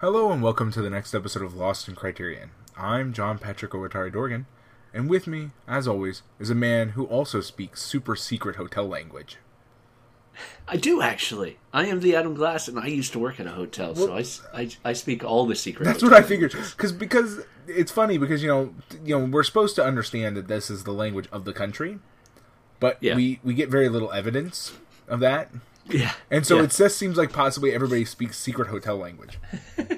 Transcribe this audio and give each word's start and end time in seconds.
Hello 0.00 0.32
and 0.32 0.42
welcome 0.42 0.70
to 0.72 0.80
the 0.82 0.90
next 0.90 1.14
episode 1.14 1.42
of 1.42 1.54
Lost 1.54 1.88
in 1.88 1.94
Criterion. 1.94 2.50
I'm 2.76 3.12
John 3.12 3.38
Patrick 3.38 3.72
Owatari 3.72 4.12
Dorgan, 4.12 4.46
and 4.94 5.10
with 5.10 5.26
me, 5.26 5.50
as 5.68 5.86
always, 5.86 6.22
is 6.38 6.48
a 6.48 6.54
man 6.54 6.90
who 6.90 7.04
also 7.04 7.40
speaks 7.40 7.82
super 7.82 8.16
secret 8.16 8.56
hotel 8.56 8.86
language. 8.86 9.36
I 10.66 10.76
do 10.76 11.02
actually. 11.02 11.58
I 11.72 11.86
am 11.86 12.00
the 12.00 12.16
Adam 12.16 12.34
Glass, 12.34 12.66
and 12.66 12.78
I 12.78 12.86
used 12.86 13.12
to 13.12 13.18
work 13.18 13.38
at 13.38 13.46
a 13.46 13.50
hotel, 13.50 13.94
so 13.94 14.14
I 14.84 14.92
speak 14.94 15.22
all 15.22 15.44
the 15.46 15.54
secret. 15.56 15.84
That's 15.84 16.02
what 16.02 16.14
I 16.14 16.22
figured. 16.22 16.52
Because 16.52 16.92
because 16.92 17.40
it's 17.66 17.92
funny 17.92 18.16
because 18.16 18.42
you 18.42 18.48
know 18.48 18.74
you 19.04 19.18
know 19.18 19.26
we're 19.26 19.42
supposed 19.42 19.76
to 19.76 19.84
understand 19.84 20.36
that 20.36 20.48
this 20.48 20.70
is 20.70 20.84
the 20.84 20.92
language 20.92 21.28
of 21.30 21.44
the 21.44 21.52
country, 21.52 21.98
but 22.78 22.96
Yeah. 23.02 23.16
we 23.16 23.38
we 23.44 23.52
get 23.52 23.68
very 23.68 23.90
little 23.90 24.10
evidence 24.12 24.72
of 25.08 25.20
that, 25.20 25.50
Yeah, 25.92 26.12
and 26.30 26.46
so 26.46 26.56
yeah. 26.58 26.64
it 26.64 26.70
just 26.70 26.96
seems 26.98 27.16
like 27.16 27.32
possibly 27.32 27.72
everybody 27.72 28.04
speaks 28.04 28.38
secret 28.38 28.68
hotel 28.68 28.96
language. 28.96 29.38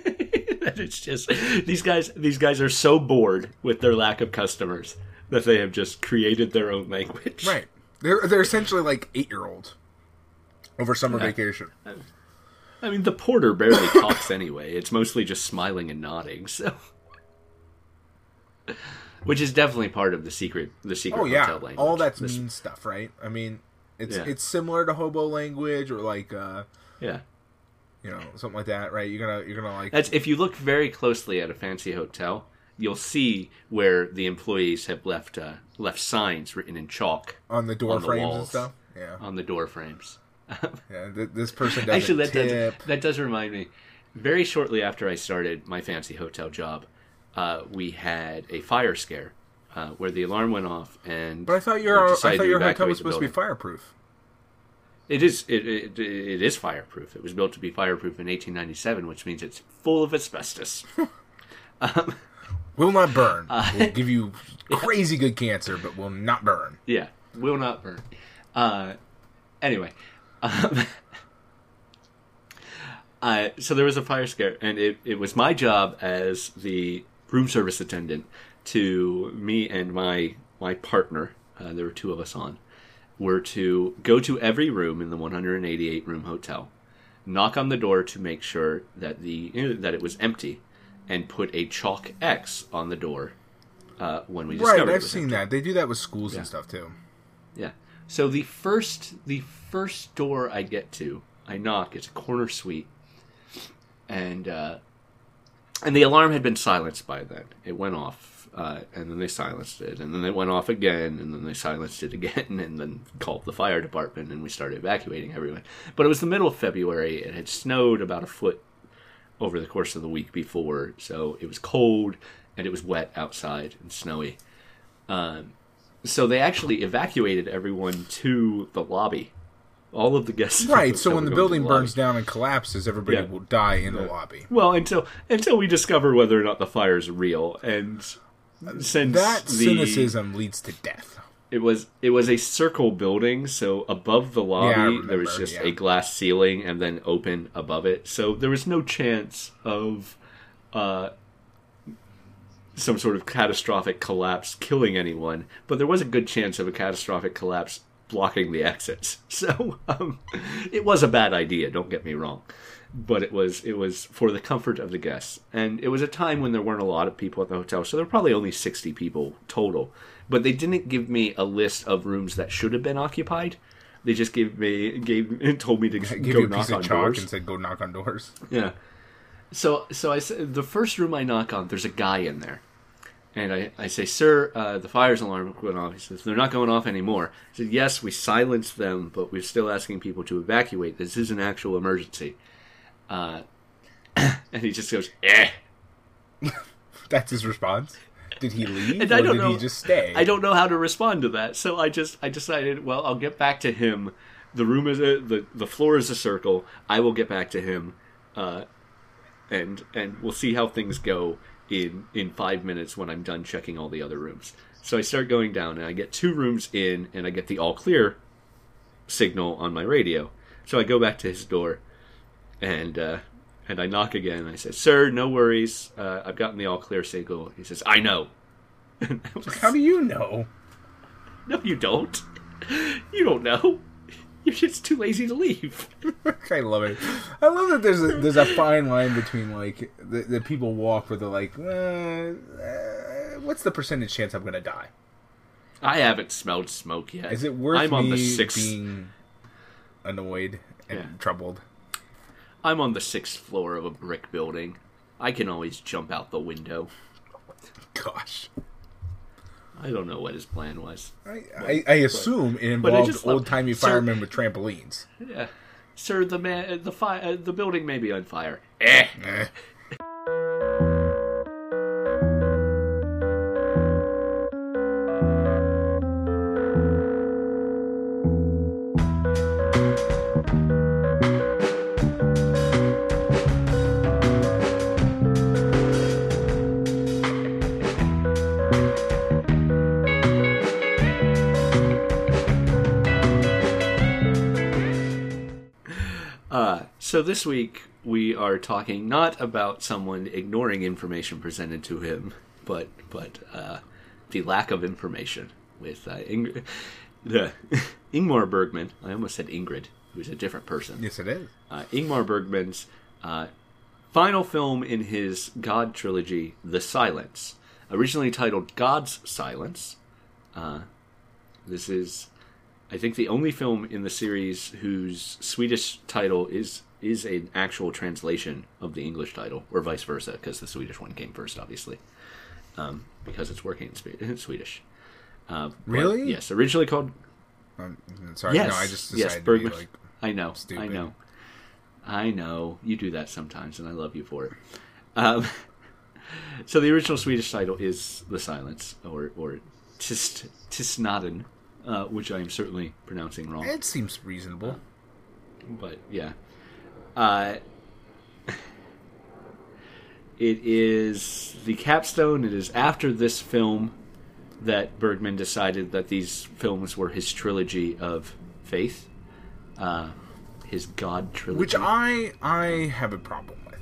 It's 0.74 1.00
just 1.00 1.29
these 1.66 1.82
guys. 1.82 2.12
These 2.16 2.38
guys 2.38 2.60
are 2.60 2.69
so 2.69 2.98
bored 3.00 3.50
with 3.64 3.80
their 3.80 3.95
lack 3.97 4.20
of 4.20 4.30
customers 4.33 4.97
that 5.28 5.45
they 5.45 5.59
have 5.59 5.73
just 5.73 6.00
created 6.00 6.52
their 6.52 6.70
own 6.70 6.88
language. 6.88 7.45
Right. 7.47 7.66
They're 8.00 8.20
they're 8.27 8.41
essentially 8.41 8.80
like 8.80 9.09
eight 9.14 9.28
year 9.28 9.45
olds 9.45 9.74
over 10.78 10.95
summer 10.95 11.19
Yeah. 11.19 11.27
vacation. 11.27 11.73
I 12.80 12.91
mean, 12.91 13.02
the 13.02 13.12
porter 13.12 13.52
barely 13.55 13.86
talks 14.00 14.30
anyway. 14.30 14.72
It's 14.72 14.92
mostly 14.92 15.24
just 15.24 15.45
smiling 15.45 15.91
and 15.91 16.00
nodding. 16.00 16.47
So, 16.47 16.74
which 19.24 19.41
is 19.41 19.52
definitely 19.52 19.88
part 19.88 20.14
of 20.14 20.24
the 20.24 20.30
secret. 20.30 20.70
The 20.83 20.97
secret 20.97 21.20
Oh 21.20 21.24
yeah, 21.24 21.41
hotel 21.47 21.55
language. 21.61 21.77
all 21.78 21.97
that's 21.97 22.20
This- 22.20 22.38
mean 22.38 22.48
stuff, 22.48 22.86
right? 22.86 23.11
I 23.22 23.28
mean, 23.28 23.61
it's 24.02 24.16
Yeah. 24.16 24.24
it's 24.27 24.45
similar 24.45 24.84
to 24.87 24.95
hobo 24.95 25.27
language 25.27 25.91
or 25.91 26.01
like 26.01 26.33
uh, 26.33 26.65
Yeah. 27.01 27.20
you 28.02 28.11
know 28.11 28.20
something 28.37 28.56
like 28.56 28.66
that, 28.66 28.92
right? 28.92 29.09
You're 29.11 29.27
gonna 29.27 29.47
you're 29.48 29.61
gonna 29.61 29.75
like 29.75 29.92
That's 29.92 30.11
if 30.12 30.27
you 30.27 30.37
look 30.37 30.55
very 30.56 30.88
closely 30.88 31.41
at 31.41 31.51
a 31.51 31.55
fancy 31.55 31.92
hotel, 31.92 32.47
you'll 32.78 32.97
see 32.97 33.51
where 33.70 34.06
the 34.06 34.27
employees 34.27 34.86
have 34.86 35.05
left 35.06 35.39
uh, 35.39 35.55
left 35.78 35.98
signs 36.00 36.56
written 36.56 36.77
in 36.77 36.89
chalk 36.89 37.36
on 37.48 37.67
the 37.67 37.75
door 37.75 37.95
on 37.97 38.00
the 38.03 38.06
frames 38.06 38.36
and 38.36 38.47
stuff. 38.48 38.73
Yeah, 38.97 39.17
on 39.20 39.36
the 39.36 39.42
door 39.42 39.67
frames. 39.67 40.19
yeah. 40.91 41.08
Th- 41.14 41.30
this 41.33 41.50
person 41.50 41.89
Actually, 41.89 42.25
that 42.25 42.33
tip. 42.33 42.78
does 42.78 42.86
that 42.86 43.00
does 43.00 43.19
remind 43.19 43.53
me. 43.53 43.69
Very 44.14 44.45
shortly 44.45 44.83
after 44.83 45.08
I 45.08 45.14
started 45.14 45.67
my 45.67 45.80
fancy 45.80 46.17
hotel 46.17 46.50
job, 46.50 46.84
uh, 47.34 47.62
we 47.70 47.92
had 47.92 48.45
a 48.50 48.61
fire 48.61 48.95
scare 48.95 49.33
uh, 49.75 49.91
where 49.91 50.11
the 50.11 50.23
alarm 50.23 50.51
went 50.51 50.67
off, 50.67 50.98
and 51.06 51.47
But 51.47 51.56
I 51.56 51.61
thought 51.61 51.83
your 51.83 52.12
I 52.12 52.37
thought 52.37 52.47
your 52.47 52.61
hotel 52.61 52.89
was 52.89 52.98
supposed 52.98 53.17
to 53.17 53.20
be 53.20 53.33
fireproof. 53.33 53.95
It 55.09 55.23
is 55.23 55.45
it, 55.48 55.67
it, 55.67 55.98
it 55.98 56.42
is 56.42 56.56
fireproof. 56.56 57.17
It 57.17 57.23
was 57.23 57.33
built 57.33 57.53
to 57.55 57.59
be 57.59 57.70
fireproof 57.70 58.19
in 58.20 58.27
1897, 58.27 59.06
which 59.06 59.27
means 59.27 59.42
it's 59.42 59.62
full 59.83 60.03
of 60.03 60.14
asbestos. 60.14 60.84
um, 61.81 62.14
Will 62.77 62.92
not 62.92 63.12
burn. 63.12 63.47
Uh, 63.51 63.70
will 63.79 63.89
give 63.89 64.09
you 64.09 64.33
crazy 64.70 65.17
good 65.17 65.37
cancer, 65.37 65.77
but 65.77 65.97
will 65.97 66.11
not 66.11 66.45
burn. 66.45 66.79
Yeah, 66.86 67.09
will 67.34 67.59
not 67.59 67.83
burn. 67.83 68.03
Uh, 68.55 68.95
anyway, 69.61 69.92
um, 70.42 70.86
uh, 73.23 73.48
so 73.59 73.75
there 73.75 73.84
was 73.84 73.97
a 73.97 74.03
fire 74.03 74.27
scare, 74.27 74.57
and 74.61 74.79
it, 74.79 74.98
it 75.05 75.19
was 75.19 75.36
my 75.36 75.53
job 75.53 75.97
as 76.01 76.51
the 76.51 77.05
room 77.31 77.48
service 77.48 77.81
attendant 77.81 78.27
to 78.66 79.32
me 79.34 79.68
and 79.68 79.92
my 79.92 80.34
my 80.60 80.74
partner. 80.74 81.32
Uh, 81.58 81.72
there 81.72 81.84
were 81.84 81.91
two 81.92 82.12
of 82.12 82.20
us 82.20 82.34
on. 82.36 82.58
Were 83.18 83.41
to 83.41 83.94
go 84.02 84.18
to 84.20 84.41
every 84.41 84.70
room 84.70 85.00
in 85.00 85.10
the 85.10 85.16
188 85.16 86.06
room 86.08 86.24
hotel, 86.24 86.68
knock 87.27 87.56
on 87.56 87.68
the 87.68 87.77
door 87.77 88.02
to 88.02 88.18
make 88.18 88.42
sure 88.42 88.83
that 88.96 89.22
the 89.22 89.50
that 89.74 89.94
it 89.94 90.02
was 90.02 90.16
empty, 90.18 90.60
and 91.08 91.28
put 91.28 91.50
a 91.55 91.66
chalk 91.66 92.12
X 92.20 92.64
on 92.72 92.88
the 92.88 92.96
door 92.96 93.33
uh, 94.00 94.22
when 94.27 94.48
we 94.48 94.56
discovered 94.56 94.86
Right, 94.88 94.94
I've 94.96 95.05
seen 95.05 95.24
empty. 95.24 95.36
that. 95.36 95.50
They 95.50 95.60
do 95.60 95.72
that 95.74 95.88
with 95.88 95.98
schools 95.98 96.33
Yeah. 96.33 96.38
and 96.40 96.46
stuff 96.48 96.66
too. 96.66 96.90
Yeah. 97.55 97.70
So 98.08 98.28
the 98.28 98.42
first 98.42 99.14
the 99.27 99.40
first 99.70 100.14
door 100.14 100.51
I 100.51 100.62
get 100.62 100.90
to, 100.92 101.22
I 101.46 101.58
knock. 101.58 101.95
It's 101.95 102.08
a 102.08 102.11
corner 102.11 102.48
suite, 102.48 102.86
and 104.08 104.48
uh, 104.48 104.78
and 105.84 105.95
the 105.95 106.02
alarm 106.02 106.33
had 106.33 106.42
been 106.42 106.56
silenced 106.56 107.06
by 107.06 107.22
then. 107.24 107.45
It 107.64 107.77
went 107.78 107.95
off, 107.95 108.32
uh, 108.55 108.80
and 108.95 109.11
then 109.11 109.18
they 109.18 109.29
silenced 109.29 109.80
it, 109.80 109.98
and 110.01 110.14
then 110.14 110.24
it 110.24 110.35
went 110.35 110.51
off 110.51 110.68
again, 110.68 111.18
and 111.18 111.33
then 111.33 111.45
they 111.45 111.55
silenced 111.55 112.02
it 112.02 112.13
again, 112.13 112.46
and 112.61 112.79
then 112.79 113.01
called 113.18 113.45
the 113.45 113.52
fire 113.52 113.80
department, 113.80 114.30
and 114.30 114.42
we 114.42 114.48
started 114.48 114.79
evacuating 114.79 115.33
everyone. 115.35 115.63
But 115.96 116.05
it 116.07 116.08
was 116.11 116.20
the 116.20 116.27
middle 116.27 116.46
of 116.48 116.57
February. 116.57 117.23
and 117.23 117.33
It 117.33 117.36
had 117.36 117.48
snowed 117.48 118.01
about 118.02 118.23
a 118.23 118.27
foot 118.27 118.63
over 119.40 119.58
the 119.58 119.67
course 119.67 119.96
of 119.96 120.02
the 120.02 120.08
week 120.08 120.33
before, 120.33 120.92
so 120.98 121.36
it 121.40 121.46
was 121.46 121.58
cold 121.58 122.17
and 122.57 122.67
it 122.67 122.70
was 122.70 122.85
wet 122.85 123.11
outside 123.17 123.74
and 123.80 123.90
snowy. 123.90 124.36
Um, 125.08 125.55
so 126.05 126.27
they 126.27 126.39
actually 126.39 126.83
evacuated 126.83 127.48
everyone 127.48 128.05
to 128.11 128.69
the 128.73 128.84
lobby. 128.84 129.32
All 129.93 130.17
of 130.17 130.26
the 130.26 130.32
guests. 130.32 130.67
Right. 130.67 130.96
So 130.96 131.14
when 131.14 131.25
the 131.26 131.31
building 131.31 131.64
lobby. 131.64 131.81
burns 131.81 131.94
down 131.94 132.17
and 132.17 132.26
collapses, 132.26 132.87
everybody 132.88 133.17
Yeah. 133.19 133.25
will 133.25 133.40
die 133.40 133.76
in 133.76 133.94
the 133.94 134.02
lobby. 134.02 134.46
Well, 134.50 134.73
until 134.73 135.06
until 135.29 135.56
we 135.58 135.67
discover 135.67 136.14
whether 136.14 136.40
or 136.40 136.44
not 136.44 136.58
the 136.58 136.67
fire 136.67 136.96
is 136.96 137.11
real, 137.11 137.58
and 137.62 138.02
since 138.81 139.14
That 139.14 139.46
the, 139.46 139.52
cynicism 139.52 140.34
leads 140.34 140.61
to 140.62 140.73
death. 140.73 141.19
it 141.50 141.58
was 141.58 141.87
it 142.00 142.11
was 142.11 142.28
a 142.28 142.37
circle 142.37 142.90
building, 142.93 143.46
so 143.46 143.82
above 143.88 144.34
the 144.34 144.43
lobby 144.43 144.81
remember, 144.81 145.06
there 145.06 145.19
was 145.19 145.37
just 145.37 145.55
yeah. 145.55 145.64
a 145.64 145.70
glass 145.73 146.12
ceiling 146.12 146.62
and 146.62 146.81
then 146.81 147.00
open 147.05 147.50
above 147.55 147.87
it, 147.87 148.06
so 148.08 148.34
there 148.34 148.50
was 148.50 148.67
no 148.67 148.82
chance 148.82 149.50
of 149.64 150.17
uh, 150.72 151.11
some 152.75 152.99
sort 152.99 153.17
of 153.17 153.26
catastrophic 153.26 154.00
collapse 154.00 154.55
killing 154.55 154.96
anyone, 154.96 155.44
but 155.67 155.78
there 155.78 155.87
was 155.87 156.00
a 156.00 156.06
good 156.06 156.26
chance 156.26 156.58
of 156.58 156.67
a 156.67 156.72
catastrophic 156.72 157.34
collapse 157.34 157.81
blocking 158.08 158.52
the 158.52 158.62
exits. 158.64 159.19
So 159.28 159.78
um, 159.88 160.20
it 160.70 160.84
was 160.84 161.02
a 161.02 161.08
bad 161.08 161.32
idea. 161.32 161.70
Don't 161.70 161.88
get 161.90 162.05
me 162.05 162.12
wrong, 162.14 162.43
but 162.94 163.23
it 163.23 163.32
was 163.32 163.64
it 163.64 163.79
was 163.79 164.05
for 164.06 164.31
the 164.31 164.41
comfort 164.41 164.79
of 164.79 164.91
the 164.91 164.99
guests, 164.99 165.41
and 165.53 165.81
it 165.81 165.88
was 165.88 166.03
a 166.03 166.06
time 166.06 166.41
when 166.41 166.53
there 166.53 166.62
weren't 166.62 166.82
a 166.82 166.87
lot 166.87 167.08
of 167.08 167.17
people 167.17 167.43
at 167.43 167.49
the 167.49 167.55
hotel, 167.56 167.85
so 167.85 167.97
there 167.97 168.05
were 168.05 168.11
probably 168.11 168.32
only 168.32 168.53
sixty 168.53 168.93
people 168.93 169.35
total. 169.49 169.93
But 170.29 170.43
they 170.43 170.53
didn't 170.53 170.88
give 170.88 171.08
me 171.08 171.35
a 171.37 171.44
list 171.44 171.87
of 171.87 172.06
rooms 172.06 172.37
that 172.37 172.52
should 172.52 172.73
have 172.73 172.82
been 172.82 172.99
occupied. 172.99 173.56
They 174.05 174.14
just 174.14 174.32
gave 174.32 174.58
me 174.58 174.99
gave 174.99 175.56
told 175.58 175.81
me 175.81 175.88
to 175.91 175.99
Give 176.00 176.23
go 176.35 176.41
you 176.41 176.47
a 176.47 176.49
knock 176.49 176.67
piece 176.67 176.70
on 176.73 176.82
doors. 176.82 177.19
and 177.19 177.29
said, 177.31 177.47
"Go 177.47 177.56
knock 177.56 177.81
on 177.81 177.93
doors." 177.93 178.32
Yeah. 178.50 178.73
So 179.52 179.87
so 179.91 180.12
I 180.12 180.19
said 180.19 180.55
the 180.55 180.62
first 180.62 180.99
room 180.99 181.14
I 181.14 181.25
knock 181.25 181.52
on, 181.52 181.69
there's 181.69 181.85
a 181.85 181.91
guy 181.91 182.19
in 182.19 182.41
there, 182.41 182.62
and 183.35 183.52
I, 183.52 183.70
I 183.79 183.87
say, 183.87 184.05
"Sir, 184.05 184.50
uh, 184.55 184.79
the 184.79 184.88
fire's 184.88 185.20
alarm 185.20 185.55
went 185.62 185.76
off." 185.79 185.93
He 185.93 185.99
says, 185.99 186.25
"They're 186.25 186.37
not 186.37 186.50
going 186.50 186.70
off 186.70 186.87
anymore." 186.87 187.32
I 187.52 187.56
said, 187.56 187.69
"Yes, 187.69 188.02
we 188.02 188.11
silenced 188.11 188.76
them, 188.76 189.11
but 189.14 189.31
we're 189.32 189.43
still 189.43 189.70
asking 189.70 190.00
people 190.00 190.25
to 190.25 190.38
evacuate. 190.38 190.99
This 190.99 191.17
is 191.17 191.31
an 191.31 191.41
actual 191.41 191.76
emergency." 191.76 192.37
Uh, 193.08 193.43
and 194.17 194.62
he 194.62 194.70
just 194.73 194.90
goes, 194.90 195.11
"Eh." 195.23 195.49
That's 197.11 197.31
his 197.31 197.44
response. 197.44 197.96
Did 198.40 198.52
he 198.52 198.67
leave 198.67 199.00
And 199.00 199.12
or 199.12 199.14
I 199.14 199.20
don't 199.20 199.37
did 199.37 199.43
know. 199.43 199.52
he 199.52 199.58
just 199.58 199.79
stay? 199.79 200.12
I 200.17 200.25
don't 200.25 200.43
know 200.43 200.55
how 200.55 200.67
to 200.67 200.76
respond 200.76 201.23
to 201.23 201.29
that, 201.31 201.55
so 201.56 201.79
I 201.79 201.88
just 201.88 202.19
I 202.23 202.29
decided, 202.29 202.85
well, 202.85 203.05
I'll 203.06 203.14
get 203.14 203.38
back 203.38 203.61
to 203.61 203.73
him. 203.73 204.12
The 204.55 204.67
room 204.67 204.88
is 204.88 204.99
a 204.99 205.20
the 205.20 205.46
the 205.55 205.67
floor 205.67 205.96
is 205.96 206.11
a 206.11 206.14
circle. 206.14 206.64
I 206.88 207.00
will 207.00 207.12
get 207.12 207.29
back 207.29 207.50
to 207.52 207.61
him, 207.61 207.94
uh, 208.37 208.64
and 209.50 209.84
and 209.94 210.20
we'll 210.23 210.32
see 210.32 210.55
how 210.55 210.67
things 210.69 210.99
go 210.99 211.38
in 211.70 212.06
in 212.14 212.31
five 212.31 212.64
minutes 212.64 212.96
when 212.96 213.08
I'm 213.08 213.23
done 213.23 213.44
checking 213.44 213.79
all 213.79 213.88
the 213.88 214.02
other 214.02 214.19
rooms. 214.19 214.55
So 214.82 214.99
I 214.99 215.02
start 215.02 215.29
going 215.29 215.52
down, 215.52 215.79
and 215.79 215.87
I 215.87 215.93
get 215.93 216.12
two 216.12 216.34
rooms 216.34 216.69
in, 216.73 217.08
and 217.14 217.26
I 217.26 217.31
get 217.31 217.46
the 217.46 217.58
all 217.58 217.75
clear 217.75 218.17
signal 219.06 219.55
on 219.56 219.73
my 219.73 219.82
radio. 219.82 220.31
So 220.67 220.79
I 220.79 220.82
go 220.82 220.99
back 220.99 221.19
to 221.19 221.29
his 221.29 221.44
door, 221.44 221.79
and 222.62 222.99
uh, 222.99 223.19
and 223.69 223.78
I 223.81 223.87
knock 223.87 224.14
again. 224.14 224.38
And 224.40 224.49
I 224.49 224.56
say, 224.56 224.70
"Sir, 224.70 225.11
no 225.11 225.28
worries. 225.28 225.90
Uh, 225.99 226.22
I've 226.25 226.37
gotten 226.37 226.56
the 226.56 226.64
all 226.66 226.78
clear 226.78 227.04
signal." 227.04 227.52
He 227.56 227.64
says, 227.64 227.82
"I 227.84 228.00
know." 228.00 228.28
How 229.60 229.70
do 229.72 229.78
you 229.78 230.00
know? 230.02 230.46
No, 231.48 231.60
you 231.64 231.75
don't. 231.76 232.22
You 233.12 233.25
don't 233.25 233.42
know. 233.42 233.81
You're 234.44 234.54
just 234.54 234.84
too 234.84 234.96
lazy 234.96 235.26
to 235.28 235.34
leave. 235.34 235.88
I 236.50 236.60
love 236.60 236.82
it. 236.84 236.98
I 237.40 237.48
love 237.48 237.69
that 237.70 237.82
there's 237.82 238.02
a 238.02 238.08
there's 238.19 238.37
a 238.37 238.46
fine 238.46 238.88
line 238.88 239.14
between 239.14 239.52
like 239.52 239.92
the, 239.98 240.22
the 240.22 240.40
people 240.40 240.75
walk 240.75 241.10
where 241.10 241.19
they're 241.19 241.28
like, 241.28 241.58
uh, 241.58 241.62
uh, 242.62 243.40
what's 243.40 243.62
the 243.62 243.70
percentage 243.70 244.12
chance 244.14 244.34
I'm 244.34 244.44
gonna 244.44 244.60
die? 244.60 244.88
I 245.81 245.98
haven't 245.98 246.31
smelled 246.31 246.69
smoke 246.70 247.12
yet. 247.12 247.32
Is 247.32 247.42
it 247.42 247.54
worth 247.56 247.81
I'm 247.81 247.90
me 247.90 247.96
on 247.96 248.10
the 248.10 248.16
sixth. 248.16 248.56
being 248.56 249.08
annoyed 250.04 250.60
and 250.88 250.98
Yeah. 251.00 251.06
troubled? 251.19 251.60
I'm 252.64 252.81
on 252.81 252.93
the 252.93 253.00
sixth 253.00 253.38
floor 253.38 253.76
of 253.76 253.85
a 253.85 253.91
brick 253.91 254.31
building. 254.31 254.76
I 255.20 255.32
can 255.32 255.49
always 255.49 255.81
jump 255.81 256.11
out 256.11 256.31
the 256.31 256.38
window. 256.38 256.88
Gosh, 257.94 258.49
I 259.81 259.91
don't 259.91 260.06
know 260.06 260.20
what 260.20 260.35
his 260.35 260.47
plan 260.47 260.82
was. 260.82 261.12
I, 261.26 261.44
I, 261.59 261.85
I 261.87 261.94
assume 261.94 262.59
it 262.61 262.82
but 262.82 262.94
I 262.94 263.00
involved 263.00 263.26
old 263.26 263.47
timey 263.47 263.75
firemen 263.75 264.20
with 264.20 264.31
trampolines. 264.31 265.06
Yeah, 265.20 265.47
sir. 265.94 266.25
The 266.25 266.38
man, 266.38 266.82
the 266.82 266.93
fire, 266.93 267.20
uh, 267.23 267.37
the 267.43 267.53
building 267.53 267.85
may 267.85 267.99
be 267.99 268.11
on 268.12 268.25
fire. 268.25 268.61
Eh. 268.81 269.06
Eh. 269.25 269.47
So 296.98 297.22
this 297.22 297.44
week 297.46 297.82
we 298.04 298.34
are 298.34 298.58
talking 298.58 299.08
not 299.08 299.40
about 299.40 299.82
someone 299.82 300.26
ignoring 300.26 300.82
information 300.82 301.40
presented 301.40 301.82
to 301.84 302.00
him, 302.00 302.34
but 302.64 302.88
but 303.10 303.38
uh, 303.52 303.78
the 304.30 304.42
lack 304.42 304.70
of 304.70 304.84
information 304.84 305.50
with 305.80 306.06
uh, 306.08 306.19
the 307.24 307.52
Ingmar 308.12 308.48
Bergman. 308.48 308.90
I 309.04 309.12
almost 309.12 309.36
said 309.36 309.48
Ingrid, 309.48 309.86
who's 310.14 310.28
a 310.28 310.34
different 310.34 310.66
person. 310.66 310.98
Yes, 311.00 311.19
it 311.19 311.28
is. 311.28 311.48
Uh, 311.70 311.84
Ingmar 311.92 312.26
Bergman's 312.26 312.86
uh, 313.22 313.48
final 314.12 314.44
film 314.44 314.82
in 314.82 315.04
his 315.04 315.50
God 315.60 315.94
trilogy, 315.94 316.54
The 316.64 316.80
Silence, 316.80 317.56
originally 317.90 318.30
titled 318.30 318.75
God's 318.76 319.20
Silence. 319.25 319.96
Uh, 320.54 320.80
this 321.66 321.88
is, 321.88 322.28
I 322.92 322.98
think, 322.98 323.14
the 323.16 323.28
only 323.28 323.50
film 323.50 323.86
in 323.86 324.02
the 324.02 324.10
series 324.10 324.68
whose 324.82 325.38
Swedish 325.40 325.98
title 326.06 326.46
is 326.48 326.82
is 327.00 327.24
an 327.24 327.50
actual 327.54 327.90
translation 327.90 328.64
of 328.80 328.94
the 328.94 329.02
English 329.04 329.34
title, 329.34 329.64
or 329.72 329.80
vice 329.80 330.04
versa, 330.04 330.32
because 330.32 330.60
the 330.60 330.68
Swedish 330.68 331.00
one 331.00 331.12
came 331.12 331.32
first, 331.32 331.58
obviously, 331.58 331.98
um, 332.76 333.04
because 333.24 333.50
it's 333.50 333.64
working 333.64 333.88
in, 333.88 333.94
Spe- 333.96 334.20
in 334.22 334.36
Swedish. 334.46 334.82
Uh, 335.48 335.70
Really? 335.86 336.30
yes, 336.30 336.52
originally 336.52 336.86
called. 336.86 337.10
Um, 337.78 337.96
sorry, 338.36 338.54
Yes, 338.54 338.68
no, 338.70 338.76
I 338.76 338.86
just 338.86 339.12
yes, 339.12 339.34
decided 339.34 339.34
to 339.34 339.40
be 339.40 339.44
Bergman. 339.64 339.72
like, 339.72 339.88
I 340.22 340.30
know, 340.32 340.54
I 340.76 340.86
know, 340.86 341.14
I 342.06 342.30
know. 342.30 342.78
You 342.84 342.96
do 342.96 343.10
that 343.12 343.28
sometimes, 343.28 343.78
and 343.80 343.88
I 343.88 343.92
love 343.92 344.14
you 344.14 344.22
for 344.24 344.44
it. 344.44 344.52
Um, 345.16 345.46
so 346.66 346.78
the 346.78 346.90
original 346.92 347.16
Swedish 347.18 347.50
title 347.50 347.76
is 347.76 348.22
"The 348.30 348.38
Silence" 348.38 348.94
or 349.04 349.32
or 349.36 349.58
"Tyst 349.98 350.46
Tystnaden," 350.70 351.44
uh, 351.87 352.05
which 352.05 352.31
I 352.31 352.38
am 352.38 352.50
certainly 352.50 352.94
pronouncing 353.06 353.50
wrong. 353.50 353.67
it 353.67 353.84
seems 353.84 354.19
reasonable. 354.25 354.79
but 355.69 355.99
yeah. 356.11 356.32
Uh, 357.17 357.56
it 360.38 360.61
is 360.64 361.56
the 361.64 361.75
capstone. 361.75 362.44
It 362.44 362.52
is 362.52 362.70
after 362.70 363.12
this 363.12 363.40
film 363.40 363.93
that 364.61 364.99
Bergman 364.99 365.37
decided 365.37 365.93
that 365.93 366.08
these 366.08 366.44
films 366.44 366.96
were 366.96 367.08
his 367.08 367.32
trilogy 367.32 367.99
of 367.99 368.35
faith, 368.64 369.08
uh, 369.78 370.11
his 370.67 370.87
God 370.87 371.35
trilogy. 371.35 371.58
Which 371.61 371.75
I 371.76 372.32
I 372.40 372.93
have 372.96 373.12
a 373.12 373.19
problem 373.19 373.58
with. 373.67 373.81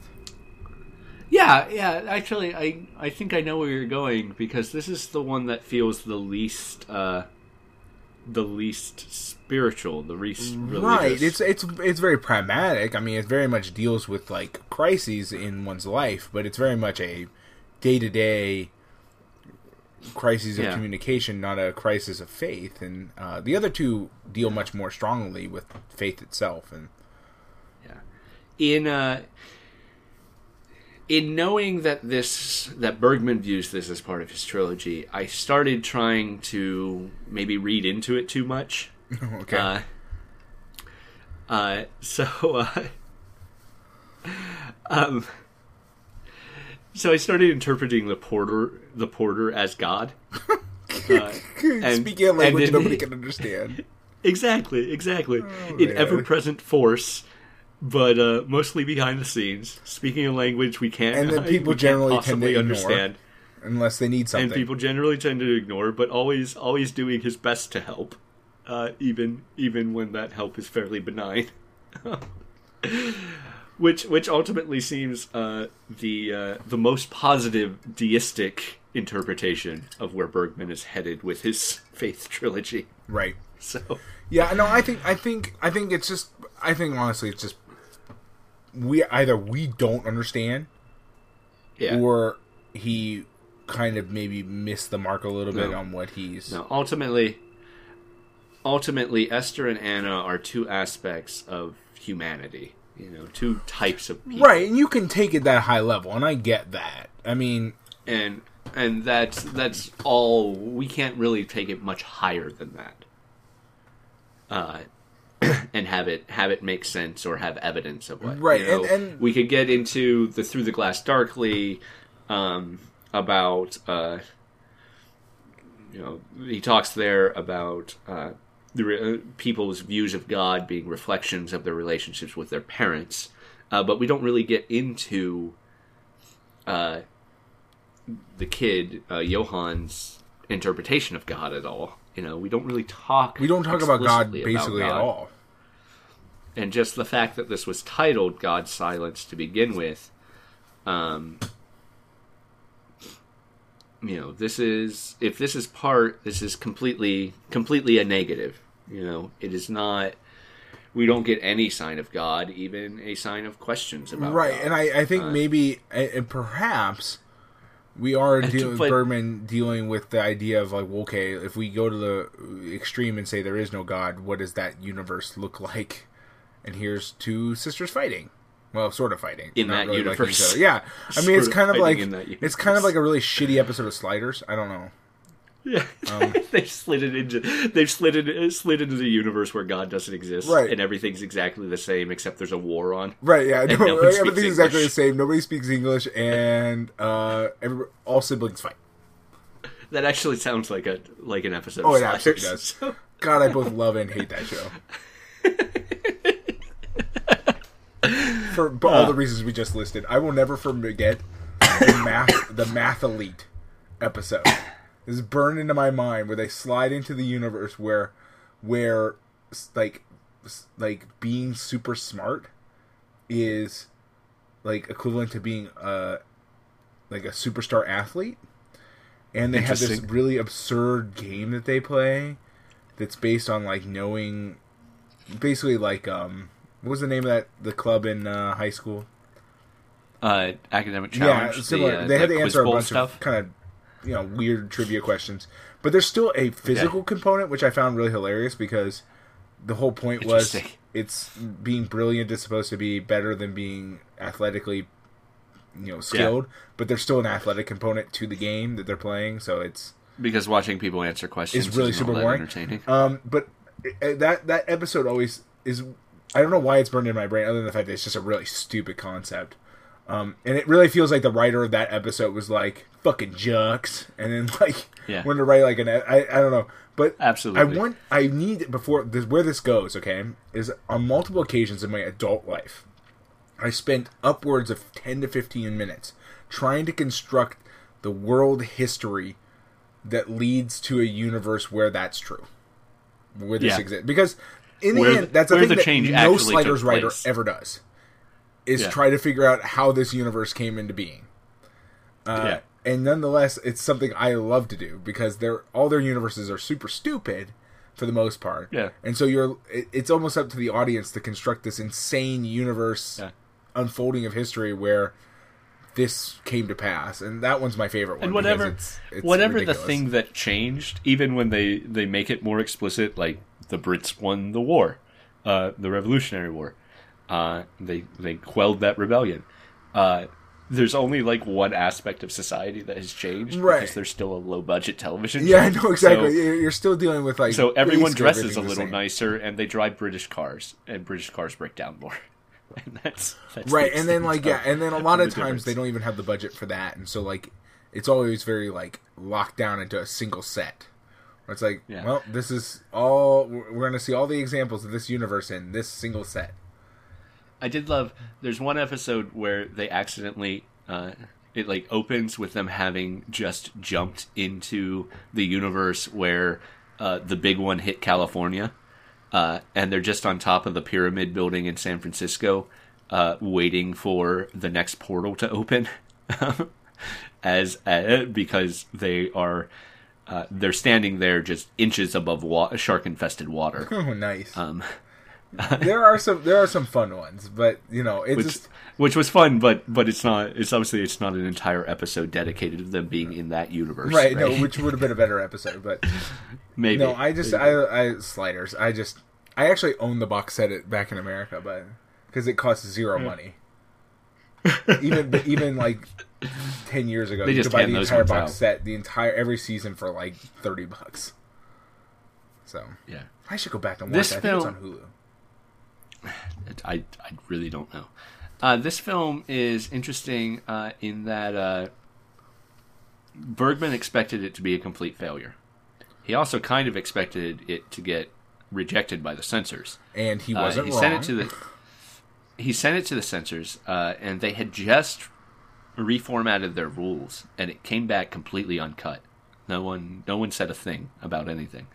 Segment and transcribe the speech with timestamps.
[1.29, 2.03] yeah, yeah.
[2.09, 5.63] Actually, I I think I know where you're going because this is the one that
[5.65, 7.25] feels the least uh,
[8.27, 10.83] the least spiritual, the least religious.
[10.83, 11.23] Right.
[11.23, 12.95] It's it's it's very pragmatic.
[12.95, 16.77] I mean, it very much deals with like crises in one's life, but it's very
[16.77, 17.27] much a
[17.81, 18.71] day to day
[20.15, 20.73] crises of Yeah.
[20.75, 22.81] communication, not a crisis of faith.
[22.81, 26.73] And uh, the other two deal much more strongly with faith itself.
[26.73, 26.89] And
[27.85, 28.01] yeah,
[28.59, 29.23] in uh,
[31.11, 35.83] in knowing that this that Bergman views this as part of his trilogy, I started
[35.83, 38.91] trying to maybe read into it too much.
[39.41, 42.85] okay, Uh, uh, so, uh,
[44.91, 45.27] um,
[46.95, 50.13] so I started interpreting the porter the porter as God.
[51.09, 53.85] Uh, and- speaking a language then- nobody can understand.
[54.25, 55.39] Exactly, exactly.
[55.39, 55.97] in Oh, man.
[55.97, 57.23] ever present force,
[57.83, 61.17] but uh, mostly behind the scenes, speaking a language we can't.
[61.17, 63.17] And then people generally tend to understand,
[63.63, 64.47] Unless they need something.
[64.47, 68.15] and people generally tend to ignore, but always, always doing his best to help,
[68.67, 71.49] uh, even even when that help is fairly benign.
[73.79, 80.71] which which ultimately seems uh, the uh, the most positive deistic interpretation of where Bergman
[80.71, 82.87] is headed with his faith trilogy.
[83.09, 83.37] right.
[83.59, 83.81] So.
[84.31, 86.31] Yeah, no, I think I think I think it's just
[86.63, 87.57] I think honestly it's just
[88.75, 90.67] we either we don't understand
[91.79, 91.97] Yeah.
[91.99, 92.37] or
[92.73, 93.25] he
[93.67, 95.79] kind of maybe missed the mark a little bit No.
[95.79, 97.39] on what he's No, ultimately,
[98.65, 102.75] ultimately, Esther and Anna are two aspects of humanity.
[102.97, 106.13] You know, two types of people, right, and you can take it that high level,
[106.13, 107.09] and I get that.
[107.25, 107.73] I mean,
[108.07, 108.43] and
[108.75, 110.55] and that's that's all.
[110.55, 113.05] We can't really take it much higher than that,
[114.51, 114.81] uh,
[115.75, 118.37] and have it have it make sense or have evidence of what.
[118.37, 118.85] you Right, know.
[118.85, 121.81] and- and- we could get into the through the glass darkly
[122.29, 122.79] um,
[123.13, 123.79] about.
[123.89, 124.19] Uh,
[125.93, 128.31] you know, he talks there about uh,
[128.77, 133.31] the re- uh, people's views of God being reflections of their relationships with their parents,
[133.73, 135.53] uh, but we don't really get into
[136.69, 137.01] uh,
[138.39, 140.20] the kid uh, Johann's
[140.51, 141.99] interpretation of God at all.
[142.15, 143.39] You know, we don't really talk.
[143.39, 145.31] we don't talk about God basically about at all.
[146.57, 150.11] And just the fact that this was titled God's Silence to begin with,
[150.85, 151.39] um,
[154.03, 158.61] you know, this is if this is part, this is completely completely a negative.
[158.91, 160.15] You know, it is not.
[160.93, 164.65] We don't get any sign of God, even a sign of questions about Right, God.
[164.65, 167.19] and I, I think Uh, maybe and perhaps
[167.99, 171.89] we are dealing Bergman dealing with the idea of like, well, okay, if we go
[171.89, 176.07] to the extreme and say there is no God, what does that universe look like?
[176.65, 178.31] And here's two sisters fighting.
[178.73, 180.57] Well, sort of fighting In that really universe.
[180.57, 180.83] Yeah,
[181.17, 183.59] I mean, Sort it's kind of fighting like it's kind of like a really shitty
[183.59, 184.45] episode of Sliders.
[184.49, 184.91] I don't know.
[185.63, 189.91] Yeah, Um, they've slid it into they've slid it slid into the universe where God
[189.91, 190.71] doesn't exist, Right.
[190.71, 193.15] And everything's exactly the same except there's a war on.
[193.21, 193.47] Right?
[193.47, 195.19] Yeah, no, no everything's exactly the same.
[195.19, 198.77] Nobody speaks English, and uh, every, all siblings fight.
[199.91, 201.85] That actually sounds like a like an episode.
[201.85, 202.63] Oh, it absolutely does.
[202.81, 204.67] So- God, I both love and hate that show.
[208.55, 211.21] For b- all the reasons we just listed, I will never forget
[211.61, 213.47] the math, the math elite
[214.01, 214.47] episode.
[215.11, 218.13] This is burned into my mind where they slide into the universe where,
[218.61, 219.17] where,
[219.75, 220.05] like,
[220.79, 222.47] like being super smart
[223.29, 223.89] is
[224.63, 226.19] like equivalent to being a
[227.11, 228.39] like a superstar athlete,
[229.35, 232.37] and they have this really absurd game that they play
[232.97, 234.59] that's based on like knowing,
[235.41, 236.51] basically like um,
[236.83, 239.07] what was the name of that the club in uh, high school?
[240.23, 241.57] Uh, academic challenge.
[241.57, 241.91] Yeah, similar.
[241.91, 243.15] the, uh, they had the to answer a bunch stuff.
[243.15, 243.47] of kind of
[244.05, 245.47] you know weird trivia questions,
[245.83, 249.03] but there's still a physical component which I found really hilarious because
[249.65, 250.57] the whole point was
[250.95, 254.87] it's being brilliant is supposed to be better than being athletically
[255.79, 259.41] you know skilled, but there's still an athletic component to the game that they're playing,
[259.41, 262.43] so it's because watching people answer questions is really super boring.
[262.43, 262.83] entertaining.
[262.87, 263.49] um but
[264.03, 265.83] uh, that that episode always is
[266.35, 268.05] I don't know why it's burned in my brain other than the fact that it's
[268.05, 269.57] just a really stupid concept.
[270.11, 274.09] Um, and it really feels like the writer of that episode was like fucking jucks,
[274.19, 275.23] and then like Yeah.
[275.25, 277.61] wanted to write like an I I don't know, but Absolutely.
[277.61, 279.95] I want I need before this, where this goes.
[279.95, 282.85] Okay, is on multiple occasions in my adult life,
[283.63, 286.13] I spent upwards of ten to fifteen minutes
[286.49, 287.59] trying to construct
[288.03, 289.37] the world history
[290.05, 292.47] that leads to a universe where that's true,
[293.39, 293.81] where this Yeah.
[293.81, 294.07] exists.
[294.07, 294.35] Because
[294.83, 295.69] in the end, that's the thing
[296.05, 297.81] the that no Sliders writer ever does,
[298.71, 298.91] is Yeah.
[298.91, 301.27] try to figure out how this universe came into being.
[302.27, 302.61] Uh, Yeah.
[302.85, 306.89] And nonetheless, it's something I love to do because they're all their universes are super
[306.89, 307.49] stupid
[307.95, 308.69] for the most part.
[308.71, 308.91] Yeah.
[309.05, 313.19] And so you're it, it's almost up to the audience to construct this insane universe
[313.21, 313.31] Yeah.
[313.77, 315.13] unfolding of history where
[315.97, 318.25] this came to pass, and that one's my favorite one.
[318.27, 319.81] and whatever it's, it's whatever ridiculous.
[319.81, 324.19] the thing that changed even when they they make it more explicit like the brits
[324.21, 324.99] won the war
[325.45, 326.75] uh the revolutionary war
[327.31, 329.43] uh they they quelled that rebellion
[329.95, 330.27] uh
[330.73, 333.81] there's only like one aspect of society that has changed Right.
[333.81, 335.83] because there's still a low budget television Yeah, I show.
[335.83, 336.33] know exactly.
[336.33, 339.97] So- You're still dealing with like So everyone dresses a little nicer, and they drive
[339.99, 342.17] British cars, and British cars break down more.
[342.87, 345.31] And that's, that's right and then like yeah and then a of lot the of
[345.35, 345.65] times difference.
[345.65, 347.51] they don't even have the budget for that and so like
[347.93, 350.87] it's always very like locked down into a single set
[351.47, 352.05] where it's like Yeah.
[352.05, 355.73] well this is all we're going to see all the examples of this universe in
[355.73, 356.55] this single set
[357.61, 358.13] I did love.
[358.43, 360.65] There's one episode where they accidentally.
[360.89, 361.13] Uh,
[361.55, 366.61] it like opens with them having just jumped into the universe where
[367.01, 368.73] uh, the big one hit California,
[369.33, 372.67] uh, and they're just on top of the pyramid building in San Francisco,
[373.11, 375.89] uh, waiting for the next portal to open,
[377.43, 379.69] as uh, because they are.
[380.27, 383.89] Uh, they're standing there just inches above wa- shark-infested water.
[383.91, 384.81] oh nice Um,
[385.81, 389.17] there are some there are some fun ones but you know it's which just which
[389.17, 390.49] was fun, but but it's not.
[390.59, 394.13] It's obviously it's not an entire episode dedicated to them being in that universe.
[394.15, 396.05] right, no which would have been a better episode but
[396.77, 396.99] maybe.
[397.03, 397.71] no i just i
[398.11, 399.19] i sliders i just
[399.57, 401.85] i actually own the box set it back in america but
[402.27, 403.55] because it costs zero money
[405.03, 406.07] even even like
[406.87, 408.51] 10 years ago They you just could buy the entire box out.
[408.51, 411.33] set the entire every season for like 30 bucks
[412.67, 414.37] so yeah, i should go back and watch This it.
[414.37, 415.03] i think it's on hulu It-
[416.85, 418.07] I I really don't know.
[418.63, 421.89] Uh, this film is interesting uh, in that uh,
[423.35, 425.55] Bergman expected it to be a complete failure.
[426.23, 428.31] He also kind of expected it to get
[428.71, 429.99] rejected by the censors.
[430.15, 431.55] and he Uh, wasn't he wrong sent it to the
[432.63, 435.29] he sent it to the censors, uh, and they had just
[435.97, 439.23] reformatted their rules, and it came back completely uncut.
[439.69, 441.87] No one no one said a thing about anything,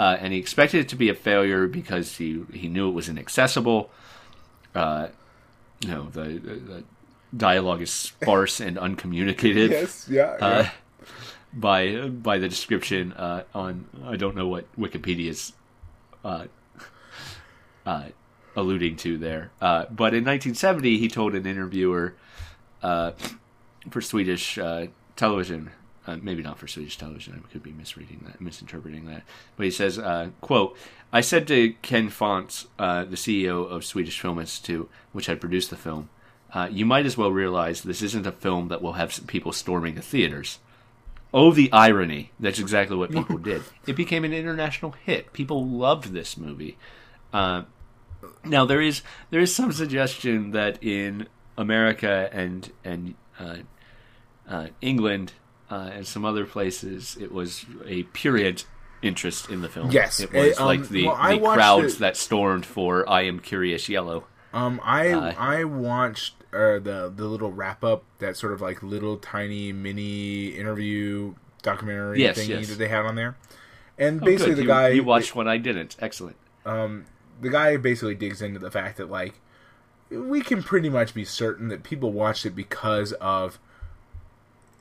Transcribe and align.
uh, 0.00 0.16
and 0.20 0.32
he 0.32 0.38
expected 0.38 0.80
it 0.80 0.88
to 0.88 0.96
be 0.96 1.08
a 1.08 1.14
failure 1.14 1.66
because 1.66 2.16
he 2.16 2.44
he 2.52 2.68
knew 2.68 2.88
it 2.88 2.92
was 2.92 3.08
inaccessible. 3.08 3.90
Uh, 4.74 5.08
you 5.80 5.88
know 5.88 6.08
the, 6.10 6.22
the, 6.22 6.54
the 6.54 6.84
dialogue 7.36 7.82
is 7.82 7.90
sparse 7.90 8.60
and 8.60 8.76
uncommunicative 8.76 9.70
yes 9.70 10.06
yeah, 10.10 10.36
yeah. 10.38 10.46
uh, 10.46 10.68
by 11.52 12.08
by 12.08 12.38
the 12.38 12.48
description 12.48 13.12
uh, 13.12 13.44
on 13.54 13.86
I 14.04 14.16
don't 14.16 14.34
know 14.34 14.48
what 14.48 14.64
Wikipedia's 14.76 15.52
uh, 16.24 16.46
uh, 17.86 18.06
alluding 18.56 18.96
to 18.96 19.18
there. 19.18 19.50
Uh, 19.60 19.84
but 19.90 20.14
in 20.14 20.24
1970, 20.24 20.98
he 20.98 21.08
told 21.08 21.34
an 21.34 21.46
interviewer 21.46 22.14
uh, 22.82 23.12
for 23.90 24.00
Swedish 24.00 24.58
uh, 24.58 24.86
television. 25.16 25.70
Uh, 26.06 26.16
maybe 26.22 26.42
not 26.42 26.58
for 26.58 26.66
Swedish 26.66 26.96
television. 26.96 27.42
I 27.44 27.52
could 27.52 27.62
be 27.62 27.72
misreading 27.72 28.24
that, 28.26 28.40
misinterpreting 28.40 29.04
that. 29.06 29.22
But 29.56 29.64
he 29.64 29.70
says, 29.70 29.98
uh, 29.98 30.30
"quote 30.40 30.76
I 31.12 31.20
said 31.20 31.46
to 31.48 31.74
Kenne 31.82 32.08
Fant, 32.08 32.66
uh, 32.78 33.04
the 33.04 33.16
CEO 33.16 33.68
of 33.68 33.84
Swedish 33.84 34.18
Film 34.18 34.38
Institute, 34.38 34.88
which 35.12 35.26
had 35.26 35.40
produced 35.40 35.70
the 35.70 35.76
film, 35.76 36.08
uh, 36.52 36.68
you 36.70 36.86
might 36.86 37.06
as 37.06 37.16
well 37.16 37.30
realize 37.30 37.82
this 37.82 38.02
isn't 38.02 38.26
a 38.26 38.32
film 38.32 38.68
that 38.68 38.82
will 38.82 38.94
have 38.94 39.26
people 39.26 39.52
storming 39.52 39.94
the 39.94 40.02
theaters. 40.02 40.58
Oh, 41.32 41.52
the 41.52 41.70
irony! 41.72 42.32
That's 42.40 42.58
exactly 42.58 42.96
what 42.96 43.12
people 43.12 43.38
did. 43.52 43.62
It 43.86 43.94
became 43.94 44.24
an 44.24 44.32
international 44.32 44.92
hit. 45.04 45.32
People 45.32 45.66
loved 45.66 46.12
this 46.12 46.36
movie. 46.36 46.76
Uh, 47.32 47.62
now 48.44 48.64
there 48.64 48.80
is 48.80 49.02
there 49.30 49.40
is 49.40 49.54
some 49.54 49.72
suggestion 49.72 50.50
that 50.52 50.82
in 50.82 51.28
America 51.56 52.28
and 52.32 52.72
and 52.84 53.14
uh, 53.38 53.58
uh, 54.48 54.68
England 54.80 55.32
uh, 55.70 55.90
and 55.92 56.06
some 56.06 56.24
other 56.24 56.44
places 56.44 57.16
it 57.20 57.32
was 57.32 57.64
a 57.86 58.02
period 58.04 58.64
interest 59.02 59.48
in 59.50 59.62
the 59.62 59.68
film. 59.68 59.90
Yes. 59.90 60.20
it 60.20 60.32
was 60.32 60.58
Eh, 60.58 60.60
um, 60.60 60.66
like 60.66 60.88
the, 60.88 61.06
well, 61.06 61.30
the 61.30 61.38
crowds 61.54 61.94
it- 61.94 61.98
that 62.00 62.16
stormed 62.16 62.66
for 62.66 63.08
"I 63.08 63.22
Am 63.22 63.38
Curious 63.40 63.88
Yellow." 63.88 64.24
Um, 64.52 64.80
I 64.82 65.10
Uh, 65.12 65.34
I 65.38 65.64
watched 65.64 66.34
uh, 66.52 66.80
the 66.80 67.12
the 67.14 67.26
little 67.26 67.52
wrap 67.52 67.84
up, 67.84 68.02
that 68.18 68.36
sort 68.36 68.52
of 68.52 68.60
like 68.60 68.82
little 68.82 69.16
tiny 69.16 69.72
mini 69.72 70.48
interview 70.48 71.34
documentary 71.62 72.20
Yes, 72.20 72.38
thingy 72.38 72.48
yes. 72.48 72.68
that 72.68 72.78
they 72.78 72.88
had 72.88 73.04
on 73.06 73.14
there, 73.14 73.36
and 73.98 74.20
Oh, 74.22 74.24
basically 74.24 74.54
the 74.54 74.62
You- 74.62 74.66
guy 74.68 74.88
you 74.88 75.04
watched 75.04 75.34
one 75.36 75.46
I 75.48 75.56
didn't. 75.58 75.96
Excellent. 76.00 76.36
um 76.66 77.06
the 77.40 77.48
guy 77.48 77.76
basically 77.78 78.14
digs 78.14 78.42
into 78.42 78.58
the 78.58 78.70
fact 78.70 78.98
that 78.98 79.08
like 79.10 79.34
we 80.10 80.40
can 80.42 80.62
pretty 80.62 80.90
much 80.90 81.14
be 81.14 81.24
certain 81.24 81.68
that 81.68 81.82
people 81.84 82.12
watched 82.12 82.44
it 82.44 82.54
because 82.56 83.12
of 83.14 83.58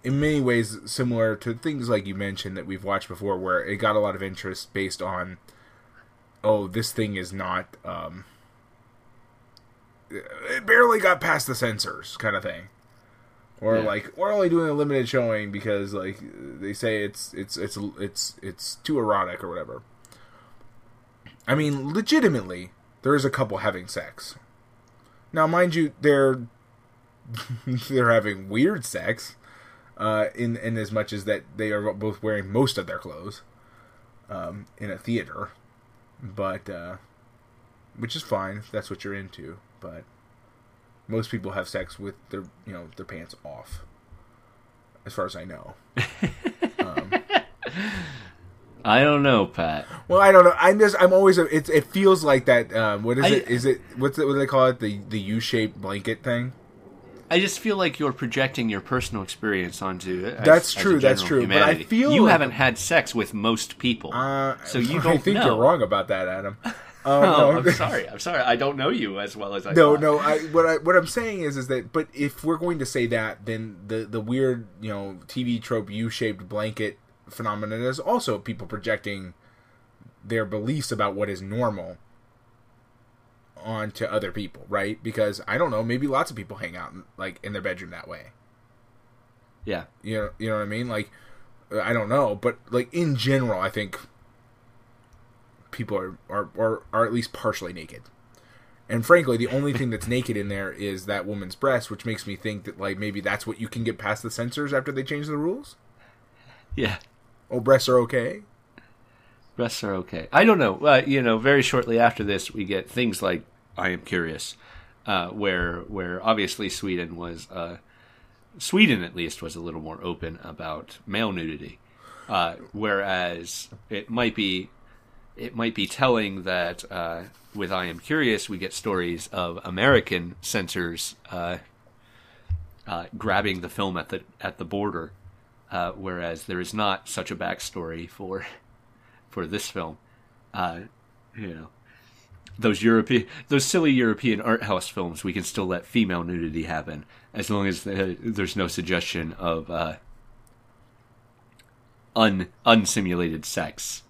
in 0.03 0.19
many 0.19 0.39
ways 0.41 0.77
similar 0.85 1.35
to 1.35 1.53
things 1.53 1.89
like 1.89 2.05
you 2.05 2.15
mentioned 2.15 2.55
that 2.57 2.65
we've 2.65 2.83
watched 2.83 3.07
before 3.07 3.37
where 3.37 3.63
it 3.63 3.77
got 3.77 3.95
a 3.95 3.99
lot 3.99 4.15
of 4.15 4.23
interest 4.23 4.73
based 4.73 5.01
on 5.01 5.37
oh 6.43 6.67
this 6.67 6.91
thing 6.91 7.15
is 7.17 7.33
not 7.33 7.75
um 7.83 8.23
it 10.09 10.65
barely 10.65 10.99
got 10.99 11.21
past 11.21 11.45
the 11.47 11.53
censors 11.55 12.17
kind 12.17 12.35
of 12.35 12.43
thing. 12.43 12.63
Or 13.61 13.77
Yeah. 13.77 13.83
like 13.83 14.17
we're 14.17 14.31
only 14.31 14.49
doing 14.49 14.69
a 14.69 14.73
limited 14.73 15.07
showing 15.09 15.51
because 15.51 15.93
like 15.93 16.19
they 16.59 16.73
say 16.73 17.03
it's 17.03 17.33
it's 17.33 17.57
it's 17.57 17.77
it's 17.99 18.35
it's 18.41 18.75
too 18.75 18.97
erotic 18.97 19.43
or 19.43 19.49
whatever. 19.49 19.81
I 21.47 21.55
mean 21.55 21.93
legitimately 21.93 22.71
there 23.01 23.15
is 23.15 23.25
a 23.25 23.29
couple 23.29 23.57
having 23.59 23.87
sex. 23.87 24.35
Now 25.33 25.45
mind 25.45 25.75
you 25.75 25.91
they're 26.01 26.47
they're 27.67 28.11
having 28.11 28.49
weird 28.49 28.85
sex 28.85 29.35
uh 29.99 30.25
in 30.35 30.55
in 30.57 30.77
as 30.77 30.91
much 30.91 31.11
as 31.13 31.25
that 31.25 31.43
they 31.57 31.71
are 31.71 31.91
both 31.93 32.23
wearing 32.23 32.49
most 32.51 32.77
of 32.77 32.87
their 32.87 32.97
clothes 32.99 33.41
um 34.29 34.65
in 34.77 34.89
a 34.89 34.97
theater. 34.97 35.49
But 36.23 36.69
uh 36.69 36.95
which 37.97 38.15
is 38.15 38.21
fine 38.23 38.57
if 38.57 38.71
that's 38.71 38.89
what 38.89 39.03
you're 39.03 39.13
into 39.13 39.57
but 39.81 40.03
most 41.07 41.31
people 41.31 41.51
have 41.51 41.67
sex 41.67 41.97
with 41.99 42.15
their 42.29 42.43
you 42.65 42.71
know 42.73 42.87
their 42.95 43.05
pants 43.05 43.35
off 43.43 43.79
as 45.05 45.13
far 45.13 45.25
as 45.25 45.35
i 45.35 45.43
know. 45.43 45.73
I 48.85 49.01
don't 49.03 49.23
know, 49.23 49.45
Pat. 49.45 49.85
well 50.07 50.21
i 50.21 50.31
don't 50.31 50.45
know. 50.45 50.53
I'm 50.57 50.79
just 50.79 50.95
i'm 50.99 51.11
always 51.13 51.37
it's 51.37 51.69
it 51.69 51.85
feels 51.85 52.23
like 52.23 52.45
that 52.45 52.73
um 52.73 53.03
what 53.03 53.17
is 53.17 53.25
I- 53.25 53.29
it 53.29 53.49
is 53.49 53.65
it 53.65 53.81
what's 53.97 54.17
it 54.17 54.25
what 54.25 54.33
do 54.33 54.39
they 54.39 54.45
call 54.45 54.67
it? 54.67 54.79
The 54.79 54.99
the 55.09 55.19
u-shaped 55.19 55.79
blanket 55.81 56.23
thing 56.23 56.53
I 57.31 57.39
just 57.39 57.59
feel 57.59 57.77
like 57.77 57.99
you're 57.99 58.13
projecting 58.13 58.69
your 58.69 58.81
personal 58.81 59.23
experience 59.23 59.81
onto 59.81 60.25
it. 60.25 60.35
as- 60.37 60.45
That's 60.45 60.75
as 60.75 60.81
true, 60.81 60.99
that's 60.99 61.21
general 61.21 61.45
true, 61.47 61.53
but 61.53 61.61
I 61.63 61.83
feel 61.83 62.11
you 62.13 62.23
like- 62.23 62.31
haven't 62.31 62.51
had 62.51 62.77
sex 62.77 63.13
with 63.13 63.33
most 63.33 63.77
people, 63.77 64.11
uh 64.13 64.55
so 64.65 64.79
you 64.79 64.99
i 64.99 65.03
don't 65.03 65.21
think 65.23 65.35
know. 65.37 65.45
you're 65.45 65.55
wrong 65.57 65.81
about 65.81 66.07
that 66.07 66.27
adam 66.27 66.57
um, 66.65 66.73
Oh, 67.05 67.21
no, 67.21 67.57
I'm 67.59 67.71
sorry. 67.71 68.09
I'm 68.09 68.19
sorry. 68.19 68.39
I 68.41 68.55
don't 68.57 68.75
know 68.75 68.89
you 68.89 69.19
as 69.21 69.33
well 69.35 69.55
as 69.55 69.65
I. 69.65 69.71
No, 69.71 69.93
thought. 69.93 70.01
no. 70.01 70.19
I, 70.19 70.39
what 70.51 70.65
I 70.65 70.77
what 70.77 70.95
I'm 70.97 71.07
saying 71.07 71.41
is 71.43 71.55
is 71.55 71.67
that, 71.67 71.93
but 71.93 72.07
if 72.13 72.43
we're 72.43 72.57
going 72.57 72.77
to 72.79 72.85
say 72.85 73.07
that, 73.07 73.45
then 73.45 73.77
the 73.87 74.05
the 74.05 74.19
weird 74.19 74.67
you 74.81 74.89
know 74.89 75.19
TV 75.27 75.61
trope 75.61 75.89
U-shaped 75.89 76.49
blanket 76.49 76.99
phenomenon 77.29 77.81
is 77.83 77.99
also 78.01 78.37
people 78.37 78.67
projecting 78.67 79.33
their 80.25 80.43
beliefs 80.45 80.91
about 80.91 81.15
what 81.15 81.29
is 81.29 81.41
normal 81.41 81.95
onto 83.63 84.05
other 84.05 84.31
people, 84.31 84.65
right? 84.69 85.01
Because 85.03 85.41
I 85.47 85.57
don't 85.57 85.71
know, 85.71 85.83
maybe 85.83 86.07
lots 86.07 86.31
of 86.31 86.37
people 86.37 86.57
hang 86.57 86.75
out 86.75 86.93
like 87.17 87.39
in 87.43 87.53
their 87.53 87.61
bedroom 87.61 87.91
that 87.91 88.07
way. 88.07 88.27
Yeah. 89.65 89.85
You 90.01 90.17
know, 90.17 90.29
you 90.37 90.49
know 90.49 90.55
what 90.57 90.63
I 90.63 90.65
mean? 90.65 90.87
Like, 90.87 91.11
uh, 91.71 91.81
I 91.81 91.93
don't 91.93 92.09
know, 92.09 92.35
but 92.35 92.57
like 92.69 92.93
in 92.93 93.15
general, 93.15 93.59
I 93.59 93.69
think 93.69 93.99
people 95.71 95.97
are 95.97 96.17
are 96.29 96.49
are, 96.57 96.83
are 96.91 97.05
at 97.05 97.13
least 97.13 97.33
partially 97.33 97.73
naked. 97.73 98.03
And 98.89 99.05
frankly, 99.05 99.37
the 99.37 99.47
only 99.47 99.71
thing 99.71 99.91
that's 99.91 100.07
naked 100.07 100.35
in 100.35 100.47
there 100.47 100.71
is 100.71 101.05
that 101.05 101.27
woman's 101.27 101.55
breast, 101.55 101.91
which 101.91 102.05
makes 102.05 102.25
me 102.25 102.35
think 102.35 102.63
that 102.63 102.79
like 102.79 102.97
maybe 102.97 103.21
that's 103.21 103.45
what 103.45 103.61
you 103.61 103.67
can 103.67 103.83
get 103.83 103.99
past 103.99 104.23
the 104.23 104.31
censors 104.31 104.73
after 104.73 104.91
they 104.91 105.03
change 105.03 105.27
the 105.27 105.37
rules. 105.37 105.75
Yeah. 106.75 106.97
Oh, 107.51 107.59
breasts 107.59 107.87
are 107.87 107.99
okay. 107.99 108.41
Breasts 109.59 109.83
are 109.83 109.95
okay. 109.95 110.29
I 110.31 110.45
don't 110.45 110.57
know. 110.57 110.77
Uh, 110.77 111.03
you 111.05 111.21
know, 111.21 111.37
very 111.37 111.61
shortly 111.61 111.99
after 111.99 112.23
this, 112.23 112.49
we 112.49 112.63
get 112.63 112.89
things 112.89 113.21
like 113.21 113.43
"I 113.77 113.89
am 113.89 114.03
curious," 114.03 114.55
uh, 115.05 115.27
where 115.31 115.79
where 115.81 116.25
obviously 116.25 116.69
Sweden 116.69 117.17
was 117.17 117.45
uh, 117.51 117.79
Sweden 118.57 119.03
at 119.03 119.17
least 119.17 119.41
was 119.41 119.57
a 119.57 119.59
little 119.59 119.81
more 119.81 119.99
open 120.01 120.39
about 120.45 120.99
male 121.05 121.33
nudity, 121.33 121.77
uh, 122.29 122.55
whereas 122.71 123.67
it 123.89 124.09
might 124.09 124.33
be 124.33 124.69
it 125.35 125.57
might 125.57 125.75
be 125.75 125.87
telling 125.87 126.43
that 126.43 126.89
uh, 126.89 127.23
with 127.53 127.73
"I 127.73 127.87
am 127.87 127.99
curious," 127.99 128.47
we 128.47 128.57
get 128.57 128.71
stories 128.71 129.27
of 129.33 129.59
American 129.65 130.37
censors 130.39 131.17
uh, 131.29 131.57
grabbing 133.17 133.59
the 133.59 133.67
film 133.67 133.97
at 133.97 134.07
the 134.07 134.21
at 134.39 134.57
the 134.57 134.63
border, 134.63 135.11
whereas 135.97 136.45
there 136.45 136.61
is 136.61 136.73
not 136.73 137.09
such 137.09 137.29
a 137.29 137.35
backstory 137.35 138.09
for 138.09 138.45
for 139.29 139.45
this 139.45 139.69
film. 139.69 139.97
Uh, 140.53 140.81
you 141.37 141.47
know, 141.47 141.67
those 142.57 142.81
European, 142.81 143.25
those 143.47 143.65
silly 143.65 143.91
European 143.91 144.41
art 144.41 144.63
house 144.63 144.87
films, 144.87 145.23
we 145.23 145.33
can 145.33 145.43
still 145.43 145.65
let 145.65 145.85
female 145.85 146.23
nudity 146.23 146.63
happen 146.63 147.05
as 147.33 147.49
long 147.49 147.67
as 147.67 147.83
the, 147.83 148.17
there's 148.19 148.55
no 148.55 148.67
suggestion 148.67 149.33
of 149.33 149.69
uh, 149.69 149.95
un 152.15 152.47
unsimulated 152.65 153.45
sex, 153.45 154.03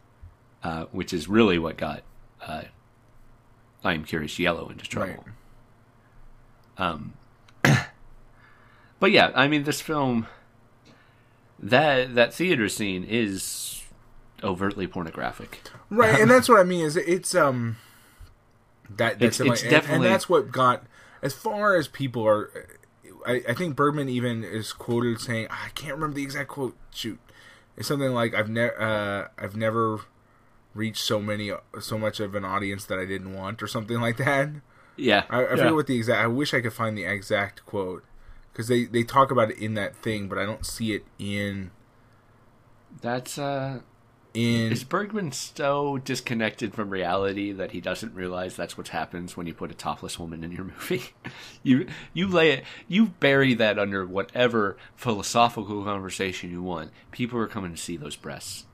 uh, 0.63 0.85
which 0.91 1.13
is 1.13 1.27
really 1.27 1.59
what 1.59 1.77
got 1.77 2.03
uh, 2.41 2.63
I 3.83 3.93
am 3.93 4.03
curious 4.03 4.39
yellow 4.39 4.69
into 4.69 4.85
trouble. 4.85 5.25
Um, 6.77 7.13
but 8.99 9.11
yeah, 9.11 9.31
I 9.35 9.47
mean, 9.47 9.63
this 9.63 9.81
film 9.81 10.27
that 11.59 12.15
that 12.15 12.33
theater 12.33 12.69
scene 12.69 13.03
is 13.03 13.78
overtly 14.43 14.87
pornographic. 14.87 15.61
Right, 15.89 16.19
and 16.19 16.29
that's 16.29 16.47
what 16.49 16.59
I 16.59 16.63
mean. 16.63 16.85
Is 16.85 16.95
it's 16.95 17.33
um 17.35 17.77
that 18.89 19.19
that's 19.19 19.39
It's- 19.39 19.53
it's 19.53 19.61
and- 19.63 19.71
definitely- 19.71 20.05
and, 20.07 20.13
that's 20.13 20.29
what 20.29 20.51
got 20.51 20.83
as 21.21 21.33
far 21.33 21.75
as 21.75 21.87
people 21.87 22.25
are. 22.27 22.49
I, 23.25 23.43
I 23.49 23.53
think 23.53 23.75
Bergman 23.75 24.07
even 24.09 24.43
is 24.43 24.71
quoted 24.71 25.19
saying 25.19 25.47
I 25.49 25.69
can't 25.75 25.93
remember 25.93 26.15
the 26.15 26.23
exact 26.23 26.49
quote. 26.49 26.75
Shoot, 26.93 27.19
it's 27.75 27.87
something 27.87 28.11
like 28.13 28.33
I've 28.33 28.49
never 28.49 28.81
uh, 28.81 29.27
I've 29.37 29.55
never 29.57 30.01
reached 30.73 31.03
so 31.03 31.19
many 31.19 31.51
so 31.79 31.97
much 31.97 32.19
of 32.19 32.35
an 32.35 32.45
audience 32.45 32.85
that 32.85 32.97
I 32.99 33.05
didn't 33.05 33.33
want 33.33 33.61
or 33.61 33.67
something 33.67 33.99
like 33.99 34.17
that. 34.17 34.49
Yeah, 34.95 35.23
I, 35.29 35.37
I 35.37 35.41
yeah. 35.41 35.49
forget 35.49 35.73
what 35.73 35.87
the 35.87 35.97
exact. 35.97 36.21
I 36.23 36.27
wish 36.27 36.53
I 36.53 36.61
could 36.61 36.73
find 36.73 36.97
the 36.97 37.03
exact 37.05 37.65
quote 37.65 38.03
because 38.51 38.67
they 38.67 38.85
they 38.85 39.03
talk 39.03 39.31
about 39.31 39.51
it 39.51 39.57
in 39.57 39.73
that 39.75 39.95
thing, 39.95 40.27
but 40.27 40.37
I 40.37 40.45
don't 40.45 40.65
see 40.65 40.93
it 40.93 41.05
in 41.17 41.71
That's 43.01 43.37
uh, 43.37 43.81
in. 44.33 44.71
is 44.71 44.83
Bergman 44.83 45.31
so 45.31 45.97
disconnected 45.97 46.73
from 46.73 46.89
reality 46.89 47.51
that 47.51 47.71
he 47.71 47.81
doesn't 47.81 48.13
realize 48.13 48.55
that's 48.55 48.77
what 48.77 48.89
happens 48.89 49.35
when 49.35 49.47
you 49.47 49.53
put 49.53 49.71
a 49.71 49.75
topless 49.75 50.19
woman 50.19 50.43
in 50.43 50.51
your 50.51 50.65
movie. 50.65 51.03
you 51.63 51.87
you 52.13 52.27
lay 52.27 52.51
it, 52.51 52.63
you 52.87 53.07
bury 53.19 53.53
that 53.55 53.79
under 53.79 54.05
whatever 54.05 54.77
philosophical 54.95 55.83
conversation 55.83 56.51
you 56.51 56.61
want. 56.61 56.91
People 57.11 57.39
are 57.39 57.47
coming 57.47 57.71
to 57.71 57.77
see 57.77 57.97
those 57.97 58.15
breasts. 58.15 58.65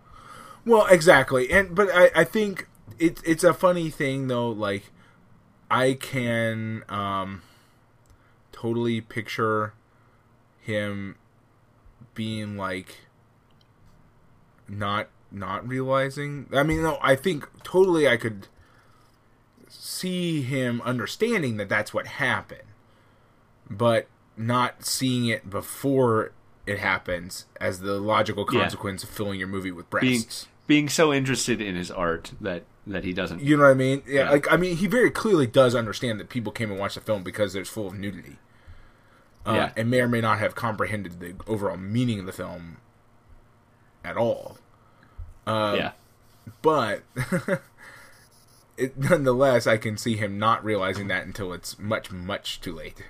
Well, 0.65 0.87
exactly, 0.87 1.51
and 1.51 1.75
but 1.75 1.89
I, 1.93 2.11
I 2.15 2.23
think 2.23 2.67
it's 2.99 3.21
it's 3.23 3.43
a 3.43 3.53
funny 3.53 3.89
thing 3.89 4.27
though. 4.27 4.49
Like, 4.49 4.91
I 5.69 5.93
can 5.93 6.83
um, 6.89 7.43
totally 8.51 9.01
picture 9.01 9.73
him 10.59 11.15
being 12.15 12.57
like 12.57 13.01
not 14.67 15.09
not 15.35 15.67
realizing. 15.67 16.47
I 16.53 16.63
mean, 16.63 16.81
no, 16.81 16.97
I 17.01 17.15
think 17.15 17.47
totally 17.63 18.07
I 18.07 18.17
could 18.17 18.47
see 19.69 20.41
him 20.41 20.81
understanding 20.83 21.57
that 21.57 21.69
that's 21.69 21.93
what 21.93 22.07
happened, 22.07 22.61
but 23.69 24.07
not 24.37 24.85
seeing 24.85 25.25
it 25.27 25.49
before 25.49 26.31
it 26.65 26.79
happens 26.79 27.45
as 27.61 27.79
the 27.81 27.99
logical 27.99 28.45
Yeah. 28.51 28.61
consequence 28.61 29.03
of 29.03 29.09
filling 29.09 29.39
your 29.39 29.47
movie 29.47 29.71
with 29.71 29.89
breasts. 29.89 30.47
being 30.67 30.89
so 30.89 31.13
interested 31.13 31.61
in 31.61 31.75
his 31.75 31.91
art 31.91 32.31
that 32.41 32.63
that 32.87 33.03
he 33.03 33.13
doesn't. 33.13 33.39
You 33.41 33.55
know 33.57 33.63
what 33.63 33.69
I 33.71 33.73
mean? 33.75 34.01
Yeah, 34.07 34.23
Yeah. 34.25 34.29
Like 34.31 34.51
I 34.51 34.57
mean, 34.57 34.77
he 34.77 34.87
very 34.87 35.11
clearly 35.11 35.45
does 35.47 35.75
understand 35.75 36.19
that 36.19 36.29
people 36.29 36.51
came 36.51 36.71
and 36.71 36.79
watched 36.79 36.95
the 36.95 37.01
film 37.01 37.23
because 37.23 37.55
it's 37.55 37.69
full 37.69 37.87
of 37.87 37.93
nudity, 37.93 38.37
uh, 39.45 39.53
Yeah. 39.53 39.71
and 39.75 39.89
may 39.91 40.01
or 40.01 40.07
may 40.07 40.21
not 40.21 40.39
have 40.39 40.55
comprehended 40.55 41.19
the 41.19 41.35
overall 41.47 41.77
meaning 41.77 42.19
of 42.19 42.25
the 42.25 42.31
film 42.31 42.77
at 44.03 44.17
all. 44.17 44.57
Um, 45.45 45.75
yeah, 45.75 45.91
But 46.61 47.03
it, 48.77 48.97
nonetheless, 48.97 49.67
I 49.67 49.77
can 49.77 49.97
see 49.97 50.17
him 50.17 50.39
not 50.39 50.63
realizing 50.63 51.07
that 51.07 51.25
until 51.25 51.53
it's 51.53 51.77
much, 51.77 52.11
much 52.11 52.61
too 52.61 52.73
late. 52.73 53.03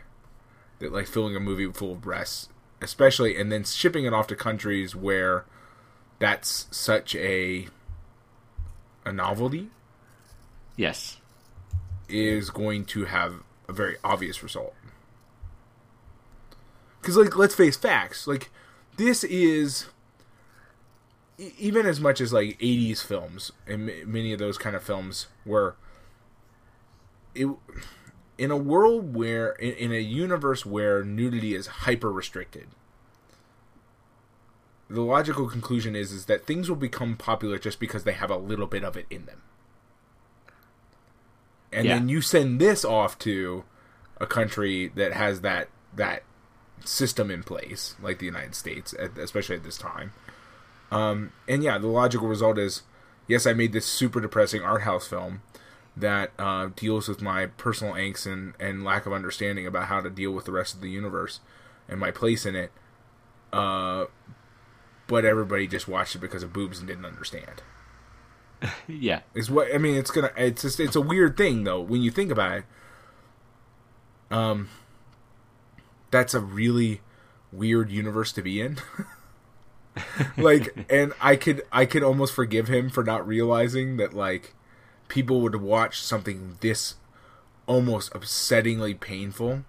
That 0.79 0.91
like 0.91 1.07
filling 1.07 1.35
a 1.35 1.39
movie 1.39 1.71
full 1.71 1.93
of 1.93 2.01
breasts, 2.01 2.49
especially, 2.81 3.37
and 3.37 3.51
then 3.51 3.63
shipping 3.63 4.05
it 4.05 4.13
off 4.13 4.27
to 4.27 4.35
countries 4.35 4.95
where 4.95 5.45
that's 6.19 6.67
such 6.71 7.15
a 7.15 7.67
a 9.05 9.11
novelty 9.11 9.69
yes, 10.75 11.17
is 12.09 12.49
going 12.49 12.85
to 12.85 13.05
have 13.05 13.35
a 13.67 13.73
very 13.73 13.95
obvious 14.03 14.43
result. 14.43 14.73
Because, 16.99 17.17
like, 17.17 17.37
let's 17.37 17.55
face 17.55 17.77
facts. 17.77 18.27
Like, 18.27 18.49
this 18.97 19.23
is 19.23 19.85
even 21.37 21.85
as 21.85 21.99
much 21.99 22.21
as 22.21 22.31
like 22.33 22.57
'80s 22.59 23.03
films 23.05 23.51
and 23.67 23.91
many 24.05 24.31
of 24.33 24.39
those 24.39 24.57
kind 24.57 24.75
of 24.75 24.83
films 24.83 25.27
were. 25.45 25.75
It 27.33 27.47
in 28.37 28.51
a 28.51 28.57
world 28.57 29.15
where 29.15 29.51
in, 29.53 29.71
in 29.73 29.91
a 29.91 29.99
universe 29.99 30.65
where 30.65 31.03
nudity 31.03 31.53
is 31.55 31.67
hyper 31.67 32.11
restricted 32.11 32.67
the 34.89 35.01
logical 35.01 35.47
conclusion 35.49 35.95
is 35.95 36.11
is 36.11 36.25
that 36.25 36.45
things 36.45 36.69
will 36.69 36.75
become 36.75 37.15
popular 37.17 37.57
just 37.57 37.79
because 37.79 38.03
they 38.03 38.11
have 38.13 38.29
a 38.29 38.37
little 38.37 38.67
bit 38.67 38.83
of 38.83 38.95
it 38.97 39.05
in 39.09 39.25
them 39.25 39.41
and 41.71 41.85
Yeah. 41.85 41.95
then 41.95 42.09
you 42.09 42.21
send 42.21 42.59
this 42.61 42.85
off 42.85 43.17
to 43.19 43.63
a 44.19 44.25
country 44.27 44.89
that 44.95 45.13
has 45.13 45.41
that 45.41 45.69
that 45.95 46.23
system 46.83 47.31
in 47.31 47.41
place 47.41 47.95
like 48.01 48.19
the 48.19 48.25
united 48.25 48.53
states 48.53 48.93
especially 49.17 49.55
at 49.55 49.63
this 49.63 49.77
time 49.77 50.11
um, 50.95 51.31
and 51.47 51.63
yeah 51.63 51.77
the 51.77 51.88
logical 51.88 52.27
result 52.27 52.58
is 52.58 52.84
yes 53.27 53.45
i 53.45 53.53
made 53.53 53.73
this 53.73 53.86
super 53.86 54.19
depressing 54.21 54.62
art 54.62 54.84
house 54.84 55.08
film 55.08 55.41
that 55.97 56.31
uh, 56.38 56.69
deals 56.75 57.08
with 57.08 57.21
my 57.21 57.45
personal 57.45 57.93
angst 57.93 58.25
and, 58.31 58.53
and 58.60 58.84
lack 58.84 59.05
of 59.05 59.13
understanding 59.13 59.65
about 59.65 59.86
how 59.86 60.01
to 60.01 60.10
deal 60.10 60.31
with 60.31 60.45
the 60.45 60.51
rest 60.51 60.75
of 60.75 60.81
the 60.81 60.89
universe 60.89 61.39
and 61.88 61.99
my 61.99 62.12
place 62.12 62.45
in 62.45 62.55
it. 62.55 62.71
Uh, 63.53 64.05
but 65.08 65.23
everybody 65.23 65.67
just 65.67 65.88
watched 65.88 66.15
it 66.15 66.19
because 66.19 66.43
of 66.43 66.51
boobs 66.51 66.79
and 66.79 66.88
didn't 66.88 67.05
understand. 67.05 67.63
Yeah. 68.88 69.21
Is 69.36 69.51
what 69.51 69.67
I 69.75 69.77
mean. 69.77 69.95
It's 69.95 70.10
gonna. 70.10 70.31
It's 70.36 70.63
just. 70.63 70.79
It's 70.79 70.95
a 70.95 71.01
weird 71.01 71.38
thing 71.38 71.65
though 71.65 71.81
when 71.81 72.01
you 72.01 72.10
think 72.10 72.31
about 72.31 72.60
it. 72.60 72.63
Um. 74.31 74.69
That's 76.10 76.34
a 76.34 76.39
really 76.39 77.01
weird 77.51 77.91
universe 77.91 78.31
to 78.31 78.41
be 78.41 78.62
in. 78.62 78.77
like, 80.38 80.86
and 80.89 81.13
I 81.21 81.36
could 81.36 81.63
I 81.71 81.86
could 81.86 82.03
almost 82.03 82.34
forgive 82.34 82.67
him 82.67 82.89
for 82.89 83.03
not 83.03 83.27
realizing 83.27 83.97
that 83.97 84.13
like 84.13 84.53
people 85.08 85.41
would 85.41 85.55
watch 85.55 86.01
something 86.01 86.58
this 86.62 86.95
almost 87.67 88.12
upsettingly 88.13 88.99
painful 88.99 89.63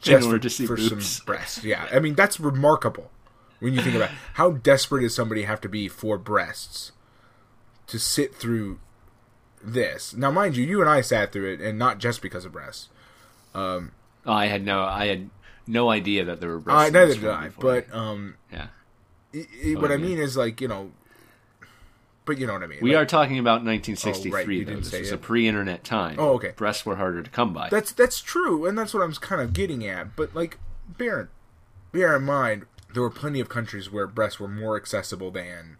just 0.00 0.28
for, 0.28 0.38
to 0.38 0.50
see 0.50 0.66
for 0.66 0.76
some 0.76 1.00
breasts. 1.24 1.64
Yeah, 1.64 1.88
I 1.92 1.98
mean 1.98 2.14
that's 2.14 2.38
remarkable 2.38 3.10
when 3.60 3.74
you 3.74 3.82
think 3.82 3.96
about 3.96 4.10
it. 4.10 4.16
how 4.34 4.52
desperate 4.52 5.02
does 5.02 5.14
somebody 5.14 5.42
have 5.42 5.60
to 5.62 5.68
be 5.68 5.88
for 5.88 6.18
breasts 6.18 6.92
to 7.86 7.98
sit 7.98 8.34
through 8.34 8.78
this. 9.62 10.14
Now, 10.14 10.30
mind 10.30 10.56
you, 10.56 10.64
you 10.64 10.80
and 10.80 10.88
I 10.88 11.00
sat 11.00 11.32
through 11.32 11.54
it, 11.54 11.60
and 11.60 11.78
not 11.78 11.98
just 11.98 12.22
because 12.22 12.44
of 12.44 12.52
breasts. 12.52 12.88
Oh, 13.54 13.88
I 14.26 14.46
had 14.46 14.64
no, 14.64 14.82
I 14.82 15.06
had 15.06 15.30
no 15.66 15.90
idea 15.90 16.24
that 16.24 16.40
there 16.40 16.50
were 16.50 16.58
breasts. 16.58 16.88
in 16.88 16.92
neither 16.92 17.14
did 17.14 17.28
I. 17.28 17.46
before. 17.46 17.62
But 17.62 17.94
um, 17.94 18.36
yeah, 18.52 18.68
what 19.76 19.90
I 19.90 19.94
oh, 19.94 19.98
mean 19.98 20.18
is 20.18 20.36
like 20.36 20.60
you 20.60 20.68
know, 20.68 20.90
but 22.24 22.38
you 22.38 22.46
know 22.46 22.54
what 22.54 22.62
I 22.62 22.66
mean. 22.66 22.78
we 22.82 22.94
Like, 22.94 23.02
are 23.02 23.06
talking 23.06 23.38
about 23.38 23.64
1963. 23.64 24.30
Oh, 24.30 24.34
right, 24.34 24.66
though. 24.66 24.80
This 24.80 24.92
was 24.92 25.10
it. 25.12 25.14
a 25.14 25.18
pre-internet 25.18 25.84
time. 25.84 26.16
Oh, 26.18 26.34
okay. 26.34 26.52
Breasts 26.56 26.84
were 26.84 26.96
harder 26.96 27.22
to 27.22 27.30
come 27.30 27.52
by. 27.52 27.68
That's 27.68 27.92
that's 27.92 28.20
true, 28.20 28.66
and 28.66 28.76
that's 28.76 28.94
what 28.94 29.02
I'm 29.02 29.12
kind 29.14 29.40
of 29.40 29.52
getting 29.52 29.86
at. 29.86 30.16
But 30.16 30.34
like, 30.34 30.58
bear 30.88 31.30
bear 31.92 32.16
in 32.16 32.24
mind, 32.24 32.66
there 32.92 33.02
were 33.02 33.10
plenty 33.10 33.40
of 33.40 33.48
countries 33.48 33.90
where 33.90 34.06
breasts 34.06 34.40
were 34.40 34.48
more 34.48 34.76
accessible 34.76 35.30
than 35.30 35.76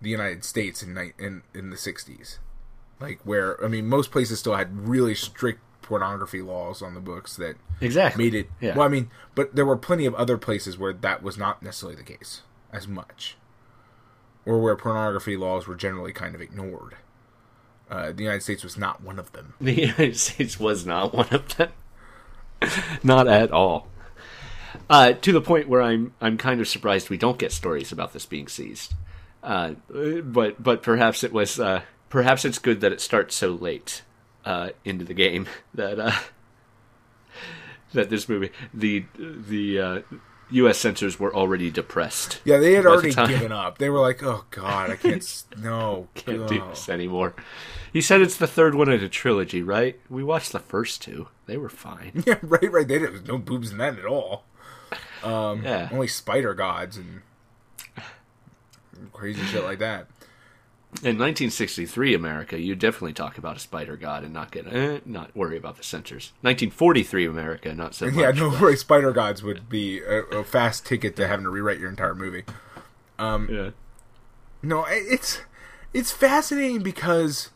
the 0.00 0.10
United 0.10 0.44
States 0.44 0.82
in 0.82 0.96
in 1.18 1.42
in 1.54 1.70
the 1.70 1.76
'60s. 1.76 2.38
Like 3.00 3.20
where 3.24 3.62
I 3.64 3.68
mean, 3.68 3.86
most 3.86 4.10
places 4.10 4.38
still 4.38 4.56
had 4.56 4.88
really 4.88 5.14
strict 5.14 5.60
pornography 5.82 6.42
laws 6.42 6.82
on 6.82 6.94
the 6.94 7.00
books 7.00 7.36
that 7.36 7.56
exactly. 7.80 8.24
made 8.24 8.34
it. 8.34 8.50
Yeah. 8.60 8.76
Well, 8.76 8.86
I 8.86 8.88
mean, 8.88 9.10
but 9.34 9.54
there 9.54 9.64
were 9.64 9.76
plenty 9.76 10.04
of 10.04 10.14
other 10.14 10.36
places 10.36 10.76
where 10.76 10.92
that 10.92 11.22
was 11.22 11.38
not 11.38 11.62
necessarily 11.62 11.96
the 11.96 12.02
case 12.02 12.42
as 12.76 12.86
much, 12.86 13.36
or 14.44 14.60
where 14.60 14.76
pornography 14.76 15.36
laws 15.36 15.66
were 15.66 15.74
generally 15.74 16.12
kind 16.12 16.34
of 16.34 16.40
ignored. 16.40 16.96
Uh, 17.90 18.12
the 18.12 18.24
United 18.24 18.42
States 18.42 18.64
was 18.64 18.76
not 18.76 19.02
one 19.02 19.18
of 19.18 19.32
them. 19.32 19.54
The 19.60 19.72
United 19.86 20.16
States 20.16 20.58
was 20.58 20.84
not 20.84 21.14
one 21.14 21.28
of 21.30 21.56
them. 21.56 21.70
not 23.02 23.28
at 23.28 23.50
all. 23.50 23.88
Uh, 24.90 25.12
to 25.12 25.32
the 25.32 25.40
point 25.40 25.68
where 25.68 25.82
I'm 25.82 26.12
I'm 26.20 26.36
kind 26.36 26.60
of 26.60 26.68
surprised 26.68 27.10
we 27.10 27.16
don't 27.16 27.38
get 27.38 27.52
stories 27.52 27.92
about 27.92 28.12
this 28.12 28.26
being 28.26 28.48
seized. 28.48 28.94
Uh, 29.42 29.74
but 30.22 30.62
but 30.62 30.82
perhaps 30.82 31.24
it 31.24 31.32
was 31.32 31.58
uh, 31.58 31.82
perhaps 32.08 32.44
it's 32.44 32.58
good 32.58 32.80
that 32.80 32.92
it 32.92 33.00
starts 33.00 33.34
so 33.34 33.50
late 33.50 34.02
uh, 34.44 34.70
into 34.84 35.04
the 35.04 35.14
game 35.14 35.46
that 35.74 35.98
uh, 35.98 36.12
that 37.92 38.10
this 38.10 38.28
movie 38.28 38.50
the 38.74 39.04
the 39.16 39.80
uh, 39.80 40.00
U.S. 40.50 40.78
censors 40.78 41.18
were 41.18 41.34
already 41.34 41.70
depressed. 41.70 42.40
Yeah, 42.44 42.58
they 42.58 42.74
had 42.74 42.84
By 42.84 42.90
the 42.90 42.96
already 43.16 43.34
given 43.34 43.52
up. 43.52 43.78
They 43.78 43.90
were 43.90 44.00
like, 44.00 44.22
"Oh 44.22 44.44
God, 44.50 44.90
I 44.90 44.96
can't. 44.96 45.44
no, 45.58 46.08
Can't 46.14 46.46
do 46.46 46.62
oh." 46.62 46.68
this 46.70 46.88
anymore. 46.88 47.34
He 47.92 48.00
said 48.00 48.20
it's 48.20 48.36
the 48.36 48.46
third 48.46 48.74
one 48.74 48.90
in 48.90 49.02
a 49.02 49.08
trilogy, 49.08 49.62
right? 49.62 49.98
We 50.08 50.22
watched 50.22 50.52
the 50.52 50.58
first 50.60 51.02
two; 51.02 51.28
they 51.46 51.56
were 51.56 51.68
fine. 51.68 52.22
Yeah, 52.26 52.38
right, 52.42 52.70
right. 52.70 52.86
They 52.86 52.98
didn't. 52.98 53.26
No 53.26 53.38
boobs 53.38 53.70
in 53.72 53.78
that 53.78 53.98
at 53.98 54.06
all. 54.06 54.44
Um, 55.24 55.62
yeah. 55.64 55.88
Only 55.92 56.06
spider 56.08 56.54
gods 56.54 56.96
and 56.96 57.22
crazy 59.12 59.42
shit 59.44 59.64
like 59.64 59.78
that. 59.80 60.06
In 61.02 61.18
1963 61.18 62.14
America, 62.14 62.58
you 62.58 62.74
definitely 62.74 63.12
talk 63.12 63.36
about 63.36 63.56
a 63.56 63.60
spider 63.60 63.96
god 63.96 64.24
and 64.24 64.32
not 64.32 64.50
get 64.50 64.66
eh, 64.72 65.00
not 65.04 65.34
worry 65.36 65.58
about 65.58 65.76
the 65.76 65.82
censors. 65.82 66.32
1943 66.40 67.26
America, 67.26 67.74
not 67.74 67.94
so 67.94 68.06
much. 68.06 68.14
Yeah, 68.14 68.30
no 68.30 68.48
worry. 68.48 68.76
Spider 68.76 69.12
gods 69.12 69.42
would 69.42 69.68
be 69.68 70.00
a, 70.00 70.20
a 70.38 70.44
fast 70.44 70.86
ticket 70.86 71.14
to 71.16 71.26
having 71.28 71.44
to 71.44 71.50
rewrite 71.50 71.78
your 71.78 71.90
entire 71.90 72.14
movie. 72.14 72.44
Yeah. 73.18 73.70
No, 74.62 74.86
it's 74.88 75.40
it's 75.92 76.12
fascinating 76.12 76.82
because 76.82 77.50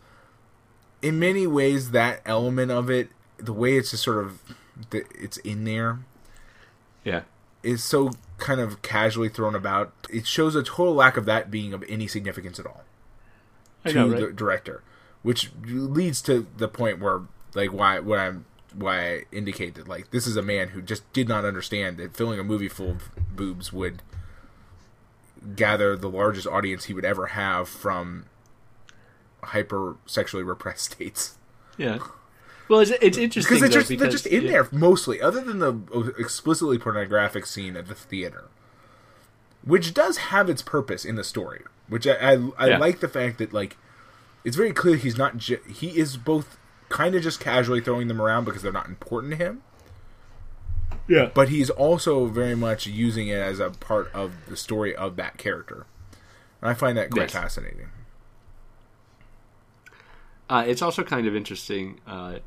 in 1.00 1.18
many 1.18 1.46
ways 1.46 1.92
that 1.92 2.20
element 2.26 2.70
of 2.70 2.90
it, 2.90 3.08
the 3.38 3.54
way 3.54 3.76
it's 3.78 3.92
just 3.92 4.02
sort 4.02 4.22
of 4.24 4.42
it's 4.92 5.38
in 5.38 5.64
there, 5.64 6.00
Yeah. 7.04 7.22
is 7.62 7.82
so 7.82 8.10
kind 8.38 8.60
of 8.60 8.82
casually 8.82 9.28
thrown 9.30 9.54
about. 9.54 9.92
It 10.10 10.26
shows 10.26 10.54
a 10.54 10.62
total 10.62 10.94
lack 10.94 11.16
of 11.16 11.24
that 11.24 11.50
being 11.50 11.72
of 11.72 11.82
any 11.88 12.06
significance 12.06 12.58
at 12.58 12.66
all 12.66 12.84
I 13.84 13.92
to 13.92 13.94
know, 13.94 14.08
the 14.10 14.32
director, 14.32 14.82
which 15.22 15.50
leads 15.64 16.22
to 16.22 16.46
the 16.56 16.68
point 16.68 17.00
where 17.00 17.22
like 17.54 17.72
why 17.72 18.00
what 18.00 18.18
I'm 18.18 18.44
why 18.74 19.14
I 19.14 19.24
indicate 19.32 19.74
that 19.74 19.88
like 19.88 20.10
this 20.10 20.26
is 20.26 20.36
a 20.36 20.42
man 20.42 20.68
who 20.68 20.82
just 20.82 21.10
did 21.12 21.28
not 21.28 21.44
understand 21.44 21.96
that 21.98 22.16
filling 22.16 22.38
a 22.38 22.44
movie 22.44 22.68
full 22.68 22.90
of 22.90 23.10
boobs 23.34 23.72
would 23.72 24.02
gather 25.56 25.96
the 25.96 26.08
largest 26.08 26.46
audience 26.46 26.84
he 26.84 26.94
would 26.94 27.04
ever 27.04 27.28
have 27.28 27.68
from 27.68 28.26
hyper 29.42 29.96
sexually 30.06 30.42
repressed 30.42 30.92
states 30.92 31.36
Yeah. 31.76 31.98
Well, 32.68 32.78
it's, 32.78 32.92
it's 33.02 33.18
interesting 33.18 33.56
because 33.56 33.60
they're 33.60 33.68
though, 33.68 33.74
just 33.80 33.88
because 33.88 34.00
they're 34.00 34.10
just 34.10 34.26
in 34.26 34.44
yeah. 34.44 34.50
there 34.50 34.68
mostly, 34.70 35.20
other 35.20 35.40
than 35.40 35.58
the 35.58 35.72
uh, 35.92 36.10
explicitly 36.16 36.78
pornographic 36.78 37.44
scene 37.44 37.76
at 37.76 37.88
the 37.88 37.96
theater, 37.96 38.44
which 39.64 39.92
does 39.92 40.18
have 40.18 40.48
its 40.48 40.62
purpose 40.62 41.04
in 41.04 41.16
the 41.16 41.24
story. 41.24 41.62
Which 41.90 42.06
I 42.06 42.12
I, 42.14 42.50
I 42.56 42.66
Yeah. 42.68 42.78
like 42.78 43.00
the 43.00 43.08
fact 43.08 43.36
that 43.38 43.52
like 43.52 43.76
it's 44.44 44.56
very 44.56 44.72
clear 44.72 44.96
he's 44.96 45.18
not 45.18 45.36
ju- 45.36 45.60
he 45.68 45.88
is 45.98 46.16
both 46.16 46.56
kind 46.88 47.14
of 47.14 47.22
just 47.22 47.38
casually 47.40 47.82
throwing 47.82 48.08
them 48.08 48.22
around 48.22 48.44
because 48.46 48.62
they're 48.62 48.72
not 48.72 48.88
important 48.88 49.32
to 49.32 49.36
him, 49.36 49.62
Yeah. 51.06 51.30
but 51.34 51.50
he's 51.50 51.68
also 51.68 52.24
very 52.26 52.54
much 52.56 52.86
using 52.86 53.28
it 53.28 53.36
as 53.38 53.60
a 53.60 53.70
part 53.70 54.10
of 54.14 54.32
the 54.48 54.56
story 54.56 54.96
of 54.96 55.16
that 55.16 55.36
character, 55.36 55.84
and 56.62 56.70
I 56.70 56.74
find 56.74 56.96
that 56.96 57.10
quite 57.10 57.24
Yes. 57.24 57.32
fascinating. 57.32 57.90
Uh, 60.48 60.64
it's 60.66 60.82
also 60.82 61.04
kind 61.04 61.26
of 61.26 61.36
interesting. 61.36 62.00
Uh, 62.06 62.38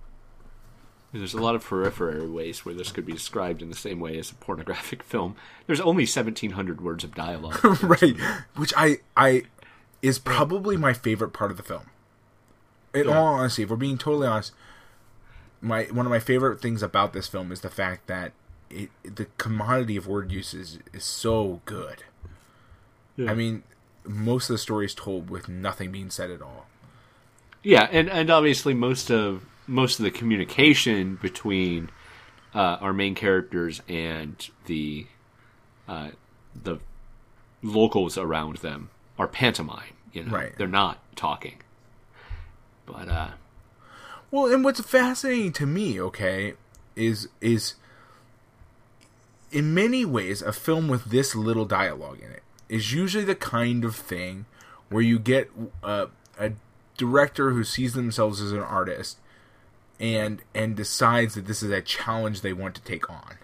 there's 1.13 1.34
a 1.36 1.41
lot 1.41 1.54
of 1.56 1.63
periphery 1.63 2.28
ways 2.28 2.65
where 2.65 2.73
this 2.73 2.91
could 2.91 3.06
be 3.06 3.13
described 3.13 3.62
in 3.62 3.69
the 3.69 3.76
same 3.76 3.99
way 3.99 4.17
as 4.17 4.32
a 4.32 4.36
pornographic 4.36 5.04
film. 5.13 5.36
There's 5.67 5.80
only 5.82 6.04
1,700 6.04 6.82
words 6.82 7.04
of 7.04 7.13
dialogue. 7.15 7.60
right 7.84 8.15
which 8.56 8.73
i 8.76 8.97
i 9.15 9.43
is 10.02 10.19
probably 10.19 10.76
my 10.76 10.91
favorite 10.93 11.32
part 11.32 11.52
of 11.52 11.58
the 11.58 11.63
film 11.63 11.89
in 12.93 13.08
Yeah. 13.08 13.17
all 13.17 13.26
honesty 13.36 13.63
if 13.63 13.69
we're 13.69 13.76
being 13.78 13.97
totally 13.97 14.28
honest 14.28 14.52
my 15.62 15.84
one 15.86 16.06
of 16.06 16.10
my 16.10 16.19
favorite 16.19 16.60
things 16.62 16.84
about 16.84 17.13
this 17.13 17.28
film 17.28 17.52
is 17.52 17.62
the 17.62 17.69
fact 17.69 18.08
that 18.08 18.34
it 18.69 18.89
the 19.04 19.28
commodity 19.38 19.95
of 19.95 20.08
word 20.08 20.32
use 20.32 20.54
is, 20.54 20.80
is 20.93 21.04
so 21.04 21.62
good 21.65 22.04
i 23.19 23.34
mean 23.34 23.63
most 24.06 24.49
of 24.49 24.56
the 24.56 24.58
story 24.58 24.86
is 24.86 24.93
told 24.95 25.30
with 25.30 25.47
nothing 25.47 25.91
being 25.91 26.10
said 26.10 26.30
at 26.32 26.41
all 26.41 26.65
Yeah, 27.62 27.88
and 27.91 28.10
and 28.10 28.30
obviously 28.30 28.73
most 28.73 29.10
of 29.12 29.45
most 29.67 29.99
of 29.99 30.04
the 30.06 30.12
communication 30.12 31.17
between 31.21 31.89
uh, 32.54 32.78
our 32.82 32.93
main 32.93 33.15
characters 33.15 33.82
and 33.88 34.49
the 34.65 35.08
uh, 35.88 36.10
the 36.62 36.78
locals 37.62 38.17
around 38.17 38.58
them 38.58 38.89
are 39.17 39.28
pantomime. 39.28 39.93
You 40.12 40.23
know, 40.26 40.32
Right. 40.32 40.58
they're 40.58 40.67
not 40.67 40.99
talking. 41.15 41.56
But 42.86 43.08
uh, 43.10 43.30
Well, 44.32 44.52
and 44.54 44.63
what's 44.63 44.82
fascinating 44.82 45.54
to 45.54 45.65
me, 45.65 45.99
okay, 45.99 46.54
is 46.95 47.30
is 47.41 47.76
in 49.52 49.73
many 49.73 50.04
ways 50.06 50.41
a 50.41 50.52
film 50.54 50.88
with 50.88 51.06
this 51.06 51.36
little 51.36 51.65
dialogue 51.65 52.19
in 52.19 52.32
it 52.32 52.41
is 52.69 52.91
usually 52.93 53.23
the 53.23 53.36
kind 53.36 53.86
of 53.86 53.95
thing 53.95 54.45
where 54.89 55.02
you 55.04 55.19
get 55.19 55.49
uh, 55.84 56.08
a 56.39 56.52
director 56.97 57.52
who 57.52 57.63
sees 57.63 57.93
themselves 57.93 58.41
as 58.41 58.52
an 58.52 58.60
artist 58.60 59.17
and 60.04 60.42
and 60.54 60.76
decides 60.76 61.34
that 61.36 61.48
this 61.48 61.63
is 61.63 61.72
a 61.72 61.82
challenge 61.82 62.42
they 62.42 62.52
want 62.54 62.76
to 62.76 62.82
take 62.82 63.10
on. 63.10 63.38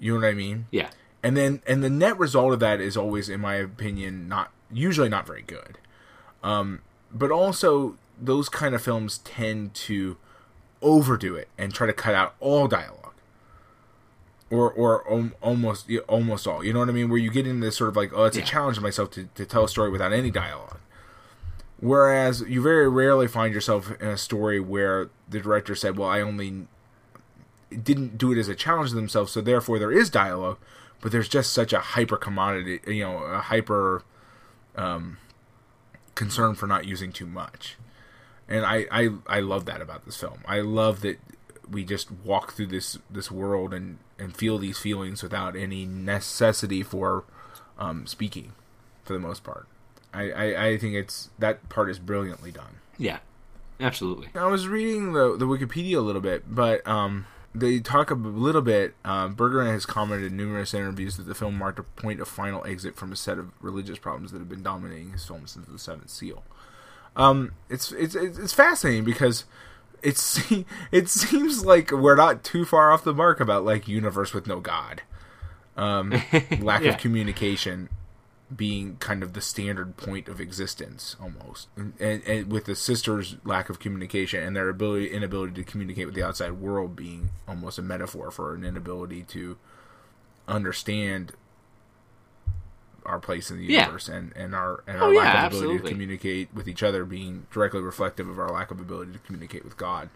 You 0.00 0.14
know 0.14 0.20
what 0.20 0.28
I 0.30 0.32
mean? 0.34 0.66
Yeah. 0.70 0.88
And 1.22 1.36
then 1.36 1.60
and 1.66 1.84
the 1.84 1.90
net 1.90 2.18
result 2.18 2.54
of 2.54 2.60
that 2.60 2.80
is 2.80 2.96
always, 2.96 3.28
in 3.28 3.40
my 3.40 3.56
opinion, 3.56 4.28
not 4.28 4.50
usually 4.72 5.10
not 5.10 5.26
very 5.26 5.42
good. 5.42 5.76
Um, 6.42 6.80
but 7.12 7.30
also 7.30 7.96
those 8.20 8.48
kind 8.48 8.74
of 8.74 8.82
films 8.82 9.18
tend 9.18 9.74
to 9.74 10.16
overdo 10.80 11.36
it 11.36 11.48
and 11.58 11.72
try 11.72 11.86
to 11.86 11.92
cut 11.92 12.14
out 12.14 12.34
all 12.40 12.66
dialogue. 12.66 12.98
Or, 14.50 14.70
or 14.70 15.10
um, 15.12 15.34
almost 15.40 15.90
almost 16.08 16.46
all. 16.46 16.64
You 16.64 16.72
know 16.72 16.80
what 16.80 16.88
I 16.88 16.92
mean? 16.92 17.08
Where 17.08 17.18
you 17.18 17.30
get 17.30 17.46
into 17.46 17.64
this 17.64 17.76
sort 17.76 17.88
of 17.88 17.96
like, 17.96 18.10
oh, 18.14 18.24
it's 18.24 18.36
Yeah. 18.36 18.42
a 18.42 18.46
challenge 18.46 18.76
to 18.76 18.82
myself 18.82 19.10
to, 19.12 19.28
to 19.34 19.46
tell 19.46 19.64
a 19.64 19.68
story 19.68 19.90
without 19.90 20.12
any 20.12 20.30
dialogue. 20.30 20.78
Whereas 21.82 22.42
you 22.42 22.62
very 22.62 22.88
rarely 22.88 23.26
find 23.26 23.52
yourself 23.52 23.90
in 24.00 24.06
a 24.06 24.16
story 24.16 24.60
where 24.60 25.10
the 25.28 25.40
director 25.40 25.74
said, 25.74 25.98
"Well, 25.98 26.08
I 26.08 26.20
only 26.20 26.68
didn't 27.70 28.16
do 28.16 28.30
it 28.30 28.38
as 28.38 28.48
a 28.48 28.54
challenge 28.54 28.90
to 28.90 28.94
themselves, 28.94 29.32
so 29.32 29.40
therefore 29.40 29.80
there 29.80 29.90
is 29.90 30.08
dialogue, 30.08 30.58
but 31.00 31.10
there's 31.10 31.28
just 31.28 31.52
such 31.52 31.72
a 31.72 31.80
hyper 31.80 32.16
commodity, 32.16 32.78
you 32.86 33.02
know, 33.02 33.18
a 33.18 33.40
hyper 33.40 34.04
um, 34.76 35.18
concern 36.14 36.54
for 36.54 36.68
not 36.68 36.84
using 36.86 37.10
too 37.10 37.26
much." 37.26 37.76
And 38.48 38.64
I, 38.64 38.86
I 38.92 39.08
I 39.26 39.40
love 39.40 39.64
that 39.64 39.80
about 39.80 40.04
this 40.04 40.16
film. 40.16 40.44
I 40.46 40.60
love 40.60 41.00
that 41.00 41.18
we 41.68 41.82
just 41.82 42.12
walk 42.12 42.52
through 42.52 42.66
this 42.66 42.96
this 43.10 43.28
world 43.28 43.74
and 43.74 43.98
and 44.20 44.36
feel 44.36 44.56
these 44.56 44.78
feelings 44.78 45.20
without 45.20 45.56
any 45.56 45.84
necessity 45.84 46.84
for 46.84 47.24
um, 47.76 48.06
speaking, 48.06 48.52
for 49.02 49.14
the 49.14 49.18
most 49.18 49.42
part. 49.42 49.66
I, 50.14 50.30
I, 50.30 50.66
I 50.66 50.78
think 50.78 50.94
it's 50.94 51.30
that 51.38 51.68
part 51.68 51.88
is 51.90 51.98
brilliantly 51.98 52.50
done. 52.50 52.76
Yeah. 52.98 53.18
Absolutely. 53.80 54.28
I 54.34 54.46
was 54.46 54.68
reading 54.68 55.12
the 55.12 55.36
the 55.36 55.46
Wikipedia 55.46 55.96
a 55.96 56.00
little 56.00 56.20
bit, 56.20 56.44
but 56.54 56.86
um, 56.86 57.26
they 57.54 57.80
talk 57.80 58.10
a 58.10 58.14
little 58.14 58.62
bit. 58.62 58.94
Uh, 59.04 59.26
Bergman 59.28 59.66
has 59.66 59.84
commented 59.86 60.30
in 60.30 60.36
numerous 60.36 60.72
interviews 60.72 61.16
that 61.16 61.24
the 61.24 61.34
film 61.34 61.56
marked 61.56 61.78
a 61.80 61.82
point 61.82 62.20
of 62.20 62.28
final 62.28 62.64
exit 62.64 62.94
from 62.94 63.10
a 63.10 63.16
set 63.16 63.38
of 63.38 63.50
religious 63.60 63.98
problems 63.98 64.30
that 64.30 64.38
have 64.38 64.48
been 64.48 64.62
dominating 64.62 65.10
his 65.10 65.24
film 65.24 65.46
since 65.48 65.66
The 65.66 65.78
Seventh 65.80 66.10
Seal. 66.10 66.44
Um, 67.16 67.52
it's 67.68 67.90
it's 67.92 68.14
it's 68.14 68.38
it's 68.38 68.52
fascinating 68.52 69.04
because 69.04 69.44
it's 70.02 70.40
it 70.92 71.08
seems 71.08 71.64
like 71.64 71.90
we're 71.90 72.14
not 72.16 72.44
too 72.44 72.64
far 72.64 72.92
off 72.92 73.02
the 73.02 73.14
mark 73.14 73.40
about 73.40 73.64
like 73.64 73.88
universe 73.88 74.32
with 74.32 74.46
no 74.46 74.60
God, 74.60 75.02
um, 75.76 76.10
lack 76.60 76.82
Yeah. 76.82 76.90
of 76.92 76.98
communication 76.98 77.88
being 78.56 78.96
kind 78.96 79.22
of 79.22 79.32
the 79.32 79.40
standard 79.40 79.96
point 79.96 80.28
of 80.28 80.40
existence 80.40 81.16
almost 81.20 81.68
and, 81.76 81.94
and, 82.00 82.22
and 82.26 82.50
with 82.52 82.64
the 82.64 82.74
sisters 82.74 83.36
lack 83.44 83.70
of 83.70 83.78
communication 83.78 84.42
and 84.42 84.54
their 84.56 84.68
ability 84.68 85.08
inability 85.08 85.54
to 85.54 85.64
communicate 85.64 86.06
with 86.06 86.14
the 86.14 86.22
outside 86.22 86.52
world 86.52 86.96
being 86.96 87.30
almost 87.48 87.78
a 87.78 87.82
metaphor 87.82 88.30
for 88.30 88.54
an 88.54 88.64
inability 88.64 89.22
to 89.22 89.56
understand 90.48 91.32
our 93.04 93.18
place 93.18 93.50
in 93.50 93.58
the 93.58 93.64
Yeah. 93.64 93.80
universe 93.82 94.08
and, 94.08 94.32
and 94.36 94.54
our 94.54 94.82
and 94.86 95.00
Oh, 95.00 95.06
our 95.06 95.14
lack 95.14 95.34
yeah, 95.34 95.46
of 95.46 95.52
ability 95.52 95.78
to 95.78 95.88
communicate 95.88 96.54
with 96.54 96.68
each 96.68 96.82
other 96.82 97.04
being 97.04 97.46
directly 97.52 97.80
reflective 97.80 98.28
of 98.28 98.38
our 98.38 98.50
lack 98.50 98.70
of 98.70 98.80
ability 98.80 99.12
to 99.12 99.18
communicate 99.20 99.64
with 99.64 99.76
God. 99.76 100.08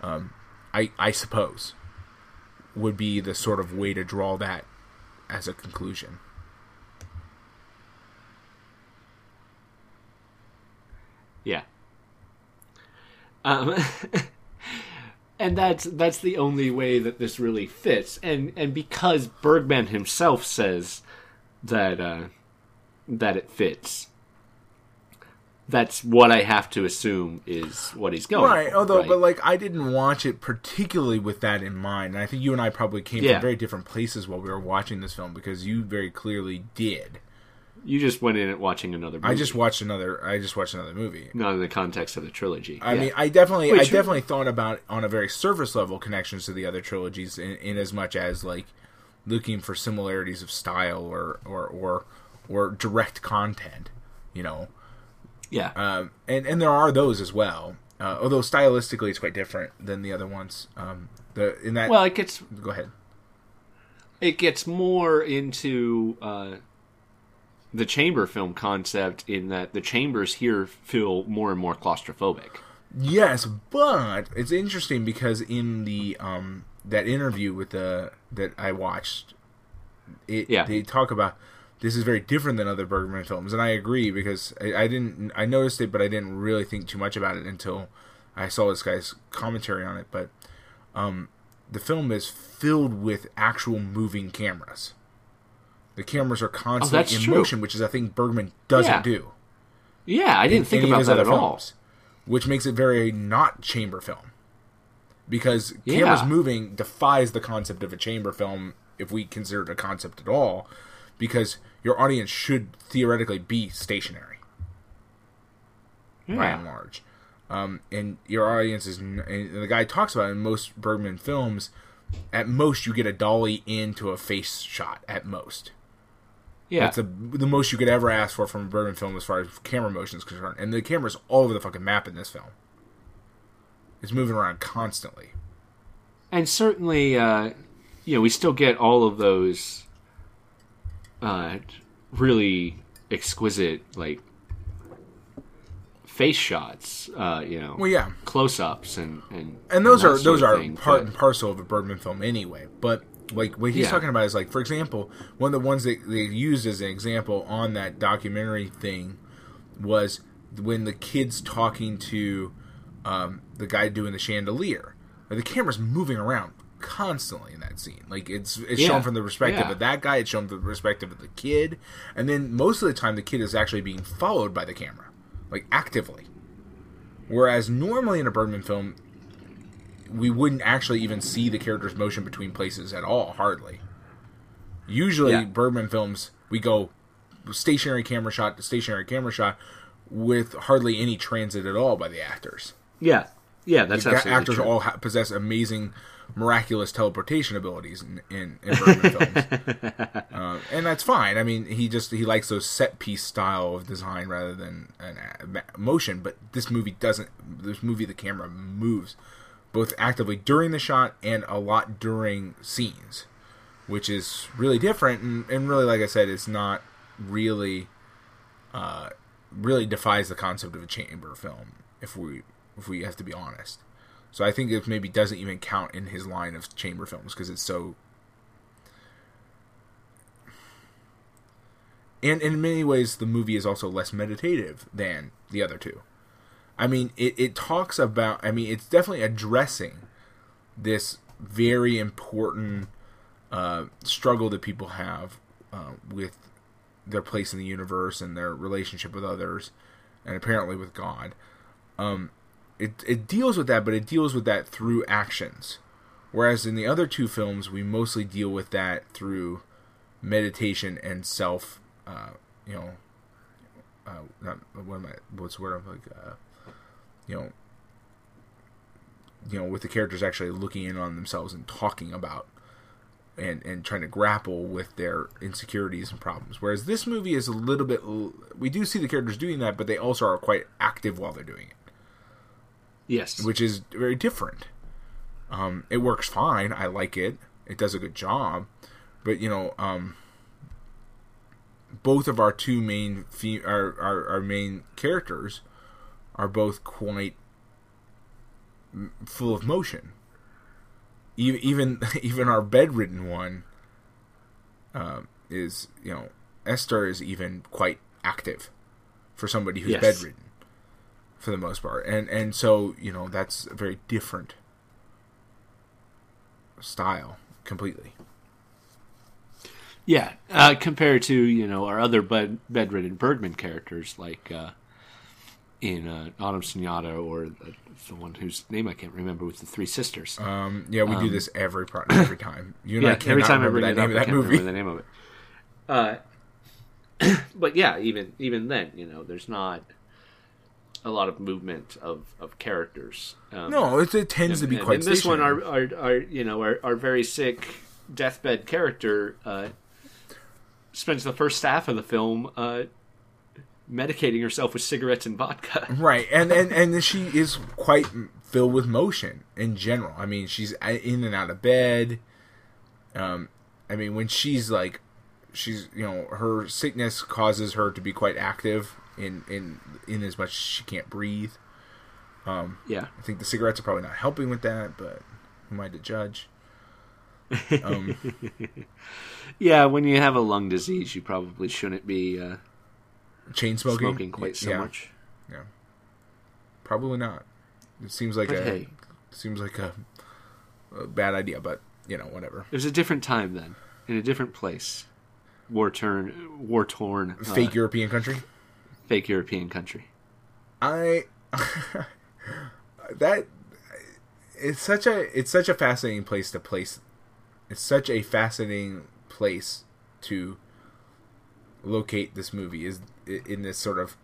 Um, 0.00 0.32
I 0.74 0.90
I 0.98 1.10
suppose 1.10 1.74
would 2.74 2.96
be 2.96 3.20
the 3.20 3.34
sort 3.34 3.60
of 3.60 3.72
way 3.72 3.94
to 3.94 4.04
draw 4.04 4.36
that 4.38 4.64
as 5.28 5.48
a 5.48 5.52
conclusion. 5.52 6.18
Yeah. 11.48 11.62
Um, 13.44 13.74
and 15.38 15.56
that's 15.56 15.84
that's 15.84 16.18
the 16.18 16.36
only 16.36 16.70
way 16.70 16.98
that 16.98 17.18
this 17.18 17.40
really 17.40 17.66
fits, 17.66 18.18
and 18.22 18.52
and 18.56 18.74
because 18.74 19.26
Bergman 19.28 19.86
himself 19.86 20.44
says 20.44 21.02
that 21.62 22.00
uh, 22.00 22.24
that 23.06 23.36
it 23.36 23.50
fits, 23.50 24.08
that's 25.68 26.04
what 26.04 26.30
I 26.30 26.42
have 26.42 26.68
to 26.70 26.84
assume 26.84 27.40
is 27.46 27.90
what 27.90 28.12
he's 28.12 28.26
going. 28.26 28.50
right. 28.50 28.70
for, 28.70 28.76
Although, 28.76 28.98
right? 28.98 29.08
but 29.08 29.18
like, 29.20 29.40
I 29.44 29.56
didn't 29.56 29.92
watch 29.92 30.26
it 30.26 30.40
particularly 30.40 31.18
with 31.18 31.40
that 31.40 31.62
in 31.62 31.74
mind. 31.76 32.14
And 32.14 32.22
I 32.22 32.26
think 32.26 32.42
you 32.42 32.52
and 32.52 32.60
I 32.60 32.68
probably 32.70 33.00
came 33.02 33.22
Yeah. 33.24 33.34
from 33.34 33.42
very 33.42 33.56
different 33.56 33.84
places 33.86 34.26
while 34.28 34.40
we 34.40 34.50
were 34.50 34.60
watching 34.60 35.00
this 35.00 35.14
film 35.14 35.32
because 35.32 35.64
you 35.66 35.82
very 35.84 36.10
clearly 36.10 36.64
did. 36.74 37.20
You 37.88 37.98
just 37.98 38.20
went 38.20 38.36
in 38.36 38.48
it 38.50 38.60
watching 38.60 38.94
another. 38.94 39.18
Movie, 39.18 39.32
I 39.32 39.34
just 39.34 39.54
watched 39.54 39.80
another. 39.80 40.24
I 40.24 40.38
just 40.38 40.56
watched 40.56 40.74
another 40.74 40.92
movie. 40.94 41.30
not 41.34 41.54
in 41.54 41.60
the 41.60 41.68
context 41.68 42.16
of 42.16 42.24
the 42.24 42.30
trilogy. 42.30 42.78
I 42.82 42.92
Yeah. 42.94 43.00
mean, 43.00 43.12
I 43.16 43.28
definitely, 43.28 43.72
Wait, 43.72 43.80
I 43.80 43.84
sure. 43.84 43.98
definitely 43.98 44.20
thought 44.20 44.46
about 44.46 44.80
on 44.88 45.04
a 45.04 45.08
very 45.08 45.28
surface 45.28 45.74
level 45.74 45.98
connections 45.98 46.44
to 46.46 46.52
the 46.52 46.66
other 46.66 46.80
trilogies, 46.80 47.38
in, 47.38 47.56
in 47.56 47.76
as 47.78 47.92
much 47.92 48.14
as 48.14 48.44
like 48.44 48.66
looking 49.26 49.60
for 49.60 49.74
similarities 49.74 50.42
of 50.42 50.50
style 50.50 51.04
or 51.04 51.40
or 51.44 51.66
or 51.66 52.04
or 52.48 52.70
direct 52.70 53.22
content. 53.22 53.90
You 54.34 54.42
know, 54.42 54.68
yeah, 55.50 55.72
um, 55.74 56.10
and 56.28 56.46
and 56.46 56.60
there 56.60 56.70
are 56.70 56.92
those 56.92 57.20
as 57.20 57.32
well. 57.32 57.76
Uh, 57.98 58.18
although 58.22 58.40
stylistically, 58.40 59.08
it's 59.10 59.18
quite 59.18 59.34
different 59.34 59.72
than 59.84 60.02
the 60.02 60.12
other 60.12 60.26
ones. 60.26 60.68
Um, 60.76 61.08
the 61.34 61.58
in 61.62 61.74
that, 61.74 61.88
well, 61.90 62.04
it 62.04 62.14
gets 62.14 62.40
go 62.62 62.70
ahead. 62.70 62.90
it 64.20 64.36
gets 64.38 64.66
more 64.66 65.20
into 65.22 66.16
uh, 66.22 66.56
the 67.72 67.84
chamber 67.86 68.26
film 68.26 68.54
concept 68.54 69.24
in 69.26 69.48
that 69.48 69.72
the 69.74 69.80
chambers 69.80 70.34
here 70.34 70.66
feel 70.66 71.24
more 71.24 71.50
and 71.50 71.60
more 71.60 71.74
claustrophobic. 71.74 72.58
Yes, 72.96 73.44
but 73.44 74.28
it's 74.34 74.50
interesting 74.52 75.04
because 75.04 75.40
in 75.42 75.84
the 75.84 76.16
um 76.18 76.64
that 76.84 77.06
interview 77.06 77.52
with 77.52 77.70
the 77.70 78.12
that 78.32 78.52
I 78.56 78.72
watched, 78.72 79.34
it 80.26 80.48
Yeah. 80.48 80.64
they 80.64 80.82
talk 80.82 81.10
about 81.10 81.36
this 81.80 81.94
is 81.94 82.02
very 82.02 82.18
different 82.20 82.58
than 82.58 82.66
other 82.66 82.86
Bergman 82.86 83.24
films, 83.24 83.52
and 83.52 83.62
I 83.62 83.68
agree 83.68 84.10
because 84.10 84.52
I, 84.60 84.74
I 84.74 84.88
didn't 84.88 85.30
I 85.36 85.44
noticed 85.44 85.80
it, 85.80 85.92
but 85.92 86.00
I 86.00 86.08
didn't 86.08 86.38
really 86.38 86.64
think 86.64 86.88
too 86.88 86.98
much 86.98 87.16
about 87.16 87.36
it 87.36 87.46
until 87.46 87.88
I 88.34 88.48
saw 88.48 88.70
this 88.70 88.82
guy's 88.82 89.14
commentary 89.30 89.84
on 89.84 89.96
it. 89.98 90.06
But 90.10 90.30
um, 90.94 91.28
the 91.70 91.78
film 91.78 92.10
is 92.10 92.28
filled 92.30 92.94
with 92.94 93.26
actual 93.36 93.78
moving 93.78 94.30
cameras. 94.30 94.94
The 95.98 96.04
cameras 96.04 96.40
are 96.42 96.48
constantly 96.48 97.12
Oh, 97.16 97.18
in 97.18 97.24
true. 97.24 97.34
motion, 97.34 97.60
which 97.60 97.74
is 97.74 97.80
a 97.80 97.88
thing 97.88 98.06
Bergman 98.06 98.52
doesn't 98.68 98.92
Yeah. 98.92 99.02
do 99.02 99.32
Yeah, 100.06 100.38
I 100.38 100.46
didn't 100.46 100.68
think 100.68 100.84
about 100.84 101.04
that 101.06 101.18
at 101.18 101.26
all. 101.26 101.48
films, 101.56 101.74
which 102.24 102.46
makes 102.46 102.66
it 102.66 102.76
very 102.76 103.10
not 103.10 103.62
chamber 103.62 104.00
film. 104.00 104.30
Because 105.28 105.74
cameras 105.86 106.20
Yeah. 106.20 106.26
moving 106.26 106.76
defies 106.76 107.32
the 107.32 107.40
concept 107.40 107.82
of 107.82 107.92
a 107.92 107.96
chamber 107.96 108.30
film 108.30 108.74
if 108.96 109.10
we 109.10 109.24
consider 109.24 109.62
it 109.64 109.68
a 109.70 109.74
concept 109.74 110.20
at 110.20 110.28
all, 110.28 110.68
because 111.18 111.56
your 111.82 112.00
audience 112.00 112.30
should 112.30 112.76
theoretically 112.76 113.38
be 113.40 113.68
stationary 113.68 114.38
by 116.28 116.46
and 116.50 116.64
large. 116.64 117.02
Um, 117.50 117.80
and 117.90 118.18
your 118.28 118.48
audience 118.48 118.86
is, 118.86 118.98
and 118.98 119.18
the 119.18 119.66
guy 119.68 119.82
talks 119.82 120.14
about 120.14 120.28
it 120.28 120.32
in 120.32 120.38
most 120.40 120.80
Bergman 120.80 121.18
films, 121.18 121.70
at 122.32 122.46
most 122.48 122.86
you 122.86 122.92
get 122.94 123.06
a 123.06 123.12
dolly 123.12 123.64
into 123.66 124.10
a 124.10 124.16
face 124.16 124.60
shot, 124.60 125.02
at 125.08 125.26
most. 125.26 125.72
Yeah. 126.70 126.80
That's 126.84 126.96
the 126.96 127.02
the 127.02 127.46
most 127.46 127.72
you 127.72 127.78
could 127.78 127.88
ever 127.88 128.10
ask 128.10 128.36
for 128.36 128.46
from 128.46 128.62
a 128.62 128.68
Bergman 128.68 128.94
film 128.94 129.16
as 129.16 129.24
far 129.24 129.40
as 129.40 129.48
camera 129.64 129.90
motion 129.90 130.18
is 130.18 130.24
concerned. 130.24 130.56
And 130.58 130.72
the 130.72 130.82
camera's 130.82 131.16
all 131.28 131.44
over 131.44 131.54
the 131.54 131.60
fucking 131.60 131.82
map 131.82 132.06
in 132.06 132.14
this 132.14 132.28
film. 132.30 132.50
It's 134.02 134.12
moving 134.12 134.34
around 134.36 134.60
constantly. 134.60 135.30
and 136.30 136.48
certainly, 136.48 137.16
uh, 137.18 137.50
you 138.04 138.14
know, 138.16 138.20
we 138.20 138.28
still 138.28 138.52
get 138.52 138.76
all 138.76 139.04
of 139.06 139.16
those 139.18 139.84
uh, 141.22 141.56
really 142.12 142.76
exquisite, 143.10 143.80
like, 143.96 144.20
face 146.04 146.36
shots, 146.36 147.08
uh, 147.16 147.42
you 147.46 147.60
know, 147.60 147.76
Well, 147.78 147.88
yeah, 147.90 148.10
close 148.24 148.60
ups 148.60 148.98
and, 148.98 149.22
and. 149.30 149.58
and 149.70 149.86
those 149.86 150.02
that 150.02 150.08
are 150.08 150.18
those 150.18 150.42
are 150.42 150.58
thing, 150.58 150.76
part 150.76 151.00
but- 151.00 151.06
and 151.08 151.14
parcel 151.16 151.50
of 151.50 151.58
a 151.58 151.64
Bergman 151.64 151.98
film 151.98 152.22
anyway. 152.22 152.66
But 152.80 153.04
like 153.32 153.56
what 153.58 153.72
he's 153.72 153.84
Yeah. 153.84 153.90
talking 153.90 154.08
about 154.08 154.24
is 154.24 154.34
like, 154.34 154.50
for 154.50 154.60
example, 154.60 155.10
one 155.36 155.54
of 155.54 155.60
the 155.62 155.66
ones 155.66 155.84
that 155.84 155.98
they 156.08 156.22
used 156.22 156.66
as 156.66 156.80
an 156.80 156.88
example 156.88 157.44
on 157.48 157.74
that 157.74 157.98
documentary 157.98 158.68
thing 158.68 159.18
was 159.80 160.20
when 160.60 160.84
the 160.84 160.92
kids 160.92 161.40
talking 161.40 161.98
to 161.98 162.52
um, 163.04 163.42
the 163.56 163.66
guy 163.66 163.88
doing 163.88 164.12
the 164.12 164.18
chandelier. 164.18 164.94
The 165.28 165.42
camera's 165.42 165.78
moving 165.78 166.16
around 166.16 166.52
constantly 166.80 167.52
in 167.52 167.60
that 167.60 167.78
scene. 167.78 168.04
Like 168.08 168.28
it's 168.30 168.56
it's 168.58 168.80
Yeah. 168.80 168.88
shown 168.88 169.02
from 169.02 169.14
the 169.14 169.22
perspective 169.22 169.64
Yeah. 169.66 169.72
of 169.72 169.78
that 169.80 170.00
guy. 170.00 170.16
It's 170.16 170.30
shown 170.30 170.48
from 170.48 170.58
the 170.58 170.62
perspective 170.64 171.10
of 171.12 171.18
the 171.20 171.28
kid, 171.28 171.78
and 172.16 172.28
then 172.28 172.52
most 172.54 172.82
of 172.82 172.88
the 172.88 172.94
time 172.94 173.16
the 173.16 173.22
kid 173.22 173.40
is 173.40 173.54
actually 173.54 173.80
being 173.82 174.02
followed 174.02 174.52
by 174.54 174.64
the 174.64 174.72
camera, 174.74 175.06
like 175.50 175.66
actively. 175.72 176.24
Whereas 177.28 177.68
normally 177.68 178.20
in 178.20 178.26
a 178.26 178.30
Bergman 178.30 178.62
film, 178.62 178.94
we 180.12 180.30
wouldn't 180.30 180.62
actually 180.64 181.00
even 181.00 181.20
see 181.20 181.48
the 181.48 181.58
character's 181.58 181.94
motion 181.96 182.24
between 182.24 182.52
places 182.52 182.92
at 182.92 183.04
all, 183.04 183.32
hardly. 183.32 183.80
Usually, 184.86 185.32
Yeah. 185.32 185.44
Bergman 185.44 185.88
films, 185.88 186.30
we 186.50 186.58
go 186.58 186.90
stationary 187.52 188.02
camera 188.02 188.32
shot 188.32 188.56
to 188.56 188.62
stationary 188.62 189.04
camera 189.04 189.32
shot 189.32 189.58
with 190.10 190.54
hardly 190.54 190.98
any 191.00 191.16
transit 191.16 191.66
at 191.66 191.76
all 191.76 191.96
by 191.96 192.08
the 192.08 192.20
actors. 192.22 192.72
Yeah. 193.00 193.26
Yeah, 193.66 193.84
that's 193.84 194.04
the 194.04 194.10
absolutely 194.10 194.38
actors 194.40 194.54
true. 194.56 194.64
all 194.64 194.80
ha- 194.80 194.96
possess 194.96 195.30
amazing, 195.30 195.92
miraculous 196.34 196.90
teleportation 196.90 197.54
abilities 197.54 198.00
in 198.02 198.22
in, 198.30 198.58
in 198.62 198.74
Bergman 198.78 199.10
films, 199.12 200.04
uh, 200.32 200.58
and 200.72 200.86
that's 200.86 201.02
fine. 201.02 201.36
I 201.36 201.42
mean, 201.42 201.66
he 201.66 201.86
just 201.86 202.10
he 202.10 202.24
likes 202.24 202.48
those 202.48 202.64
set 202.64 202.98
piece 202.98 203.22
style 203.22 203.74
of 203.74 203.86
design 203.86 204.28
rather 204.28 204.54
than 204.54 204.92
an 204.98 205.18
ma- 205.46 205.60
motion. 205.76 206.20
But 206.20 206.36
this 206.52 206.70
movie 206.70 206.92
doesn't. 206.98 207.28
This 207.62 207.82
movie, 207.82 208.06
the 208.06 208.14
camera 208.14 208.48
moves 208.48 209.16
both 209.78 209.94
actively 209.96 210.34
during 210.34 210.72
the 210.72 210.78
shot 210.80 211.14
and 211.22 211.44
a 211.46 211.56
lot 211.56 212.00
during 212.00 212.56
scenes, 212.60 213.26
which 213.86 214.08
is 214.08 214.48
really 214.56 214.76
different. 214.76 215.22
And, 215.22 215.48
and 215.48 215.68
really, 215.68 215.84
like 215.84 216.00
I 216.00 216.06
said, 216.06 216.28
it's 216.28 216.48
not 216.48 216.82
really 217.16 217.86
uh, 218.74 219.10
really 219.52 219.86
defies 219.86 220.28
the 220.28 220.34
concept 220.34 220.74
of 220.74 220.82
a 220.82 220.86
chamber 220.86 221.32
film. 221.36 221.74
If 222.00 222.16
we 222.16 222.42
if 222.76 222.88
we 222.88 223.04
have 223.04 223.14
to 223.18 223.22
be 223.22 223.32
honest. 223.32 223.78
So 224.32 224.44
I 224.44 224.50
think 224.50 224.72
it 224.72 224.88
maybe 224.88 225.08
doesn't 225.08 225.38
even 225.38 225.60
count 225.60 225.94
in 225.94 226.08
his 226.08 226.26
line 226.26 226.56
of 226.56 226.74
chamber 226.74 227.06
films 227.06 227.34
because 227.34 227.48
it's 227.48 227.62
so. 227.62 227.94
And 232.20 232.42
in 232.42 232.60
many 232.60 232.82
ways, 232.82 233.18
the 233.18 233.26
movie 233.26 233.54
is 233.54 233.64
also 233.64 233.88
less 233.88 234.12
meditative 234.12 234.88
than 234.92 235.30
the 235.52 235.62
other 235.62 235.78
two. 235.78 236.02
I 236.78 236.86
mean, 236.86 237.10
it, 237.16 237.38
it 237.38 237.54
talks 237.54 237.98
about. 237.98 238.40
I 238.42 238.50
mean, 238.50 238.70
it's 238.70 238.86
definitely 238.86 239.22
addressing 239.22 239.98
this 240.76 241.18
very 241.40 241.98
important 241.98 242.88
uh, 243.50 243.86
struggle 244.04 244.48
that 244.50 244.62
people 244.62 244.88
have 244.88 245.38
uh, 245.72 245.92
with 246.12 246.36
their 247.06 247.22
place 247.22 247.52
in 247.52 247.58
the 247.58 247.64
universe 247.64 248.20
and 248.20 248.36
their 248.36 248.54
relationship 248.54 249.14
with 249.14 249.24
others, 249.24 249.70
and 250.24 250.36
apparently 250.36 250.76
with 250.76 250.94
God. 250.94 251.34
Um, 251.98 252.30
it 252.78 253.02
it 253.06 253.26
deals 253.26 253.56
with 253.56 253.66
that, 253.66 253.84
but 253.84 253.94
it 253.94 254.06
deals 254.06 254.34
with 254.34 254.44
that 254.44 254.68
through 254.68 255.04
actions. 255.06 255.78
Whereas 256.30 256.66
in 256.66 256.74
the 256.74 256.86
other 256.86 257.06
two 257.06 257.26
films, 257.26 257.70
we 257.70 257.82
mostly 257.82 258.22
deal 258.22 258.50
with 258.50 258.70
that 258.70 259.08
through 259.12 259.62
meditation 260.20 260.98
and 261.02 261.24
self, 261.24 261.80
uh, 262.06 262.30
you 262.66 262.74
know, 262.74 262.90
uh, 264.06 264.22
not, 264.42 264.58
what 264.74 264.96
am 264.96 265.06
I? 265.06 265.14
What's 265.34 265.56
the 265.56 265.62
word? 265.62 265.82
I'm 265.82 265.90
like, 265.90 266.06
uh, 266.14 266.34
you 267.28 267.36
know, 267.36 267.52
you 269.50 269.58
know, 269.58 269.64
with 269.64 269.82
the 269.82 269.88
characters 269.88 270.22
actually 270.22 270.50
looking 270.50 270.84
in 270.84 270.96
on 270.96 271.14
themselves 271.14 271.54
and 271.54 271.68
talking 271.68 272.12
about 272.12 272.48
and 273.36 273.64
and 273.64 273.84
trying 273.84 274.00
to 274.00 274.08
grapple 274.08 274.64
with 274.64 274.96
their 274.96 275.28
insecurities 275.40 276.10
and 276.10 276.20
problems. 276.20 276.60
Whereas 276.60 276.86
this 276.86 277.06
movie 277.06 277.34
is 277.34 277.46
a 277.46 277.52
little 277.52 277.86
bit, 277.86 278.00
we 278.58 278.68
do 278.68 278.84
see 278.84 278.98
the 278.98 279.06
characters 279.06 279.36
doing 279.36 279.60
that, 279.60 279.76
but 279.76 279.86
they 279.86 279.96
also 279.96 280.26
are 280.26 280.38
quite 280.38 280.64
active 280.80 281.18
while 281.18 281.32
they're 281.32 281.44
doing 281.44 281.68
it 281.68 281.78
yes. 283.08 283.42
which 283.42 283.60
is 283.60 283.80
very 283.90 284.14
different. 284.14 284.68
Um, 285.50 285.84
it 285.90 285.96
works 285.96 286.28
fine. 286.28 286.72
I 286.72 286.86
like 286.86 287.16
it. 287.16 287.38
It 287.66 287.78
does 287.78 287.94
a 287.94 287.98
good 287.98 288.14
job, 288.14 288.66
but 289.24 289.40
you 289.40 289.48
know, 289.48 289.74
um, 289.78 290.14
both 292.02 292.28
of 292.28 292.38
our 292.38 292.52
two 292.52 292.80
main 292.80 293.24
fe- 293.30 293.62
our, 293.62 293.98
our 294.00 294.28
our 294.28 294.40
main 294.40 294.84
characters 294.94 295.62
are 296.38 296.48
both 296.48 296.84
quite 296.84 297.34
full 299.26 299.54
of 299.54 299.64
motion. 299.64 300.12
Even 301.36 301.60
even 301.62 302.00
even 302.22 302.48
our 302.48 302.62
bedridden 302.62 303.28
one 303.28 303.64
um, 304.94 305.28
is 305.50 305.88
you 306.02 306.12
know 306.12 306.28
Esther 306.66 307.06
is 307.06 307.22
even 307.22 307.62
quite 307.70 307.98
active 308.24 308.70
for 309.34 309.48
somebody 309.48 309.80
who's 309.80 309.92
Yes. 309.92 310.14
bedridden 310.14 310.44
for 311.38 311.50
the 311.50 311.56
most 311.56 311.82
part, 311.82 312.06
and 312.06 312.28
and 312.28 312.54
so 312.54 312.94
you 313.00 313.12
know 313.12 313.28
that's 313.28 313.66
a 313.66 313.74
very 313.74 313.98
different 314.08 314.54
style 316.80 317.36
completely. 317.64 318.12
Yeah, 320.06 320.32
uh, 320.50 320.74
compared 320.74 321.22
to 321.24 321.34
you 321.34 321.66
know 321.66 321.84
our 321.86 322.00
other 322.00 322.22
bed, 322.22 322.58
bedridden 322.70 323.14
Bergman 323.16 323.54
characters 323.54 324.18
like 324.18 324.50
uh, 324.50 324.70
in 325.80 326.08
uh, 326.08 326.30
Autumn 326.40 326.62
Sonata 326.62 327.12
or 327.14 327.46
the, 327.46 327.74
the 328.08 328.14
one 328.14 328.34
whose 328.34 328.64
name 328.70 328.88
I 328.88 328.94
can't 328.94 329.12
remember 329.12 329.44
with 329.44 329.58
the 329.58 329.66
three 329.66 329.86
sisters. 329.86 330.38
Um, 330.40 330.86
yeah, 330.90 331.04
we 331.04 331.16
do 331.16 331.30
this 331.30 331.48
every 331.54 331.86
every 332.10 332.36
time. 332.36 332.74
You 332.84 332.98
and 332.98 333.06
I 333.06 333.10
yeah, 333.10 333.18
every 333.26 333.42
time 333.42 333.62
I 333.62 333.66
remember 333.66 333.80
bring 333.80 333.94
that 333.94 334.02
up, 334.02 334.08
name 334.08 334.16
I 334.16 334.20
of 334.20 334.26
that 334.26 334.32
can't 334.32 334.36
movie. 334.36 334.58
the 334.58 334.72
name 334.72 334.86
of 334.88 334.98
it. 334.98 335.04
Uh, 335.88 336.16
but 337.54 337.76
yeah, 337.76 337.98
even 337.98 338.32
even 338.38 338.68
then, 338.68 338.92
you 338.94 339.06
know, 339.06 339.22
there's 339.22 339.48
not 339.48 339.82
a 341.04 341.10
lot 341.10 341.28
of 341.28 341.38
movement 341.38 341.96
of, 342.02 342.26
of 342.40 342.58
characters. 342.58 343.36
Um, 343.52 343.70
No, 343.70 343.98
it, 344.00 344.14
it 344.14 344.28
tends 344.28 344.60
to 344.60 344.66
be 344.66 344.76
and, 344.76 344.84
quite. 344.84 344.94
and 344.96 345.04
this 345.04 345.24
one, 345.24 345.40
our, 345.40 345.62
our, 345.64 345.88
our 345.96 346.16
you 346.16 346.44
know 346.44 346.60
our, 346.62 346.80
our 346.82 346.96
very 346.96 347.22
sick 347.22 347.66
deathbed 348.12 348.66
character 348.66 349.36
uh, 349.44 349.68
spends 350.92 351.24
the 351.24 351.32
first 351.32 351.62
half 351.62 351.88
of 351.88 351.96
the 351.96 352.02
film 352.02 352.50
uh, 352.56 352.82
medicating 353.90 354.42
herself 354.42 354.74
with 354.74 354.82
cigarettes 354.82 355.26
and 355.26 355.36
vodka. 355.36 355.86
Right, 355.98 356.26
and 356.32 356.52
and 356.52 356.72
and 356.72 357.02
she 357.02 357.26
is 357.26 357.58
quite 357.76 358.06
filled 358.42 358.72
with 358.72 358.86
motion 358.86 359.44
in 359.56 359.76
general. 359.76 360.14
I 360.16 360.26
mean, 360.26 360.46
she's 360.46 360.72
in 360.72 361.24
and 361.24 361.34
out 361.34 361.50
of 361.50 361.62
bed. 361.62 362.18
Um, 363.14 363.48
I 363.90 363.96
mean, 363.96 364.14
when 364.14 364.28
she's 364.28 364.70
like, 364.70 365.00
she's 365.52 365.88
you 365.94 366.04
know, 366.04 366.26
her 366.30 366.68
sickness 366.68 367.22
causes 367.22 367.74
her 367.74 367.90
to 367.90 368.00
be 368.00 368.12
quite 368.12 368.36
active 368.36 368.94
in 369.16 369.44
in 369.48 369.80
in 370.06 370.22
as 370.22 370.38
much 370.38 370.50
as 370.50 370.54
she 370.54 370.84
can't 370.84 371.08
breathe. 371.10 371.52
Um, 372.46 372.78
yeah, 372.88 373.06
I 373.18 373.22
think 373.22 373.38
the 373.38 373.44
cigarettes 373.44 373.80
are 373.80 373.82
probably 373.82 374.02
not 374.02 374.16
helping 374.16 374.48
with 374.48 374.62
that, 374.62 374.96
but 374.96 375.22
who 375.68 375.74
am 375.74 375.80
I 375.80 375.88
to 375.88 375.98
judge? 375.98 376.48
Um, 377.82 378.16
yeah. 379.58 379.86
When 379.86 380.04
you 380.04 380.18
have 380.18 380.36
a 380.36 380.40
lung 380.40 380.68
disease, 380.68 381.14
you 381.14 381.22
probably 381.22 381.68
shouldn't 381.68 382.06
be 382.06 382.40
uh, 382.40 382.56
chain 383.52 383.76
smoking, 383.78 384.08
smoking 384.08 384.32
quite 384.32 384.56
so 384.56 384.70
yeah, 384.70 384.78
much. 384.78 385.10
Yeah, 385.50 385.62
probably 386.84 387.18
not. 387.18 387.44
It 388.04 388.12
seems 388.12 388.36
like 388.36 388.48
But 388.48 388.58
a 388.58 388.62
hey, 388.62 388.88
seems 389.30 389.60
like 389.60 389.78
a, 389.78 389.92
a 390.96 391.06
bad 391.06 391.34
idea, 391.34 391.60
but 391.60 391.80
you 392.06 392.16
know, 392.16 392.24
whatever. 392.26 392.66
it 392.70 392.76
was 392.76 392.84
a 392.84 392.90
different 392.90 393.22
time 393.22 393.54
then, 393.54 393.74
in 394.06 394.16
a 394.16 394.22
different 394.22 394.54
place, 394.54 395.06
war 395.68 395.90
torn, 395.90 396.68
war 396.68 396.84
torn, 396.84 397.36
uh, 397.40 397.54
Fake 397.54 397.74
European 397.74 398.08
country. 398.08 398.36
fake 399.06 399.28
European 399.28 399.68
country. 399.68 400.06
I 400.80 401.24
that 403.18 403.46
it's 404.54 404.80
such 404.80 405.06
a 405.06 405.38
it's 405.38 405.50
such 405.50 405.68
a 405.68 405.74
fascinating 405.74 406.24
place 406.24 406.50
to 406.52 406.60
place. 406.60 407.00
It's 407.70 407.80
such 407.80 408.08
a 408.08 408.22
fascinating 408.22 409.02
place 409.28 409.84
to 410.22 410.56
locate 411.84 412.34
this 412.34 412.52
movie 412.52 412.86
is 412.86 413.00
in 413.28 413.62
this 413.62 413.78
sort 413.78 413.98
of 413.98 414.16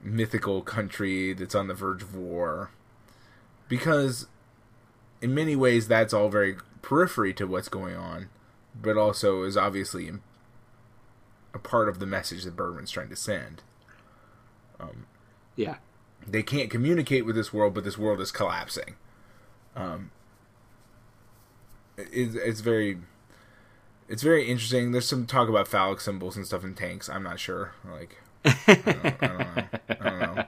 mythical 0.00 0.62
country 0.62 1.32
that's 1.32 1.54
on 1.54 1.68
the 1.68 1.74
verge 1.74 2.02
of 2.02 2.14
war. 2.14 2.70
Because 3.68 4.26
in 5.20 5.34
many 5.34 5.56
ways 5.56 5.88
that's 5.88 6.12
all 6.12 6.28
very 6.28 6.56
periphery 6.82 7.34
to 7.34 7.46
what's 7.46 7.68
going 7.68 7.96
on 7.96 8.28
but 8.80 8.96
also 8.96 9.42
is 9.42 9.56
obviously 9.56 10.10
a 11.54 11.58
part 11.58 11.88
of 11.88 11.98
the 11.98 12.06
message 12.06 12.44
that 12.44 12.56
Bergman's 12.56 12.90
trying 12.90 13.08
to 13.08 13.16
send. 13.16 13.62
Yeah, 15.56 15.76
they 16.26 16.42
can't 16.42 16.70
communicate 16.70 17.26
with 17.26 17.34
this 17.34 17.52
world, 17.52 17.74
but 17.74 17.84
this 17.84 17.98
world 17.98 18.20
is 18.20 18.30
collapsing. 18.30 18.94
Um, 19.74 20.10
it's, 21.96 22.34
it's 22.34 22.60
very, 22.60 22.98
it's 24.08 24.22
very 24.22 24.48
interesting. 24.48 24.92
There's 24.92 25.06
some 25.08 25.26
talk 25.26 25.48
about 25.48 25.68
phallic 25.68 26.00
symbols 26.00 26.36
and 26.36 26.46
stuff 26.46 26.64
in 26.64 26.74
tanks. 26.74 27.08
I'm 27.08 27.22
not 27.22 27.38
sure. 27.38 27.72
Like, 27.90 28.16
I 28.44 28.74
don't, 28.74 29.22
I 29.22 29.26
don't 29.26 29.38
know. 29.38 29.64
I 29.88 29.94
don't 30.10 30.20
know. 30.36 30.44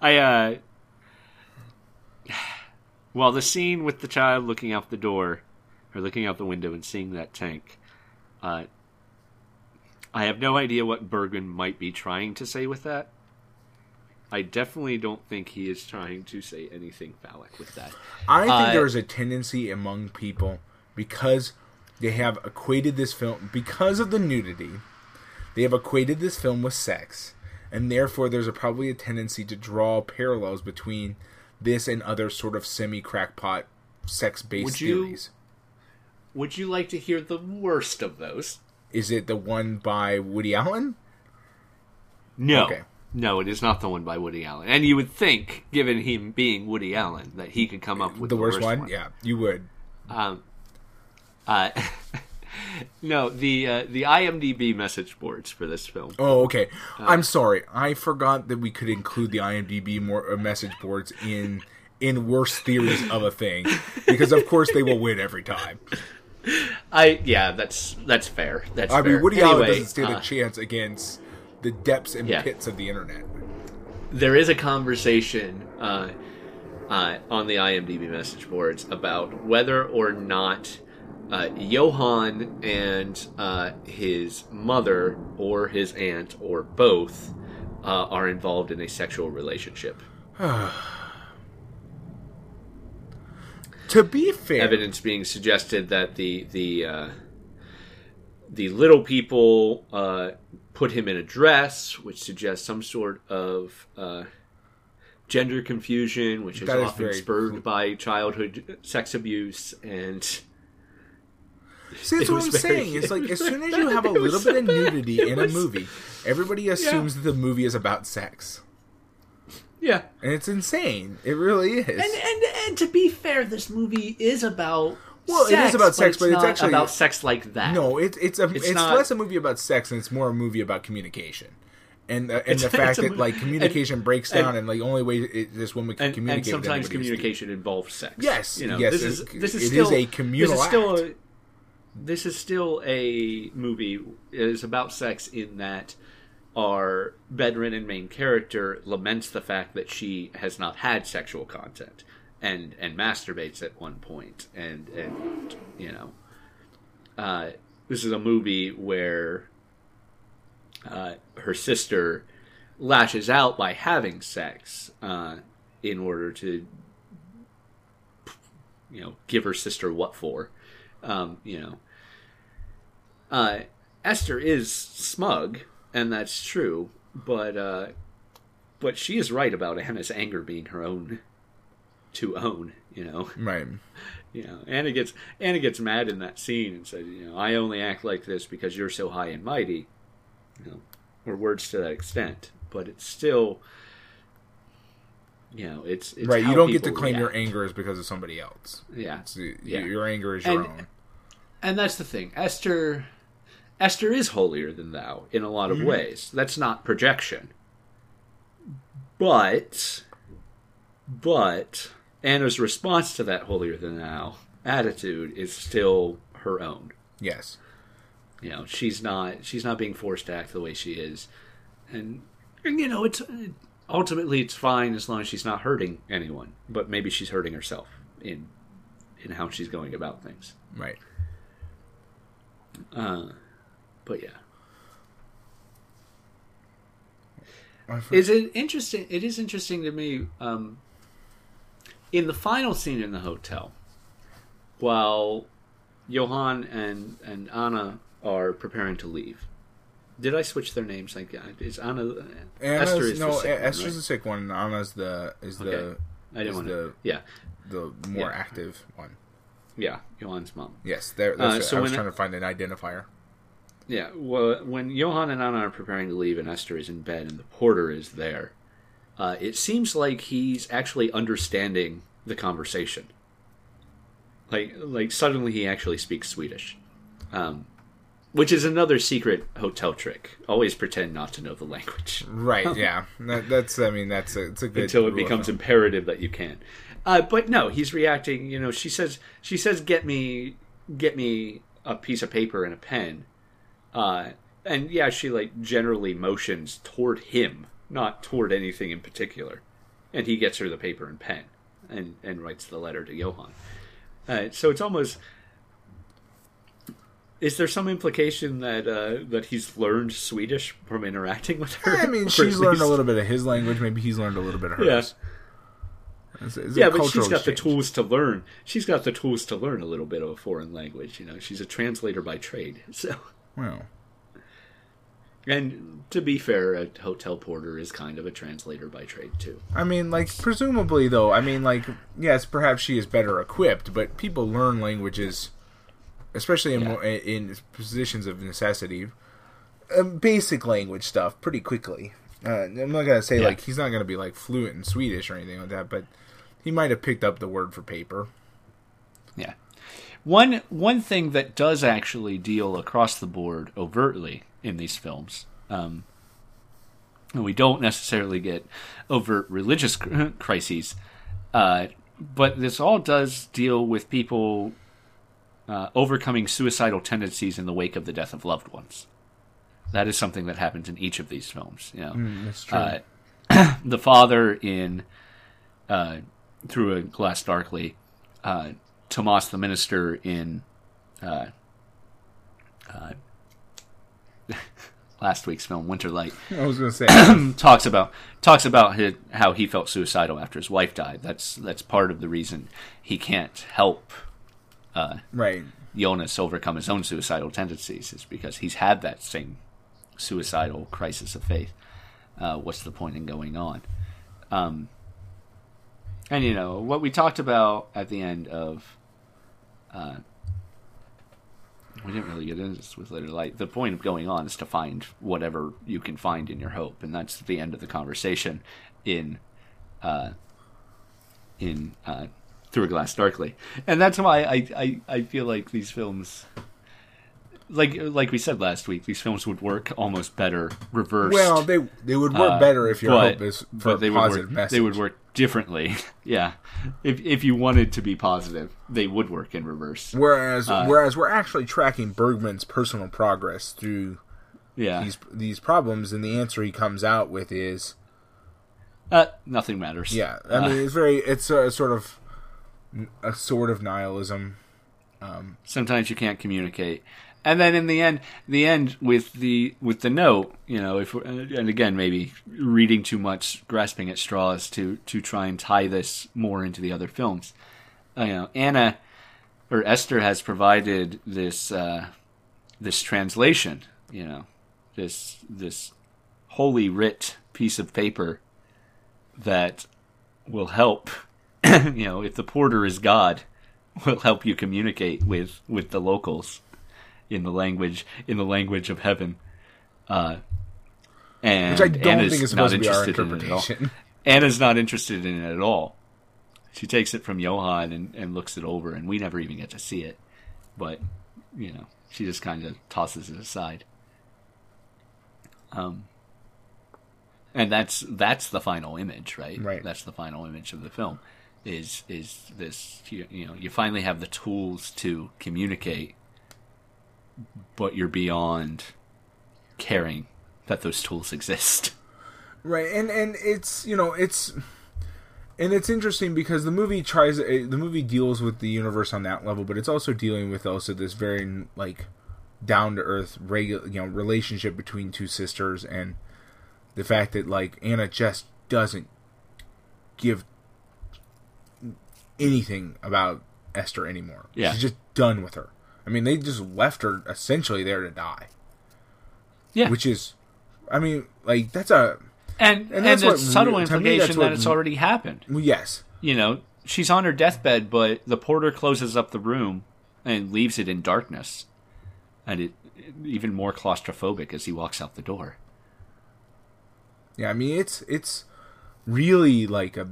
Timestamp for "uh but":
177.56-178.96, 232.94-234.22, 287.04-287.48, 361.54-362.60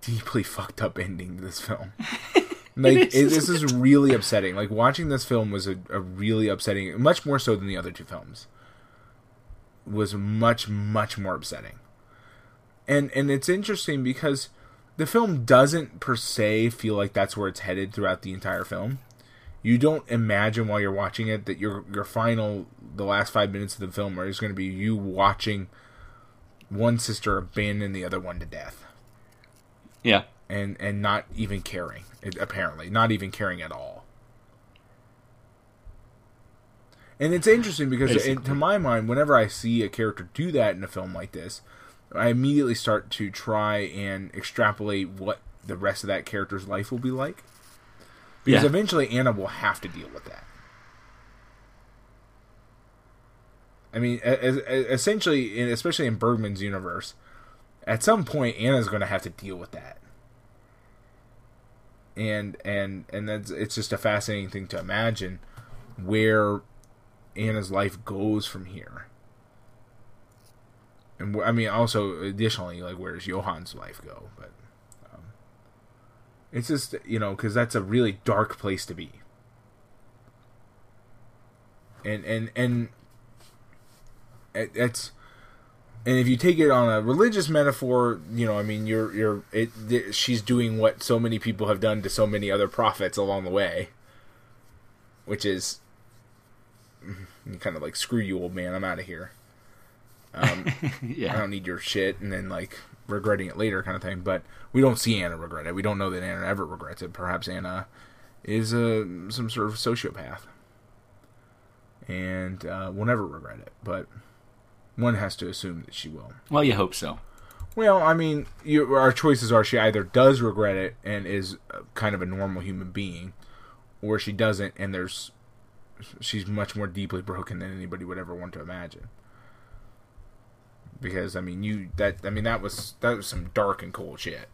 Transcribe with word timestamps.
deeply 0.00 0.42
fucked 0.54 0.80
up 0.80 0.98
ending 0.98 1.36
to 1.36 1.42
this 1.42 1.60
film. 1.60 1.92
Like 2.74 2.96
it, 2.96 3.14
is. 3.14 3.34
this 3.34 3.48
is 3.48 3.72
really 3.72 4.14
upsetting. 4.14 4.56
Like 4.56 4.70
watching 4.70 5.08
this 5.08 5.24
film 5.24 5.50
was 5.50 5.66
a, 5.66 5.78
a 5.90 6.00
really 6.00 6.48
upsetting, 6.48 7.00
much 7.00 7.26
more 7.26 7.38
so 7.38 7.54
than 7.56 7.66
the 7.66 7.76
other 7.76 7.90
two 7.90 8.04
films. 8.04 8.46
Was 9.86 10.14
much 10.14 10.68
much 10.68 11.18
more 11.18 11.34
upsetting. 11.34 11.78
And 12.88 13.10
and 13.14 13.30
it's 13.30 13.48
interesting 13.48 14.02
because 14.02 14.48
the 14.96 15.06
film 15.06 15.44
doesn't 15.44 16.00
per 16.00 16.16
se 16.16 16.70
feel 16.70 16.94
like 16.94 17.12
that's 17.12 17.36
where 17.36 17.48
it's 17.48 17.60
headed 17.60 17.92
throughout 17.92 18.22
the 18.22 18.32
entire 18.32 18.64
film. 18.64 19.00
You 19.62 19.78
don't 19.78 20.08
imagine 20.08 20.66
while 20.66 20.80
you're 20.80 20.92
watching 20.92 21.28
it 21.28 21.46
that 21.46 21.58
your 21.58 21.84
your 21.92 22.04
final 22.04 22.66
the 22.94 23.04
last 23.04 23.32
five 23.32 23.52
minutes 23.52 23.74
of 23.74 23.80
the 23.80 23.92
film 23.92 24.18
are 24.18 24.26
just 24.28 24.40
going 24.40 24.50
to 24.50 24.56
be 24.56 24.64
you 24.64 24.96
watching 24.96 25.68
one 26.68 26.98
sister 26.98 27.36
abandon 27.38 27.92
the 27.92 28.04
other 28.04 28.18
one 28.18 28.38
to 28.40 28.46
death 28.46 28.84
Yeah, 30.02 30.24
and 30.52 30.76
and 30.80 31.00
not 31.00 31.24
even 31.34 31.62
caring 31.62 32.04
apparently. 32.40 32.90
Not 32.90 33.10
even 33.10 33.30
caring 33.30 33.62
at 33.62 33.72
all. 33.72 34.04
And 37.18 37.32
it's 37.32 37.46
interesting 37.46 37.88
because 37.88 38.10
it, 38.26 38.44
to 38.44 38.54
my 38.54 38.78
mind 38.78 39.08
whenever 39.08 39.36
i 39.36 39.46
see 39.46 39.82
a 39.82 39.88
character 39.88 40.28
do 40.34 40.50
that 40.52 40.74
in 40.74 40.82
a 40.82 40.88
film 40.88 41.14
like 41.14 41.30
this 41.32 41.60
i 42.14 42.28
immediately 42.28 42.74
start 42.74 43.10
to 43.10 43.30
try 43.30 43.78
and 43.78 44.34
extrapolate 44.34 45.08
what 45.08 45.38
the 45.64 45.76
rest 45.76 46.02
of 46.02 46.08
that 46.08 46.26
character's 46.26 46.66
life 46.66 46.90
will 46.90 46.98
be 46.98 47.12
like. 47.12 47.44
Because 48.44 48.62
Yeah. 48.64 48.68
eventually 48.68 49.08
anna 49.10 49.30
will 49.30 49.46
have 49.46 49.80
to 49.82 49.88
deal 49.88 50.08
with 50.12 50.24
that. 50.24 50.44
I 53.94 53.98
mean, 53.98 54.20
essentially, 54.24 55.60
especially 55.70 56.06
in 56.06 56.16
Bergman's 56.16 56.62
universe, 56.62 57.14
at 57.86 58.02
some 58.02 58.24
point 58.24 58.56
Anna's 58.56 58.88
going 58.88 59.00
to 59.00 59.06
have 59.06 59.22
to 59.22 59.30
deal 59.30 59.56
with 59.56 59.70
that, 59.72 59.98
and 62.16 62.56
and 62.64 63.04
and 63.12 63.28
that's 63.28 63.50
it's 63.50 63.74
just 63.74 63.92
a 63.92 63.98
fascinating 63.98 64.50
thing 64.50 64.66
to 64.68 64.78
imagine 64.78 65.38
where 66.02 66.60
Anna's 67.36 67.70
life 67.70 68.04
goes 68.04 68.46
from 68.46 68.66
here. 68.66 69.06
and 71.22 71.40
I 71.42 71.52
mean 71.52 71.68
also 71.68 72.20
additionally 72.22 72.82
like 72.82 72.98
where 72.98 73.14
does 73.14 73.24
Johan's 73.24 73.74
life 73.74 74.00
go? 74.04 74.24
But 74.36 74.50
um, 75.12 75.20
it's 76.50 76.68
just 76.68 76.94
you 77.06 77.18
know 77.18 77.30
because 77.30 77.54
that's 77.54 77.74
a 77.74 77.82
really 77.82 78.18
dark 78.24 78.58
place 78.58 78.84
to 78.86 78.94
be. 78.94 79.12
And 82.04 82.24
and 82.24 82.50
and 82.56 82.88
it, 84.54 84.72
it's 84.74 85.12
and 86.04 86.18
if 86.18 86.26
you 86.26 86.36
take 86.36 86.58
it 86.58 86.70
on 86.70 86.88
a 86.88 87.00
religious 87.00 87.48
metaphor, 87.48 88.20
you 88.32 88.44
know, 88.44 88.58
I 88.58 88.62
mean, 88.62 88.86
you're 88.86 89.14
you're 89.14 89.42
it, 89.52 89.70
th- 89.88 90.14
she's 90.14 90.42
doing 90.42 90.78
what 90.78 91.02
so 91.02 91.20
many 91.20 91.38
people 91.38 91.68
have 91.68 91.80
done 91.80 92.02
to 92.02 92.10
so 92.10 92.26
many 92.26 92.50
other 92.50 92.66
prophets 92.66 93.16
along 93.16 93.44
the 93.44 93.50
way, 93.50 93.90
which 95.26 95.44
is 95.44 95.80
kind 97.60 97.76
of 97.76 97.82
like 97.82 97.94
screw 97.94 98.20
you, 98.20 98.38
old 98.38 98.54
man, 98.54 98.74
I'm 98.74 98.84
out 98.84 98.98
of 98.98 99.06
here. 99.06 99.32
Um, 100.34 100.66
I 100.82 101.36
don't 101.36 101.50
need 101.50 101.66
your 101.66 101.78
shit, 101.78 102.20
and 102.20 102.32
then 102.32 102.48
like 102.48 102.78
regretting 103.06 103.46
it 103.46 103.56
later, 103.56 103.82
kind 103.82 103.96
of 103.96 104.02
thing. 104.02 104.20
But 104.20 104.42
we 104.72 104.80
don't 104.80 104.98
see 104.98 105.22
Anna 105.22 105.36
regret 105.36 105.66
it. 105.66 105.74
We 105.74 105.82
don't 105.82 105.98
know 105.98 106.10
that 106.10 106.22
Anna 106.22 106.44
ever 106.44 106.66
regrets 106.66 107.02
it. 107.02 107.12
Perhaps 107.12 107.46
Anna 107.46 107.86
is 108.42 108.72
a 108.72 109.04
some 109.30 109.48
sort 109.50 109.68
of 109.68 109.74
sociopath, 109.74 110.40
and 112.08 112.66
uh, 112.66 112.90
will 112.92 113.04
never 113.04 113.24
regret 113.24 113.60
it. 113.60 113.72
But 113.84 114.06
one 114.96 115.14
has 115.14 115.36
to 115.36 115.48
assume 115.48 115.82
that 115.86 115.94
she 115.94 116.08
will. 116.08 116.32
Well, 116.50 116.64
you 116.64 116.74
hope 116.74 116.94
so. 116.94 117.18
Well, 117.74 118.02
I 118.02 118.12
mean, 118.12 118.46
you, 118.64 118.92
our 118.94 119.12
choices 119.12 119.50
are 119.50 119.64
she 119.64 119.78
either 119.78 120.02
does 120.02 120.40
regret 120.42 120.76
it 120.76 120.96
and 121.02 121.26
is 121.26 121.56
kind 121.94 122.14
of 122.14 122.20
a 122.20 122.26
normal 122.26 122.60
human 122.62 122.90
being, 122.90 123.32
or 124.02 124.18
she 124.18 124.32
doesn't 124.32 124.74
and 124.76 124.94
there's 124.94 125.30
she's 126.20 126.46
much 126.46 126.74
more 126.76 126.86
deeply 126.86 127.22
broken 127.22 127.60
than 127.60 127.74
anybody 127.74 128.04
would 128.04 128.18
ever 128.18 128.34
want 128.34 128.52
to 128.54 128.60
imagine. 128.60 129.08
Because 131.00 131.34
I 131.34 131.40
mean, 131.40 131.62
you 131.62 131.88
that 131.96 132.16
I 132.24 132.30
mean 132.30 132.44
that 132.44 132.60
was 132.60 132.94
that 133.00 133.16
was 133.16 133.26
some 133.26 133.50
dark 133.54 133.82
and 133.82 133.92
cold 133.92 134.20
shit. 134.20 134.48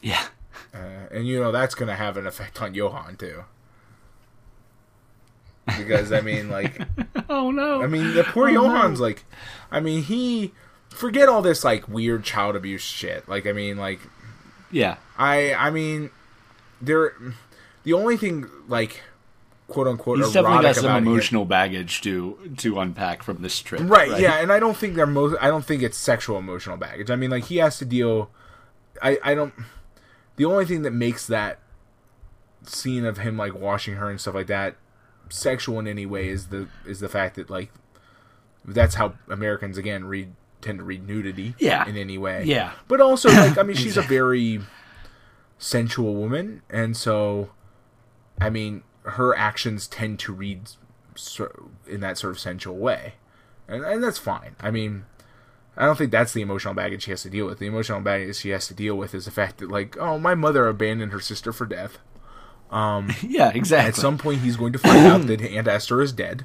Yeah. 0.00 0.26
Uh, 0.72 1.08
and 1.10 1.26
you 1.26 1.40
know 1.40 1.50
that's 1.50 1.74
going 1.74 1.88
to 1.88 1.96
have 1.96 2.16
an 2.16 2.26
effect 2.26 2.62
on 2.62 2.74
Johan 2.74 3.16
too. 3.16 3.44
Because 5.78 6.12
I 6.12 6.20
mean, 6.20 6.48
like, 6.50 6.80
Oh 7.28 7.50
no. 7.50 7.82
I 7.82 7.86
mean, 7.86 8.14
the 8.14 8.24
poor 8.24 8.48
Oh, 8.48 8.52
no. 8.52 8.64
Johan's 8.64 9.00
like, 9.00 9.24
I 9.70 9.80
mean, 9.80 10.02
he 10.02 10.52
forget 10.88 11.28
all 11.28 11.42
this 11.42 11.62
like 11.64 11.88
weird 11.88 12.24
child 12.24 12.56
abuse 12.56 12.82
shit. 12.82 13.28
Like, 13.28 13.46
I 13.46 13.52
mean, 13.52 13.76
like, 13.76 14.00
yeah. 14.70 14.96
I, 15.18 15.54
I 15.54 15.70
mean, 15.70 16.10
there, 16.80 17.12
the 17.84 17.92
only 17.92 18.16
thing 18.16 18.48
like, 18.68 19.02
quote 19.68 19.86
unquote, 19.86 20.18
He's 20.18 20.32
definitely 20.32 20.62
got 20.62 20.74
some 20.76 20.84
about 20.86 20.98
him- 20.98 21.08
emotional 21.08 21.44
baggage 21.44 22.00
to 22.02 22.54
to 22.58 22.80
unpack 22.80 23.22
from 23.22 23.42
this 23.42 23.60
trip. 23.60 23.82
right, 23.84 24.18
Yeah, 24.20 24.40
and 24.40 24.50
I 24.52 24.58
don't 24.58 24.76
think 24.76 24.94
they're 24.96 25.06
most. 25.06 25.36
I 25.40 25.48
don't 25.48 25.64
think 25.64 25.82
it's 25.82 25.96
sexual 25.96 26.38
emotional 26.38 26.76
baggage. 26.76 27.10
I 27.10 27.16
mean, 27.16 27.30
like 27.30 27.44
he 27.44 27.58
has 27.58 27.78
to 27.78 27.84
deal. 27.84 28.30
I, 29.02 29.18
I 29.22 29.34
don't. 29.34 29.54
The 30.36 30.44
only 30.44 30.64
thing 30.64 30.82
that 30.82 30.92
makes 30.92 31.26
that 31.28 31.58
scene 32.64 33.04
of 33.06 33.18
him 33.18 33.36
like 33.36 33.54
washing 33.54 33.94
her 33.94 34.10
and 34.10 34.20
stuff 34.20 34.34
like 34.34 34.46
that 34.48 34.76
sexual 35.30 35.78
in 35.78 35.86
any 35.86 36.04
way 36.06 36.28
is 36.28 36.48
the 36.48 36.68
is 36.86 37.00
the 37.00 37.08
fact 37.08 37.36
that 37.36 37.48
like 37.50 37.70
that's 38.64 38.96
how 38.96 39.14
Americans 39.28 39.78
again 39.78 40.04
read 40.04 40.32
tend 40.60 40.78
to 40.78 40.84
read 40.84 41.06
nudity 41.08 41.54
Yeah. 41.58 41.88
in 41.88 41.96
any 41.96 42.18
way. 42.18 42.44
Yeah. 42.44 42.72
But 42.88 43.00
also 43.00 43.28
like 43.32 43.56
I 43.56 43.62
mean 43.62 43.76
she's 43.76 43.96
a 43.96 44.02
very 44.02 44.60
sensual 45.58 46.14
woman 46.14 46.62
and 46.70 46.96
so 46.96 47.50
I 48.40 48.50
mean 48.50 48.82
her 49.04 49.36
actions 49.36 49.86
tend 49.86 50.18
to 50.20 50.32
read 50.32 50.62
in 51.86 52.00
that 52.00 52.18
sort 52.18 52.32
of 52.32 52.38
sensual 52.38 52.76
way. 52.76 53.14
And 53.68 53.84
and 53.84 54.02
that's 54.02 54.18
fine. 54.18 54.56
I 54.60 54.70
mean 54.70 55.04
I 55.76 55.86
don't 55.86 55.96
think 55.96 56.10
that's 56.10 56.32
the 56.32 56.42
emotional 56.42 56.74
baggage 56.74 57.04
she 57.04 57.10
has 57.12 57.22
to 57.22 57.30
deal 57.30 57.46
with. 57.46 57.58
The 57.58 57.66
emotional 57.66 58.00
baggage 58.00 58.36
she 58.36 58.50
has 58.50 58.66
to 58.68 58.74
deal 58.74 58.96
with 58.96 59.14
is 59.14 59.24
the 59.24 59.30
fact 59.30 59.58
that 59.58 59.70
like, 59.70 59.96
oh, 59.98 60.18
my 60.18 60.34
mother 60.34 60.66
abandoned 60.68 61.12
her 61.12 61.20
sister 61.20 61.52
for 61.52 61.64
death. 61.64 61.98
Yeah, 63.22 63.50
exactly. 63.54 63.88
At 63.88 63.96
some 63.96 64.18
point, 64.18 64.40
he's 64.40 64.56
going 64.56 64.72
to 64.72 64.78
find 64.78 65.06
out 65.06 65.26
that 65.26 65.40
Aunt 65.50 65.68
Esther 65.68 66.00
is 66.02 66.12
dead. 66.12 66.44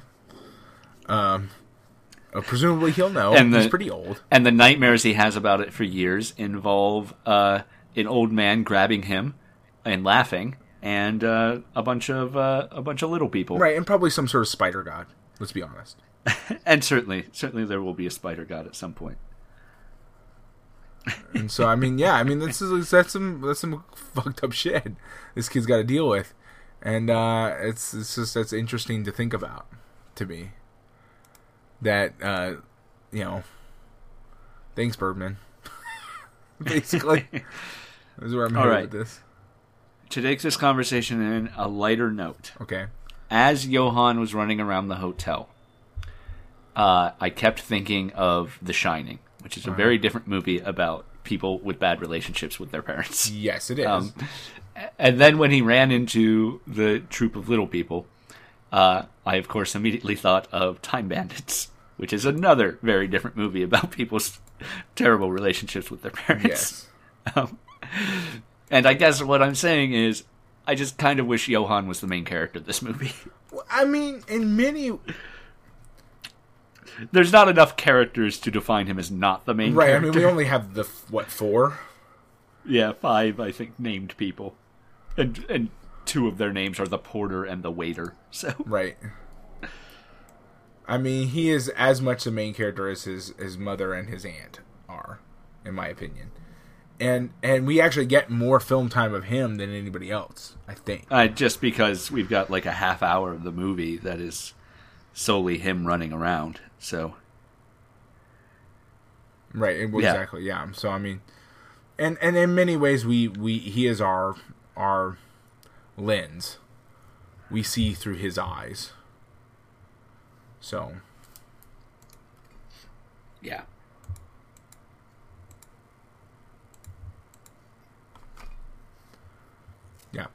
Um, 1.06 1.50
uh, 2.34 2.40
presumably 2.40 2.90
he'll 2.92 3.10
know. 3.10 3.34
And 3.34 3.54
he's 3.54 3.68
pretty 3.68 3.90
old. 3.90 4.22
and 4.30 4.44
the 4.44 4.50
nightmares 4.52 5.02
he 5.02 5.14
has 5.14 5.36
about 5.36 5.60
it 5.60 5.72
for 5.72 5.84
years 5.84 6.34
involve 6.36 7.14
uh, 7.24 7.60
an 7.94 8.06
old 8.06 8.32
man 8.32 8.62
grabbing 8.64 9.02
him 9.02 9.34
and 9.84 10.02
laughing, 10.04 10.56
and 10.82 11.22
uh, 11.22 11.58
a 11.74 11.82
bunch 11.82 12.10
of 12.10 12.36
uh, 12.36 12.66
a 12.72 12.82
bunch 12.82 13.02
of 13.02 13.10
little 13.10 13.28
people. 13.28 13.56
Right, 13.58 13.76
and 13.76 13.86
probably 13.86 14.10
some 14.10 14.26
sort 14.28 14.42
of 14.42 14.48
spider 14.48 14.82
god. 14.82 15.06
Let's 15.38 15.52
be 15.52 15.62
honest. 15.62 15.96
And 16.66 16.82
certainly, 16.82 17.26
certainly 17.30 17.64
there 17.64 17.80
will 17.80 17.94
be 17.94 18.06
a 18.06 18.10
spider 18.10 18.44
god 18.44 18.66
at 18.66 18.74
some 18.74 18.92
point. 18.92 19.18
And 21.34 21.50
so, 21.50 21.66
I 21.66 21.76
mean, 21.76 21.98
yeah, 21.98 22.14
I 22.14 22.22
mean, 22.24 22.38
this 22.40 22.60
is 22.60 22.90
that's 22.90 23.12
some 23.12 23.40
that's 23.40 23.60
some 23.60 23.84
fucked 23.94 24.42
up 24.42 24.52
shit 24.52 24.92
this 25.34 25.48
kid's 25.48 25.66
got 25.66 25.76
to 25.76 25.84
deal 25.84 26.08
with, 26.08 26.34
and 26.82 27.10
uh, 27.10 27.54
it's 27.60 27.94
it's 27.94 28.14
just 28.16 28.34
that's 28.34 28.52
interesting 28.52 29.04
to 29.04 29.12
think 29.12 29.32
about 29.32 29.66
to 30.16 30.26
me. 30.26 30.50
That 31.82 32.14
uh, 32.22 32.54
you 33.12 33.22
know, 33.24 33.42
thanks, 34.74 34.96
Birdman. 34.96 35.36
Basically, 36.62 37.26
this 37.32 37.42
is 38.22 38.34
where 38.34 38.46
I'm 38.46 38.56
All 38.56 38.66
right. 38.66 38.82
with 38.90 38.92
this. 38.92 39.20
To 40.10 40.22
take 40.22 40.40
this 40.40 40.56
conversation 40.56 41.20
in 41.20 41.50
a 41.56 41.68
lighter 41.68 42.10
note, 42.10 42.52
Okay. 42.60 42.86
as 43.30 43.66
Johan 43.66 44.18
was 44.20 44.34
running 44.34 44.60
around 44.60 44.88
the 44.88 44.96
hotel, 44.96 45.48
uh, 46.74 47.10
I 47.20 47.28
kept 47.30 47.60
thinking 47.60 48.12
of 48.12 48.58
The 48.62 48.72
Shining, 48.72 49.18
which 49.46 49.56
is 49.56 49.64
a 49.64 49.70
very 49.70 49.96
different 49.96 50.26
movie 50.26 50.58
about 50.58 51.04
people 51.22 51.60
with 51.60 51.78
bad 51.78 52.00
relationships 52.00 52.58
with 52.58 52.72
their 52.72 52.82
parents. 52.82 53.30
Yes, 53.32 53.70
it 53.70 53.78
is. 53.78 53.86
Um, 53.86 54.12
and 54.98 55.20
then 55.20 55.38
when 55.38 55.52
he 55.52 55.62
ran 55.62 55.92
into 55.92 56.60
the 56.66 56.98
troop 57.10 57.36
of 57.36 57.48
little 57.48 57.68
people, 57.68 58.06
uh, 58.72 59.02
I 59.24 59.36
of 59.36 59.46
course 59.46 59.76
immediately 59.76 60.16
thought 60.16 60.48
of 60.50 60.82
Time 60.82 61.06
Bandits, 61.06 61.70
which 61.96 62.12
is 62.12 62.24
another 62.24 62.80
very 62.82 63.06
different 63.06 63.36
movie 63.36 63.62
about 63.62 63.90
people's 63.92 64.40
terrible 64.96 65.30
relationships 65.30 65.92
with 65.92 66.02
their 66.02 66.10
parents. 66.10 66.88
yes. 67.36 67.48
And 68.68 68.84
I 68.84 68.94
guess 68.94 69.22
what 69.22 69.42
I'm 69.42 69.54
saying 69.54 69.92
is, 69.92 70.24
I 70.66 70.74
just 70.74 70.98
kind 70.98 71.20
of 71.20 71.26
wish 71.28 71.46
Johan 71.46 71.86
was 71.86 72.00
the 72.00 72.08
main 72.08 72.24
character 72.24 72.58
of 72.58 72.66
this 72.66 72.82
movie. 72.82 73.12
Well, 73.52 73.64
I 73.70 73.84
mean, 73.84 74.24
in 74.26 74.56
many 74.56 74.98
There's 77.12 77.32
not 77.32 77.48
enough 77.48 77.76
characters 77.76 78.38
to 78.40 78.50
define 78.50 78.86
him 78.86 78.98
as 78.98 79.10
not 79.10 79.44
the 79.46 79.54
main 79.54 79.74
right. 79.74 79.94
I 79.94 79.98
mean, 79.98 80.12
we 80.12 80.24
only 80.24 80.46
have 80.46 80.74
the 80.74 80.84
what 81.10 81.26
four. 81.26 81.78
Yeah, 82.64 82.92
five, 82.92 83.38
I 83.38 83.52
think, 83.52 83.78
named 83.78 84.16
people. 84.16 84.56
And 85.16 85.44
and 85.48 85.70
two 86.04 86.26
of 86.28 86.38
their 86.38 86.52
names 86.52 86.78
are 86.80 86.86
the 86.86 86.98
porter 86.98 87.44
and 87.44 87.62
the 87.62 87.70
waiter. 87.70 88.14
So 88.30 88.54
Right. 88.64 88.96
I 90.88 90.98
mean, 90.98 91.28
he 91.28 91.50
is 91.50 91.68
as 91.70 92.00
much 92.00 92.24
the 92.24 92.30
main 92.30 92.54
character 92.54 92.88
as 92.88 93.04
his 93.04 93.34
his 93.38 93.58
mother 93.58 93.92
and 93.92 94.08
his 94.08 94.24
aunt 94.24 94.60
are, 94.88 95.18
in 95.64 95.74
my 95.74 95.88
opinion. 95.88 96.30
And 97.00 97.30
and 97.42 97.66
we 97.66 97.80
actually 97.80 98.06
get 98.06 98.30
more 98.30 98.60
film 98.60 98.88
time 98.88 99.12
of 99.12 99.24
him 99.24 99.56
than 99.56 99.74
anybody 99.74 100.10
else, 100.10 100.56
I 100.68 100.74
think. 100.74 101.06
uh, 101.10 101.26
just 101.26 101.60
because 101.60 102.10
we've 102.10 102.28
got 102.28 102.50
like 102.50 102.66
a 102.66 102.72
half 102.72 103.02
hour 103.02 103.32
of 103.32 103.42
the 103.42 103.52
movie 103.52 103.96
that 103.98 104.20
is 104.20 104.54
solely 105.16 105.56
him 105.56 105.86
running 105.86 106.12
around. 106.12 106.60
So 106.78 107.14
Right. 109.54 109.78
Yeah. 109.78 109.86
Exactly. 109.96 110.42
Yeah. 110.42 110.70
So 110.72 110.90
I 110.90 110.98
mean, 110.98 111.22
and 111.98 112.18
and 112.20 112.36
in 112.36 112.54
many 112.54 112.76
ways, 112.76 113.06
we 113.06 113.26
we 113.26 113.58
he 113.58 113.86
is 113.86 114.00
our 114.00 114.36
our 114.76 115.16
lens. 115.96 116.58
We 117.50 117.62
see 117.62 117.94
through 117.94 118.16
his 118.16 118.36
eyes. 118.36 118.92
So 120.60 120.96
yeah. 123.40 123.62
yeah. 130.12 130.26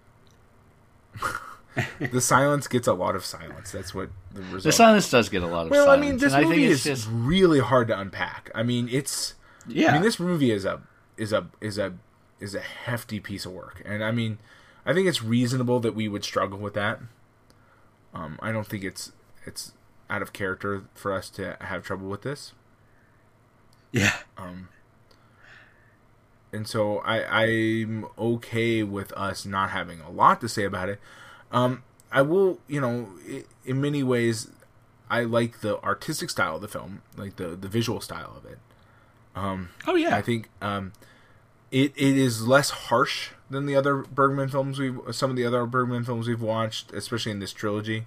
the 1.99 2.21
silence 2.21 2.67
gets 2.67 2.88
a 2.88 2.93
lot 2.93 3.15
of 3.15 3.23
silence. 3.23 3.71
That's 3.71 3.93
what 3.93 4.09
the 4.34 4.41
result. 4.41 4.63
The 4.63 4.71
silence 4.71 5.09
does 5.09 5.29
get 5.29 5.43
a 5.43 5.47
lot 5.47 5.65
of 5.65 5.71
Well, 5.71 5.86
silence. 5.86 6.03
I 6.03 6.05
mean, 6.07 6.17
this 6.17 6.34
movie 6.34 6.47
think 6.55 6.71
is 6.71 6.84
just 6.84 7.07
really 7.11 7.59
hard 7.59 7.88
to 7.89 7.99
unpack. 7.99 8.49
I 8.55 8.63
mean, 8.63 8.88
it's. 8.91 9.36
yeah. 9.67 9.89
I 9.89 9.93
mean, 9.93 10.01
this 10.01 10.19
movie 10.19 10.51
is 10.51 10.65
a 10.65 10.82
is 11.17 11.32
a 11.34 11.47
is 11.59 11.77
a 11.77 11.93
is 12.39 12.55
a 12.55 12.59
hefty 12.61 13.19
piece 13.19 13.45
of 13.45 13.51
work, 13.51 13.82
and 13.86 14.03
I 14.03 14.11
mean, 14.11 14.39
I 14.86 14.93
think 14.93 15.07
it's 15.07 15.21
reasonable 15.21 15.79
that 15.82 15.93
we 15.95 16.07
would 16.07 16.23
struggle 16.23 16.57
with 16.59 16.73
that. 16.73 16.99
Um, 18.13 18.38
I 18.41 18.51
don't 18.51 18.67
think 18.67 18.84
it's 18.84 19.11
it's 19.45 19.73
out 20.09 20.21
of 20.21 20.34
character 20.34 20.84
for 20.93 21.13
us 21.13 21.29
to 21.32 21.57
have 21.61 21.84
trouble 21.84 22.09
with 22.09 22.23
this, 22.23 22.53
yeah. 23.91 24.13
Um. 24.38 24.69
and 26.51 26.67
so 26.67 26.97
I 26.99 27.43
I'm 27.43 28.05
okay 28.17 28.84
with 28.84 29.13
us 29.13 29.45
not 29.45 29.69
having 29.69 30.01
a 30.01 30.09
lot 30.09 30.41
to 30.41 30.49
say 30.49 30.63
about 30.63 30.89
it. 30.89 30.99
Um, 31.51 31.84
I 32.12 32.22
will, 32.22 32.59
you 32.68 32.82
know, 32.82 33.07
in 33.66 33.80
many 33.82 34.03
ways, 34.03 34.49
I 35.09 35.24
like 35.24 35.62
the 35.62 35.82
artistic 35.82 36.30
style 36.30 36.55
of 36.55 36.62
the 36.62 36.68
film, 36.68 37.01
like 37.18 37.36
the 37.38 37.49
the 37.49 37.68
visual 37.68 38.01
style 38.01 38.34
of 38.38 38.45
it. 38.49 38.59
Oh 39.36 39.95
yeah. 39.95 40.16
I 40.18 40.22
think 40.22 40.49
um, 40.62 40.91
it 41.72 41.93
it 41.95 42.18
is 42.18 42.45
less 42.47 42.70
harsh 42.70 43.30
than 43.49 43.66
the 43.66 43.76
other 43.76 43.97
Bergman 44.03 44.49
films 44.49 44.78
we 44.80 44.93
some 45.12 45.30
of 45.30 45.36
the 45.38 45.45
other 45.45 45.66
Bergman 45.66 46.03
films 46.03 46.28
we've 46.28 46.41
watched, 46.41 46.91
especially 46.93 47.32
in 47.32 47.39
this 47.39 47.53
trilogy. 47.53 48.05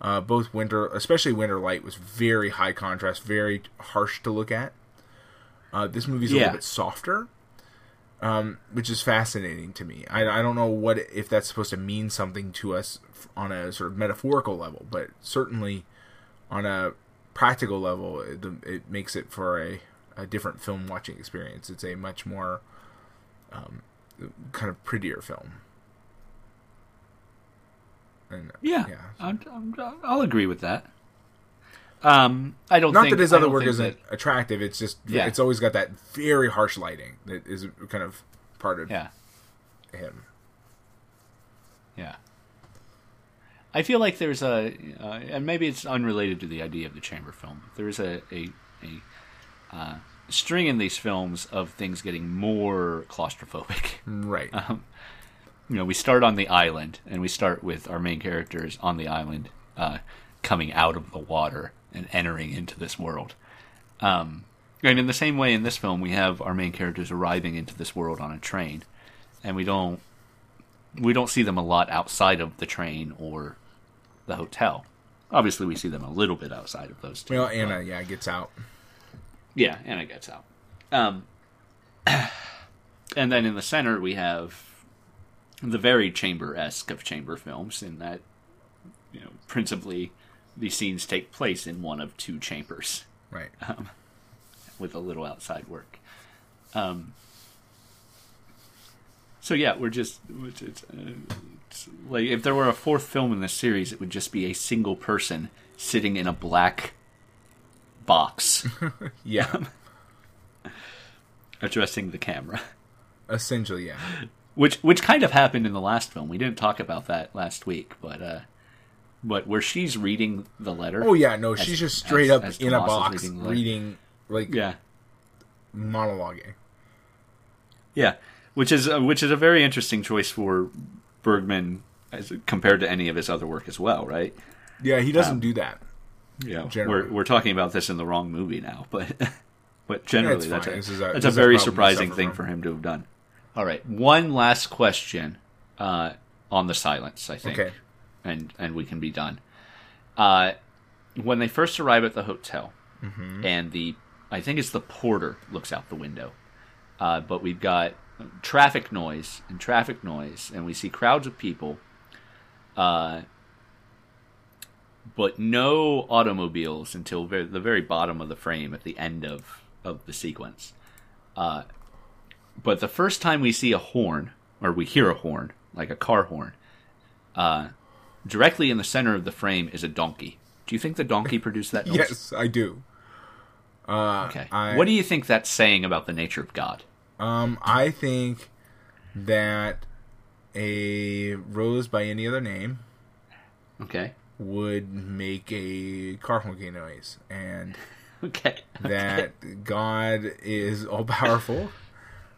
Uh, 0.00 0.20
both 0.20 0.52
Winter, 0.52 0.86
especially 0.88 1.32
Winter 1.32 1.60
Light, 1.60 1.84
was 1.84 1.94
very 1.94 2.50
high 2.50 2.72
contrast, 2.72 3.22
very 3.22 3.62
harsh 3.78 4.20
to 4.22 4.30
look 4.32 4.50
at. 4.50 4.72
Uh, 5.72 5.86
this 5.86 6.08
movie's 6.08 6.32
a 6.32 6.34
Yeah. 6.34 6.40
little 6.40 6.54
bit 6.54 6.64
softer, 6.64 7.28
um, 8.22 8.58
which 8.72 8.88
is 8.88 9.02
fascinating 9.02 9.72
to 9.74 9.84
me. 9.84 10.06
I, 10.08 10.38
I 10.38 10.42
don't 10.42 10.54
know 10.54 10.66
what 10.66 10.98
if 11.12 11.28
that's 11.28 11.48
supposed 11.48 11.70
to 11.70 11.76
mean 11.76 12.08
something 12.08 12.52
to 12.52 12.74
us 12.74 13.00
on 13.36 13.50
a 13.50 13.72
sort 13.72 13.90
of 13.90 13.98
metaphorical 13.98 14.56
level, 14.56 14.86
but 14.90 15.10
certainly 15.20 15.84
on 16.48 16.64
a 16.64 16.92
practical 17.34 17.80
level, 17.80 18.20
it, 18.20 18.44
it 18.64 18.88
makes 18.88 19.16
it 19.16 19.30
for 19.30 19.60
a, 19.60 19.80
a 20.16 20.24
different 20.24 20.62
film 20.62 20.86
watching 20.86 21.18
experience. 21.18 21.68
It's 21.68 21.82
a 21.82 21.96
much 21.96 22.24
more 22.24 22.60
um, 23.52 23.82
kind 24.52 24.70
of 24.70 24.82
prettier 24.84 25.20
film. 25.20 25.54
And, 28.30 28.52
Yeah, 28.62 28.86
yeah. 28.88 28.96
I'm, 29.18 29.40
I'm, 29.50 29.74
I'll 30.04 30.20
agree 30.20 30.46
with 30.46 30.60
that. 30.60 30.86
Um, 32.02 32.56
I 32.70 32.80
don't 32.80 32.92
Not 32.92 33.02
think 33.02 33.16
that 33.16 33.20
his 33.20 33.32
other 33.32 33.48
work 33.48 33.64
isn't 33.64 33.84
that- 33.84 34.12
attractive. 34.12 34.60
It's 34.60 34.78
just 34.78 34.98
Yeah. 35.06 35.26
it's 35.26 35.38
always 35.38 35.60
got 35.60 35.72
that 35.74 35.90
very 36.14 36.50
harsh 36.50 36.76
lighting 36.76 37.16
that 37.26 37.46
is 37.46 37.66
kind 37.88 38.02
of 38.02 38.22
part 38.58 38.80
of 38.80 38.90
yeah, 38.90 39.08
him. 39.92 40.24
yeah. 41.96 42.16
I 43.74 43.82
feel 43.82 43.98
like 44.00 44.18
there's 44.18 44.42
a, 44.42 44.74
uh, 45.00 45.06
and 45.30 45.46
maybe 45.46 45.66
it's 45.66 45.86
unrelated 45.86 46.40
to 46.40 46.46
the 46.46 46.60
idea 46.62 46.86
of 46.86 46.94
the 46.94 47.00
chamber 47.00 47.32
film. 47.32 47.62
There's 47.76 47.98
a 47.98 48.20
a, 48.30 48.48
a 48.82 49.74
uh, 49.76 49.94
string 50.28 50.66
in 50.66 50.78
these 50.78 50.98
films 50.98 51.46
of 51.46 51.70
things 51.70 52.02
getting 52.02 52.28
more 52.28 53.04
claustrophobic. 53.08 53.94
Right. 54.06 54.50
you 55.68 55.76
know, 55.76 55.84
we 55.84 55.94
start 55.94 56.22
on 56.22 56.34
the 56.36 56.48
island, 56.48 57.00
and 57.06 57.22
we 57.22 57.28
start 57.28 57.62
with 57.64 57.88
our 57.88 57.98
main 57.98 58.20
characters 58.20 58.78
on 58.82 58.96
the 58.98 59.08
island, 59.08 59.48
uh, 59.76 59.98
coming 60.42 60.72
out 60.72 60.96
of 60.96 61.10
the 61.12 61.18
water 61.18 61.72
and 61.94 62.08
entering 62.12 62.52
into 62.52 62.78
this 62.78 62.98
world. 62.98 63.34
Um, 64.00 64.44
and 64.82 64.98
in 64.98 65.06
the 65.06 65.12
same 65.12 65.36
way, 65.38 65.54
in 65.54 65.62
this 65.62 65.76
film, 65.76 66.00
we 66.00 66.10
have 66.10 66.40
our 66.42 66.54
main 66.54 66.72
characters 66.72 67.10
arriving 67.10 67.54
into 67.54 67.74
this 67.76 67.94
world 67.94 68.20
on 68.20 68.32
a 68.32 68.38
train, 68.38 68.82
and 69.44 69.54
we 69.54 69.64
don't 69.64 70.00
we 71.00 71.12
don't 71.12 71.30
see 71.30 71.42
them 71.42 71.56
a 71.56 71.64
lot 71.64 71.88
outside 71.88 72.40
of 72.40 72.56
the 72.58 72.66
train 72.66 73.14
or 73.18 73.56
the 74.26 74.36
hotel. 74.36 74.84
Obviously, 75.30 75.66
we 75.66 75.74
see 75.76 75.88
them 75.88 76.02
a 76.04 76.10
little 76.10 76.36
bit 76.36 76.52
outside 76.52 76.90
of 76.90 77.00
those 77.00 77.22
two. 77.22 77.34
well, 77.34 77.46
but- 77.46 77.54
Anna, 77.54 77.80
yeah, 77.80 78.02
gets 78.02 78.28
out. 78.28 78.50
yeah, 79.54 79.78
Anna 79.84 80.04
gets 80.04 80.28
out. 80.28 80.44
Um, 80.90 81.24
and 83.16 83.32
then 83.32 83.46
in 83.46 83.54
the 83.54 83.62
center 83.62 84.00
we 84.00 84.14
have 84.14 84.62
the 85.62 85.78
very 85.78 86.10
chamber 86.10 86.56
esque 86.56 86.90
of 86.90 87.04
chamber 87.04 87.36
films, 87.36 87.82
in 87.82 87.98
that 88.00 88.20
you 89.12 89.20
know 89.20 89.30
principally 89.46 90.10
the 90.56 90.68
scenes 90.70 91.06
take 91.06 91.32
place 91.32 91.66
in 91.66 91.82
one 91.82 92.00
of 92.00 92.16
two 92.16 92.38
chambers 92.38 93.04
Right. 93.30 93.50
with 94.78 94.94
a 94.94 94.98
little 94.98 95.24
outside 95.24 95.66
work. 95.68 95.98
Um, 96.74 97.14
so 99.40 99.54
yeah, 99.54 99.76
we're 99.76 99.88
just 99.90 100.20
it's, 100.44 100.62
it's, 100.62 100.84
uh, 100.84 101.12
it's 101.70 101.88
like 102.08 102.24
if 102.26 102.42
there 102.42 102.54
were 102.54 102.68
a 102.68 102.72
fourth 102.72 103.04
film 103.04 103.32
in 103.32 103.40
this 103.40 103.52
series, 103.52 103.92
it 103.92 104.00
would 104.00 104.10
just 104.10 104.30
be 104.32 104.44
a 104.46 104.52
single 104.52 104.94
person 104.96 105.50
sitting 105.76 106.16
in 106.16 106.26
a 106.26 106.32
black 106.32 106.92
box 108.06 108.66
Yeah. 109.24 109.64
addressing 111.60 112.10
the 112.10 112.18
camera. 112.18 112.60
Essentially, 113.28 113.86
yeah. 113.86 113.96
which 114.54 114.76
which 114.76 115.02
kind 115.02 115.22
of 115.22 115.30
happened 115.30 115.66
in 115.66 115.72
the 115.72 115.80
last 115.80 116.12
film. 116.12 116.28
We 116.28 116.38
didn't 116.38 116.58
talk 116.58 116.78
about 116.80 117.06
that 117.06 117.34
last 117.34 117.66
week, 117.66 117.94
but 118.00 118.20
uh, 118.20 118.40
but 119.24 119.46
where 119.46 119.60
she's 119.62 119.96
reading 119.96 120.46
the 120.58 120.74
letter. 120.74 121.02
Oh 121.04 121.14
yeah, 121.14 121.36
no, 121.36 121.52
As- 121.54 121.60
she's 121.60 121.78
just 121.80 121.98
straight 121.98 122.30
as- 122.30 122.36
up 122.38 122.44
as 122.44 122.58
in 122.58 122.72
a 122.72 122.78
box 122.80 123.22
reading 123.22 123.44
reading, 123.44 123.98
like 124.28 124.54
yeah, 124.54 124.74
monologuing. 125.76 126.54
yeah, 127.94 128.14
which 128.54 128.72
is 128.72 128.88
uh, 128.88 129.00
which 129.00 129.22
is 129.22 129.30
a 129.30 129.36
very 129.36 129.62
interesting 129.62 130.02
choice 130.02 130.30
for 130.30 130.70
Bergman 131.22 131.82
as 132.10 132.32
compared 132.46 132.80
to 132.80 132.90
any 132.90 133.08
of 133.08 133.16
his 133.16 133.30
other 133.30 133.46
work 133.46 133.68
as 133.68 133.78
well, 133.80 134.04
right? 134.06 134.34
Yeah, 134.82 135.00
he 135.00 135.08
Um, 135.10 135.14
doesn't 135.14 135.40
do 135.40 135.54
that. 135.54 135.80
Yeah, 136.44 136.66
Generally. 136.66 137.08
we're 137.08 137.12
we're 137.12 137.24
talking 137.24 137.52
about 137.52 137.72
this 137.72 137.88
in 137.90 137.96
the 137.96 138.06
wrong 138.06 138.30
movie 138.30 138.60
now, 138.60 138.86
but 138.90 139.06
but 139.86 140.04
generally 140.06 140.36
it's 140.36 140.46
that's 140.46 140.66
a, 140.66 140.70
a- 140.70 140.74
that's 140.74 140.88
a 140.90 141.16
is 141.16 141.24
a 141.24 141.30
very 141.30 141.58
surprising 141.58 142.10
thing 142.12 142.28
from. 142.28 142.36
for 142.36 142.44
him 142.46 142.62
to 142.62 142.70
have 142.70 142.82
done. 142.82 143.04
All 143.54 143.64
right, 143.66 143.84
one 143.86 144.32
last 144.32 144.68
question 144.68 145.36
uh, 145.78 146.14
on 146.50 146.66
the 146.68 146.74
silence, 146.74 147.28
I 147.28 147.36
think, 147.36 147.58
Okay. 147.58 147.72
And 148.24 148.52
and 148.58 148.74
we 148.74 148.84
can 148.84 149.00
be 149.00 149.10
done. 149.10 149.40
Uh, 150.16 150.52
when 151.22 151.38
they 151.38 151.48
first 151.48 151.78
arrive 151.80 152.04
at 152.04 152.14
the 152.14 152.24
hotel, 152.24 152.72
Mm-hmm. 153.02 153.44
and 153.44 153.72
the 153.72 153.94
I 154.30 154.40
think 154.40 154.58
it's 154.60 154.70
the 154.70 154.80
porter 154.80 155.36
looks 155.50 155.72
out 155.72 155.88
the 155.88 155.96
window, 155.96 156.32
uh, 157.00 157.20
but 157.20 157.42
we've 157.42 157.58
got 157.60 157.94
traffic 158.42 158.92
noise 158.92 159.42
and 159.48 159.58
traffic 159.60 160.04
noise, 160.04 160.50
and 160.54 160.64
we 160.64 160.72
see 160.72 160.88
crowds 160.88 161.26
of 161.26 161.36
people. 161.36 161.78
Uh, 162.76 163.22
but 165.16 165.38
no 165.38 166.06
automobiles 166.08 166.94
until 166.94 167.24
very, 167.26 167.44
the 167.44 167.60
very 167.60 167.80
bottom 167.80 168.20
of 168.20 168.28
the 168.28 168.36
frame 168.36 168.72
at 168.72 168.84
the 168.84 168.96
end 168.98 169.24
of, 169.24 169.62
of 169.84 170.06
the 170.06 170.12
sequence. 170.12 170.72
Uh, 171.36 171.64
but 172.62 172.80
the 172.80 172.88
first 172.88 173.20
time 173.20 173.40
we 173.40 173.50
see 173.52 173.72
a 173.72 173.78
horn, 173.78 174.30
or 174.60 174.70
we 174.72 174.84
hear 174.84 175.10
a 175.10 175.14
horn, 175.14 175.52
like 175.74 175.90
a 175.90 175.96
car 175.96 176.24
horn, 176.24 176.52
uh, 177.34 177.68
directly 178.26 178.70
in 178.70 178.78
the 178.78 178.84
center 178.84 179.14
of 179.14 179.24
the 179.24 179.32
frame 179.32 179.68
is 179.72 179.84
a 179.84 179.88
donkey. 179.88 180.38
Do 180.66 180.74
you 180.74 180.78
think 180.78 180.96
the 180.96 181.04
donkey 181.04 181.38
produced 181.38 181.72
that 181.72 181.86
noise? 181.88 181.96
Yes, 181.98 182.32
I 182.32 182.46
do. 182.46 182.82
Uh, 183.88 183.92
Okay. 184.26 184.48
I, 184.52 184.76
what 184.76 184.84
do 184.86 184.92
you 184.92 185.02
think 185.02 185.26
that's 185.26 185.50
saying 185.50 185.84
about 185.84 186.06
the 186.06 186.12
nature 186.12 186.40
of 186.40 186.52
God? 186.52 186.84
Um, 187.18 187.58
I 187.62 187.90
think 187.90 188.50
that 189.14 189.86
a 190.54 191.34
rose 191.34 191.88
by 191.88 192.04
any 192.04 192.26
other 192.26 192.40
name 192.40 192.78
Okay. 193.80 194.14
would 194.38 194.92
make 194.92 195.52
a 195.52 196.16
car 196.16 196.40
honking 196.40 196.74
noise, 196.74 197.18
and 197.30 197.76
Okay. 198.24 198.62
that 198.80 199.64
God 199.64 200.32
is 200.42 200.84
all 200.84 201.04
powerful, 201.04 201.70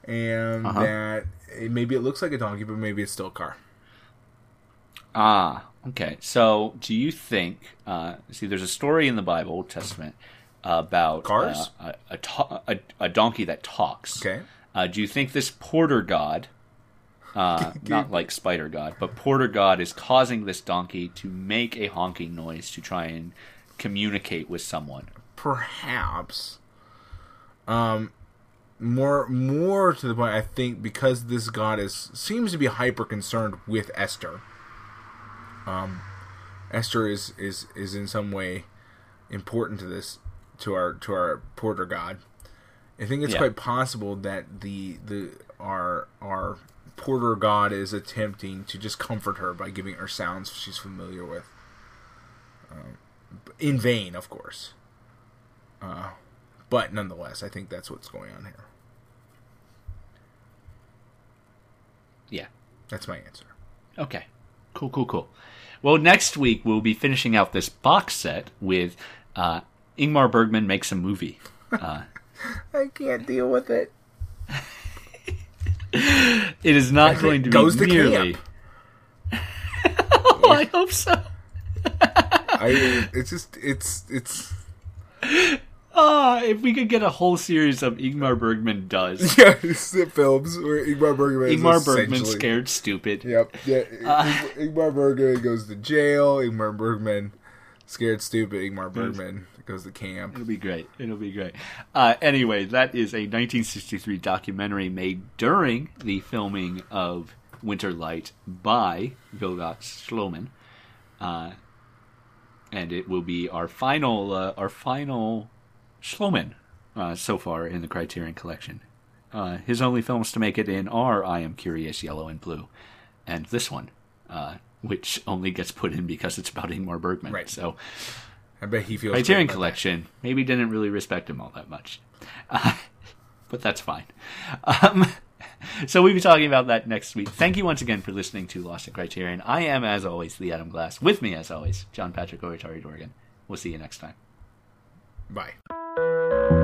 and 0.05 0.67
Uh-huh. 0.67 0.81
that 0.81 1.27
it, 1.59 1.71
maybe 1.71 1.95
it 1.95 2.01
looks 2.01 2.23
like 2.23 2.33
a 2.33 2.39
donkey, 2.39 2.65
but 2.65 2.77
maybe 2.77 3.03
it's 3.03 3.13
still 3.13 3.29
a 3.29 3.31
car. 3.31 3.57
Ah, 5.15 5.74
okay. 5.89 6.17
So, 6.21 6.75
do 6.81 6.95
you 6.95 7.11
think? 7.13 7.59
Uh, 7.87 8.17
see, 8.31 8.47
there's 8.47 8.63
a 8.63 8.67
story 8.69 9.09
in 9.09 9.17
the 9.17 9.23
Bible, 9.23 9.53
Old 9.53 9.69
Testament, 9.69 10.15
about 10.63 11.25
Cars? 11.25 11.71
uh, 11.81 11.93
a, 12.11 12.15
a, 12.15 12.17
to- 12.19 12.63
a 12.69 12.79
a 13.01 13.09
donkey 13.09 13.45
that 13.45 13.63
talks. 13.63 14.25
Okay. 14.25 14.43
Uh, 14.75 14.87
do 14.87 15.01
you 15.01 15.07
think 15.07 15.33
this 15.33 15.51
porter 15.51 16.03
god, 16.03 16.49
uh, 17.35 17.73
not 17.89 18.11
like 18.11 18.31
spider 18.31 18.69
god, 18.69 18.97
but 18.99 19.15
porter 19.15 19.49
god, 19.49 19.81
is 19.81 19.93
causing 19.93 20.45
this 20.47 20.61
donkey 20.61 21.09
to 21.09 21.29
make 21.29 21.77
a 21.77 21.87
honking 21.89 22.35
noise 22.35 22.71
to 22.73 22.81
try 22.81 23.05
and 23.07 23.33
communicate 23.79 24.49
with 24.51 24.63
someone? 24.63 25.09
perhaps 25.37 26.59
um 27.69 28.11
more 28.81 29.27
more 29.29 29.93
to 29.93 30.09
the 30.09 30.15
point 30.15 30.33
i 30.33 30.41
think 30.41 30.81
because 30.81 31.27
this 31.27 31.51
god 31.51 31.79
is 31.79 32.11
seems 32.15 32.53
to 32.53 32.57
be 32.57 32.67
hyper 32.67 33.05
concerned 33.05 33.55
with 33.67 33.91
esther 33.95 34.41
um 35.67 36.01
esther 36.71 37.07
is 37.09 37.33
is 37.39 37.67
is 37.77 37.95
in 37.95 38.07
some 38.07 38.31
way 38.33 38.65
important 39.31 39.81
to 39.81 39.87
this 39.87 40.19
to 40.59 40.75
our 40.75 40.93
to 40.93 41.13
our 41.13 41.43
porter 41.57 41.85
god 41.87 42.19
i 43.01 43.05
think 43.05 43.23
it's 43.23 43.33
Yeah. 43.33 43.39
quite 43.39 43.57
possible 43.57 44.17
that 44.17 44.61
the 44.61 44.99
the 45.05 45.31
our 45.59 46.09
our 46.21 46.59
porter 46.97 47.35
god 47.35 47.73
is 47.73 47.93
attempting 47.93 48.65
to 48.65 48.79
just 48.79 48.99
comfort 48.99 49.39
her 49.39 49.53
by 49.55 49.71
giving 49.71 49.95
her 49.95 50.07
sounds 50.09 50.53
she's 50.53 50.79
familiar 50.79 51.25
with 51.25 51.49
um, 52.71 52.99
in 53.59 53.79
vain 53.79 54.15
of 54.15 54.29
course 54.31 54.75
uh, 55.83 56.11
but 56.71 56.95
nonetheless, 56.95 57.43
I 57.43 57.49
think 57.51 57.69
that's 57.69 57.91
what's 57.91 58.09
going 58.09 58.33
on 58.33 58.45
here. 58.45 58.65
Yeah. 62.31 62.47
That's 62.89 63.07
my 63.07 63.19
answer. 63.19 63.45
Okay. 63.99 64.25
Cool, 64.73 64.89
cool, 64.91 65.07
cool. 65.07 65.29
Well, 65.85 65.99
next 65.99 66.39
week 66.39 66.63
we'll 66.65 66.81
be 66.81 66.95
finishing 66.95 67.37
out 67.37 67.53
this 67.53 67.69
box 67.69 68.15
set 68.15 68.49
with 68.59 68.97
uh, 69.37 69.61
Ingmar 69.99 70.31
Bergman 70.31 70.67
makes 70.67 70.91
a 70.91 70.95
movie. 70.95 71.39
Uh, 71.71 72.05
I 72.73 72.87
can't 72.95 73.27
deal 73.27 73.51
with 73.51 73.69
it. 73.69 73.93
it 75.93 76.55
is 76.65 76.91
not 76.91 77.19
going 77.21 77.43
to 77.43 77.51
Goes 77.51 77.77
be 77.77 77.85
to 77.85 77.93
nearly. 77.93 78.33
camp. 78.33 78.49
oh, 80.25 80.53
I 80.53 80.65
hope 80.65 80.91
so. 80.91 81.21
I 82.01 82.19
I. 82.49 83.09
It's 83.13 83.29
just. 83.29 83.59
It's. 83.63 84.05
It's. 84.09 84.55
Ah, 85.97 86.43
if 86.43 86.61
we 86.61 86.75
could 86.75 86.89
get 86.89 87.03
a 87.03 87.11
whole 87.11 87.37
series 87.37 87.83
of 87.83 87.99
Ingmar 87.99 88.39
Bergman 88.39 88.89
does. 88.89 89.37
Yeah, 89.45 89.55
films 89.55 90.59
where 90.59 90.85
Ingmar 90.85 91.17
Bergman. 91.17 91.49
is 91.51 91.61
Ingmar 91.61 91.85
Bergman 91.85 92.25
scared 92.25 92.69
stupid. 92.69 93.25
Yep. 93.25 93.57
Yeah. 93.65 93.85
Uh, 94.05 94.25
Ingmar 94.57 94.93
Bergman 94.95 95.41
goes 95.43 95.67
to 95.69 95.77
jail. 95.77 96.37
Ingmar 96.39 96.77
Bergman 96.77 97.33
scared 97.87 98.23
stupid. 98.23 98.61
Ingmar 98.61 98.93
Bergman 98.93 99.47
goes 99.67 99.85
to 99.85 99.91
camp. 99.93 100.35
It'll 100.35 100.47
be 100.47 100.57
great. 100.57 100.89
It'll 100.99 101.17
be 101.17 101.33
great. 101.33 101.55
Uh, 101.95 102.15
anyway, 102.21 102.65
that 102.67 102.95
is 102.95 103.15
a 103.15 103.23
1963 103.23 104.19
documentary 104.19 104.89
made 104.89 105.23
during 105.37 105.91
the 106.03 106.21
filming 106.21 106.83
of 106.91 107.35
Winter 107.63 107.93
Light 107.93 108.33
by 108.47 109.13
Vilgot 109.35 109.81
Sjöman, 109.81 110.49
uh, 111.21 111.53
and 112.73 112.93
it 112.93 113.09
will 113.09 113.23
be 113.23 113.49
our 113.49 113.69
final 113.69 114.35
uh, 114.35 114.53
our 114.57 114.69
final 114.69 115.49
Sjöman 116.05 116.53
uh, 116.95 117.15
so 117.15 117.39
far 117.39 117.67
in 117.67 117.81
the 117.81 117.89
Criterion 117.89 118.35
Collection. 118.35 118.81
Uh, 119.33 119.57
his 119.67 119.81
only 119.81 120.03
films 120.03 120.31
to 120.33 120.39
make 120.39 120.59
it 120.59 120.69
in 120.69 120.87
are 120.87 121.25
I 121.25 121.41
Am 121.41 121.55
Curious, 121.55 122.03
Yellow 122.03 122.29
and 122.29 122.41
Blue, 122.41 122.69
and 123.27 123.47
this 123.47 123.71
one, 123.71 123.91
uh, 124.29 124.57
which 124.83 125.23
only 125.27 125.51
gets 125.51 125.73
put 125.73 125.93
in 125.93 126.07
because 126.07 126.39
it's 126.39 126.51
about 126.51 126.69
Ingmar 126.69 127.01
Bergman. 127.01 127.33
Right. 127.33 127.49
So. 127.49 127.77
I 128.63 128.67
bet 128.67 128.85
he 128.85 128.97
feels. 128.97 129.15
Criterion 129.15 129.49
Collection 129.49 130.07
maybe 130.23 130.45
didn't 130.45 130.71
really 130.71 130.89
respect 130.89 131.29
him 131.29 131.41
all 131.41 131.53
that 131.55 131.69
much, 131.69 132.01
uh, 132.49 132.77
but 133.49 133.61
that's 133.61 133.81
fine. 133.81 134.05
Um, 134.63 135.07
so 135.87 136.03
we'll 136.03 136.15
be 136.15 136.21
talking 136.21 136.47
about 136.47 136.69
that 136.69 136.87
next 136.87 137.17
week. 137.17 137.31
Thank 137.31 137.57
you 137.57 137.65
once 137.65 137.83
again 137.83 138.03
for 138.03 138.13
listening 138.13 138.47
to 138.49 138.63
Lost 138.63 138.87
in 138.87 138.95
Criterion. 138.95 139.41
I 139.41 139.63
am, 139.63 139.85
as 139.85 140.05
always, 140.05 140.37
the 140.37 140.53
Adam 140.53 140.69
Glass. 140.69 141.01
With 141.03 141.23
me, 141.23 141.35
as 141.35 141.51
always, 141.51 141.87
John 141.93 142.13
Patrick 142.13 142.43
Oritari 142.43 142.83
Dorgan. 142.83 143.13
We'll 143.49 143.59
see 143.59 143.73
you 143.73 143.79
next 143.79 143.99
time. 143.99 144.15
That. 145.35 145.55
Bye. 145.69 146.64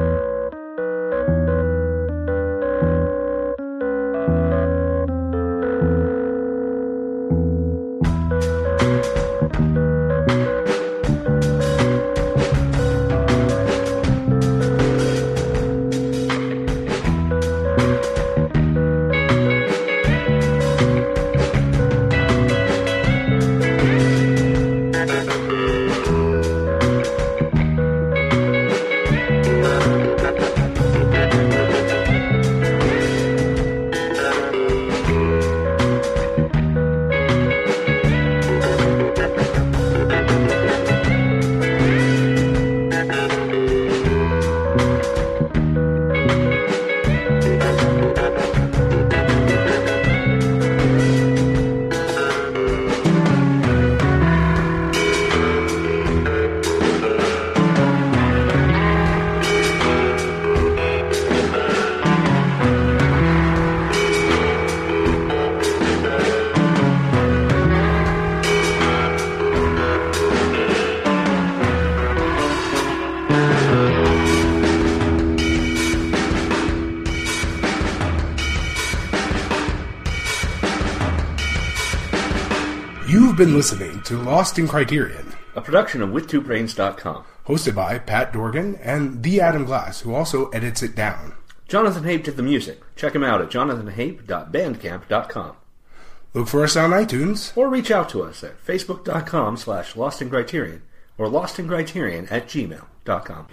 Been 83.41 83.55
listening 83.55 84.03
to 84.03 84.19
Lost 84.19 84.59
in 84.59 84.69
Criterion, 84.69 85.33
A 85.55 85.63
production 85.63 86.03
of 86.03 86.11
WithTwoBrains.com. 86.11 87.25
hosted 87.47 87.75
by 87.75 87.99
Pat 87.99 88.35
Dorgan 88.35 88.77
and 88.83 89.23
the 89.23 89.41
Adam 89.41 89.65
Glass, 89.65 90.01
who 90.01 90.15
also 90.15 90.51
edits 90.51 90.83
it 90.83 90.95
down. 90.95 91.33
Jonathan 91.67 92.05
Hape 92.05 92.23
did 92.23 92.37
the 92.37 92.43
music. 92.43 92.83
Check 92.97 93.15
him 93.15 93.25
out 93.25 93.41
at 93.41 93.49
jonathanhape.bandcamp.com. 93.49 95.57
Look 96.35 96.49
for 96.49 96.65
us 96.65 96.77
on 96.77 96.91
iTunes. 96.91 97.57
Or 97.57 97.71
reach 97.71 97.91
out 97.91 98.11
to 98.11 98.23
us 98.23 98.45
at 98.45 98.63
facebook.com 98.63 99.57
slash 99.57 99.97
lost 99.97 100.21
in 100.21 100.29
criterion 100.29 100.83
or 101.17 101.27
lost 101.27 101.59
in 101.59 101.67
criterion 101.67 102.29
at 102.31 102.47
gmail.com. 102.47 103.47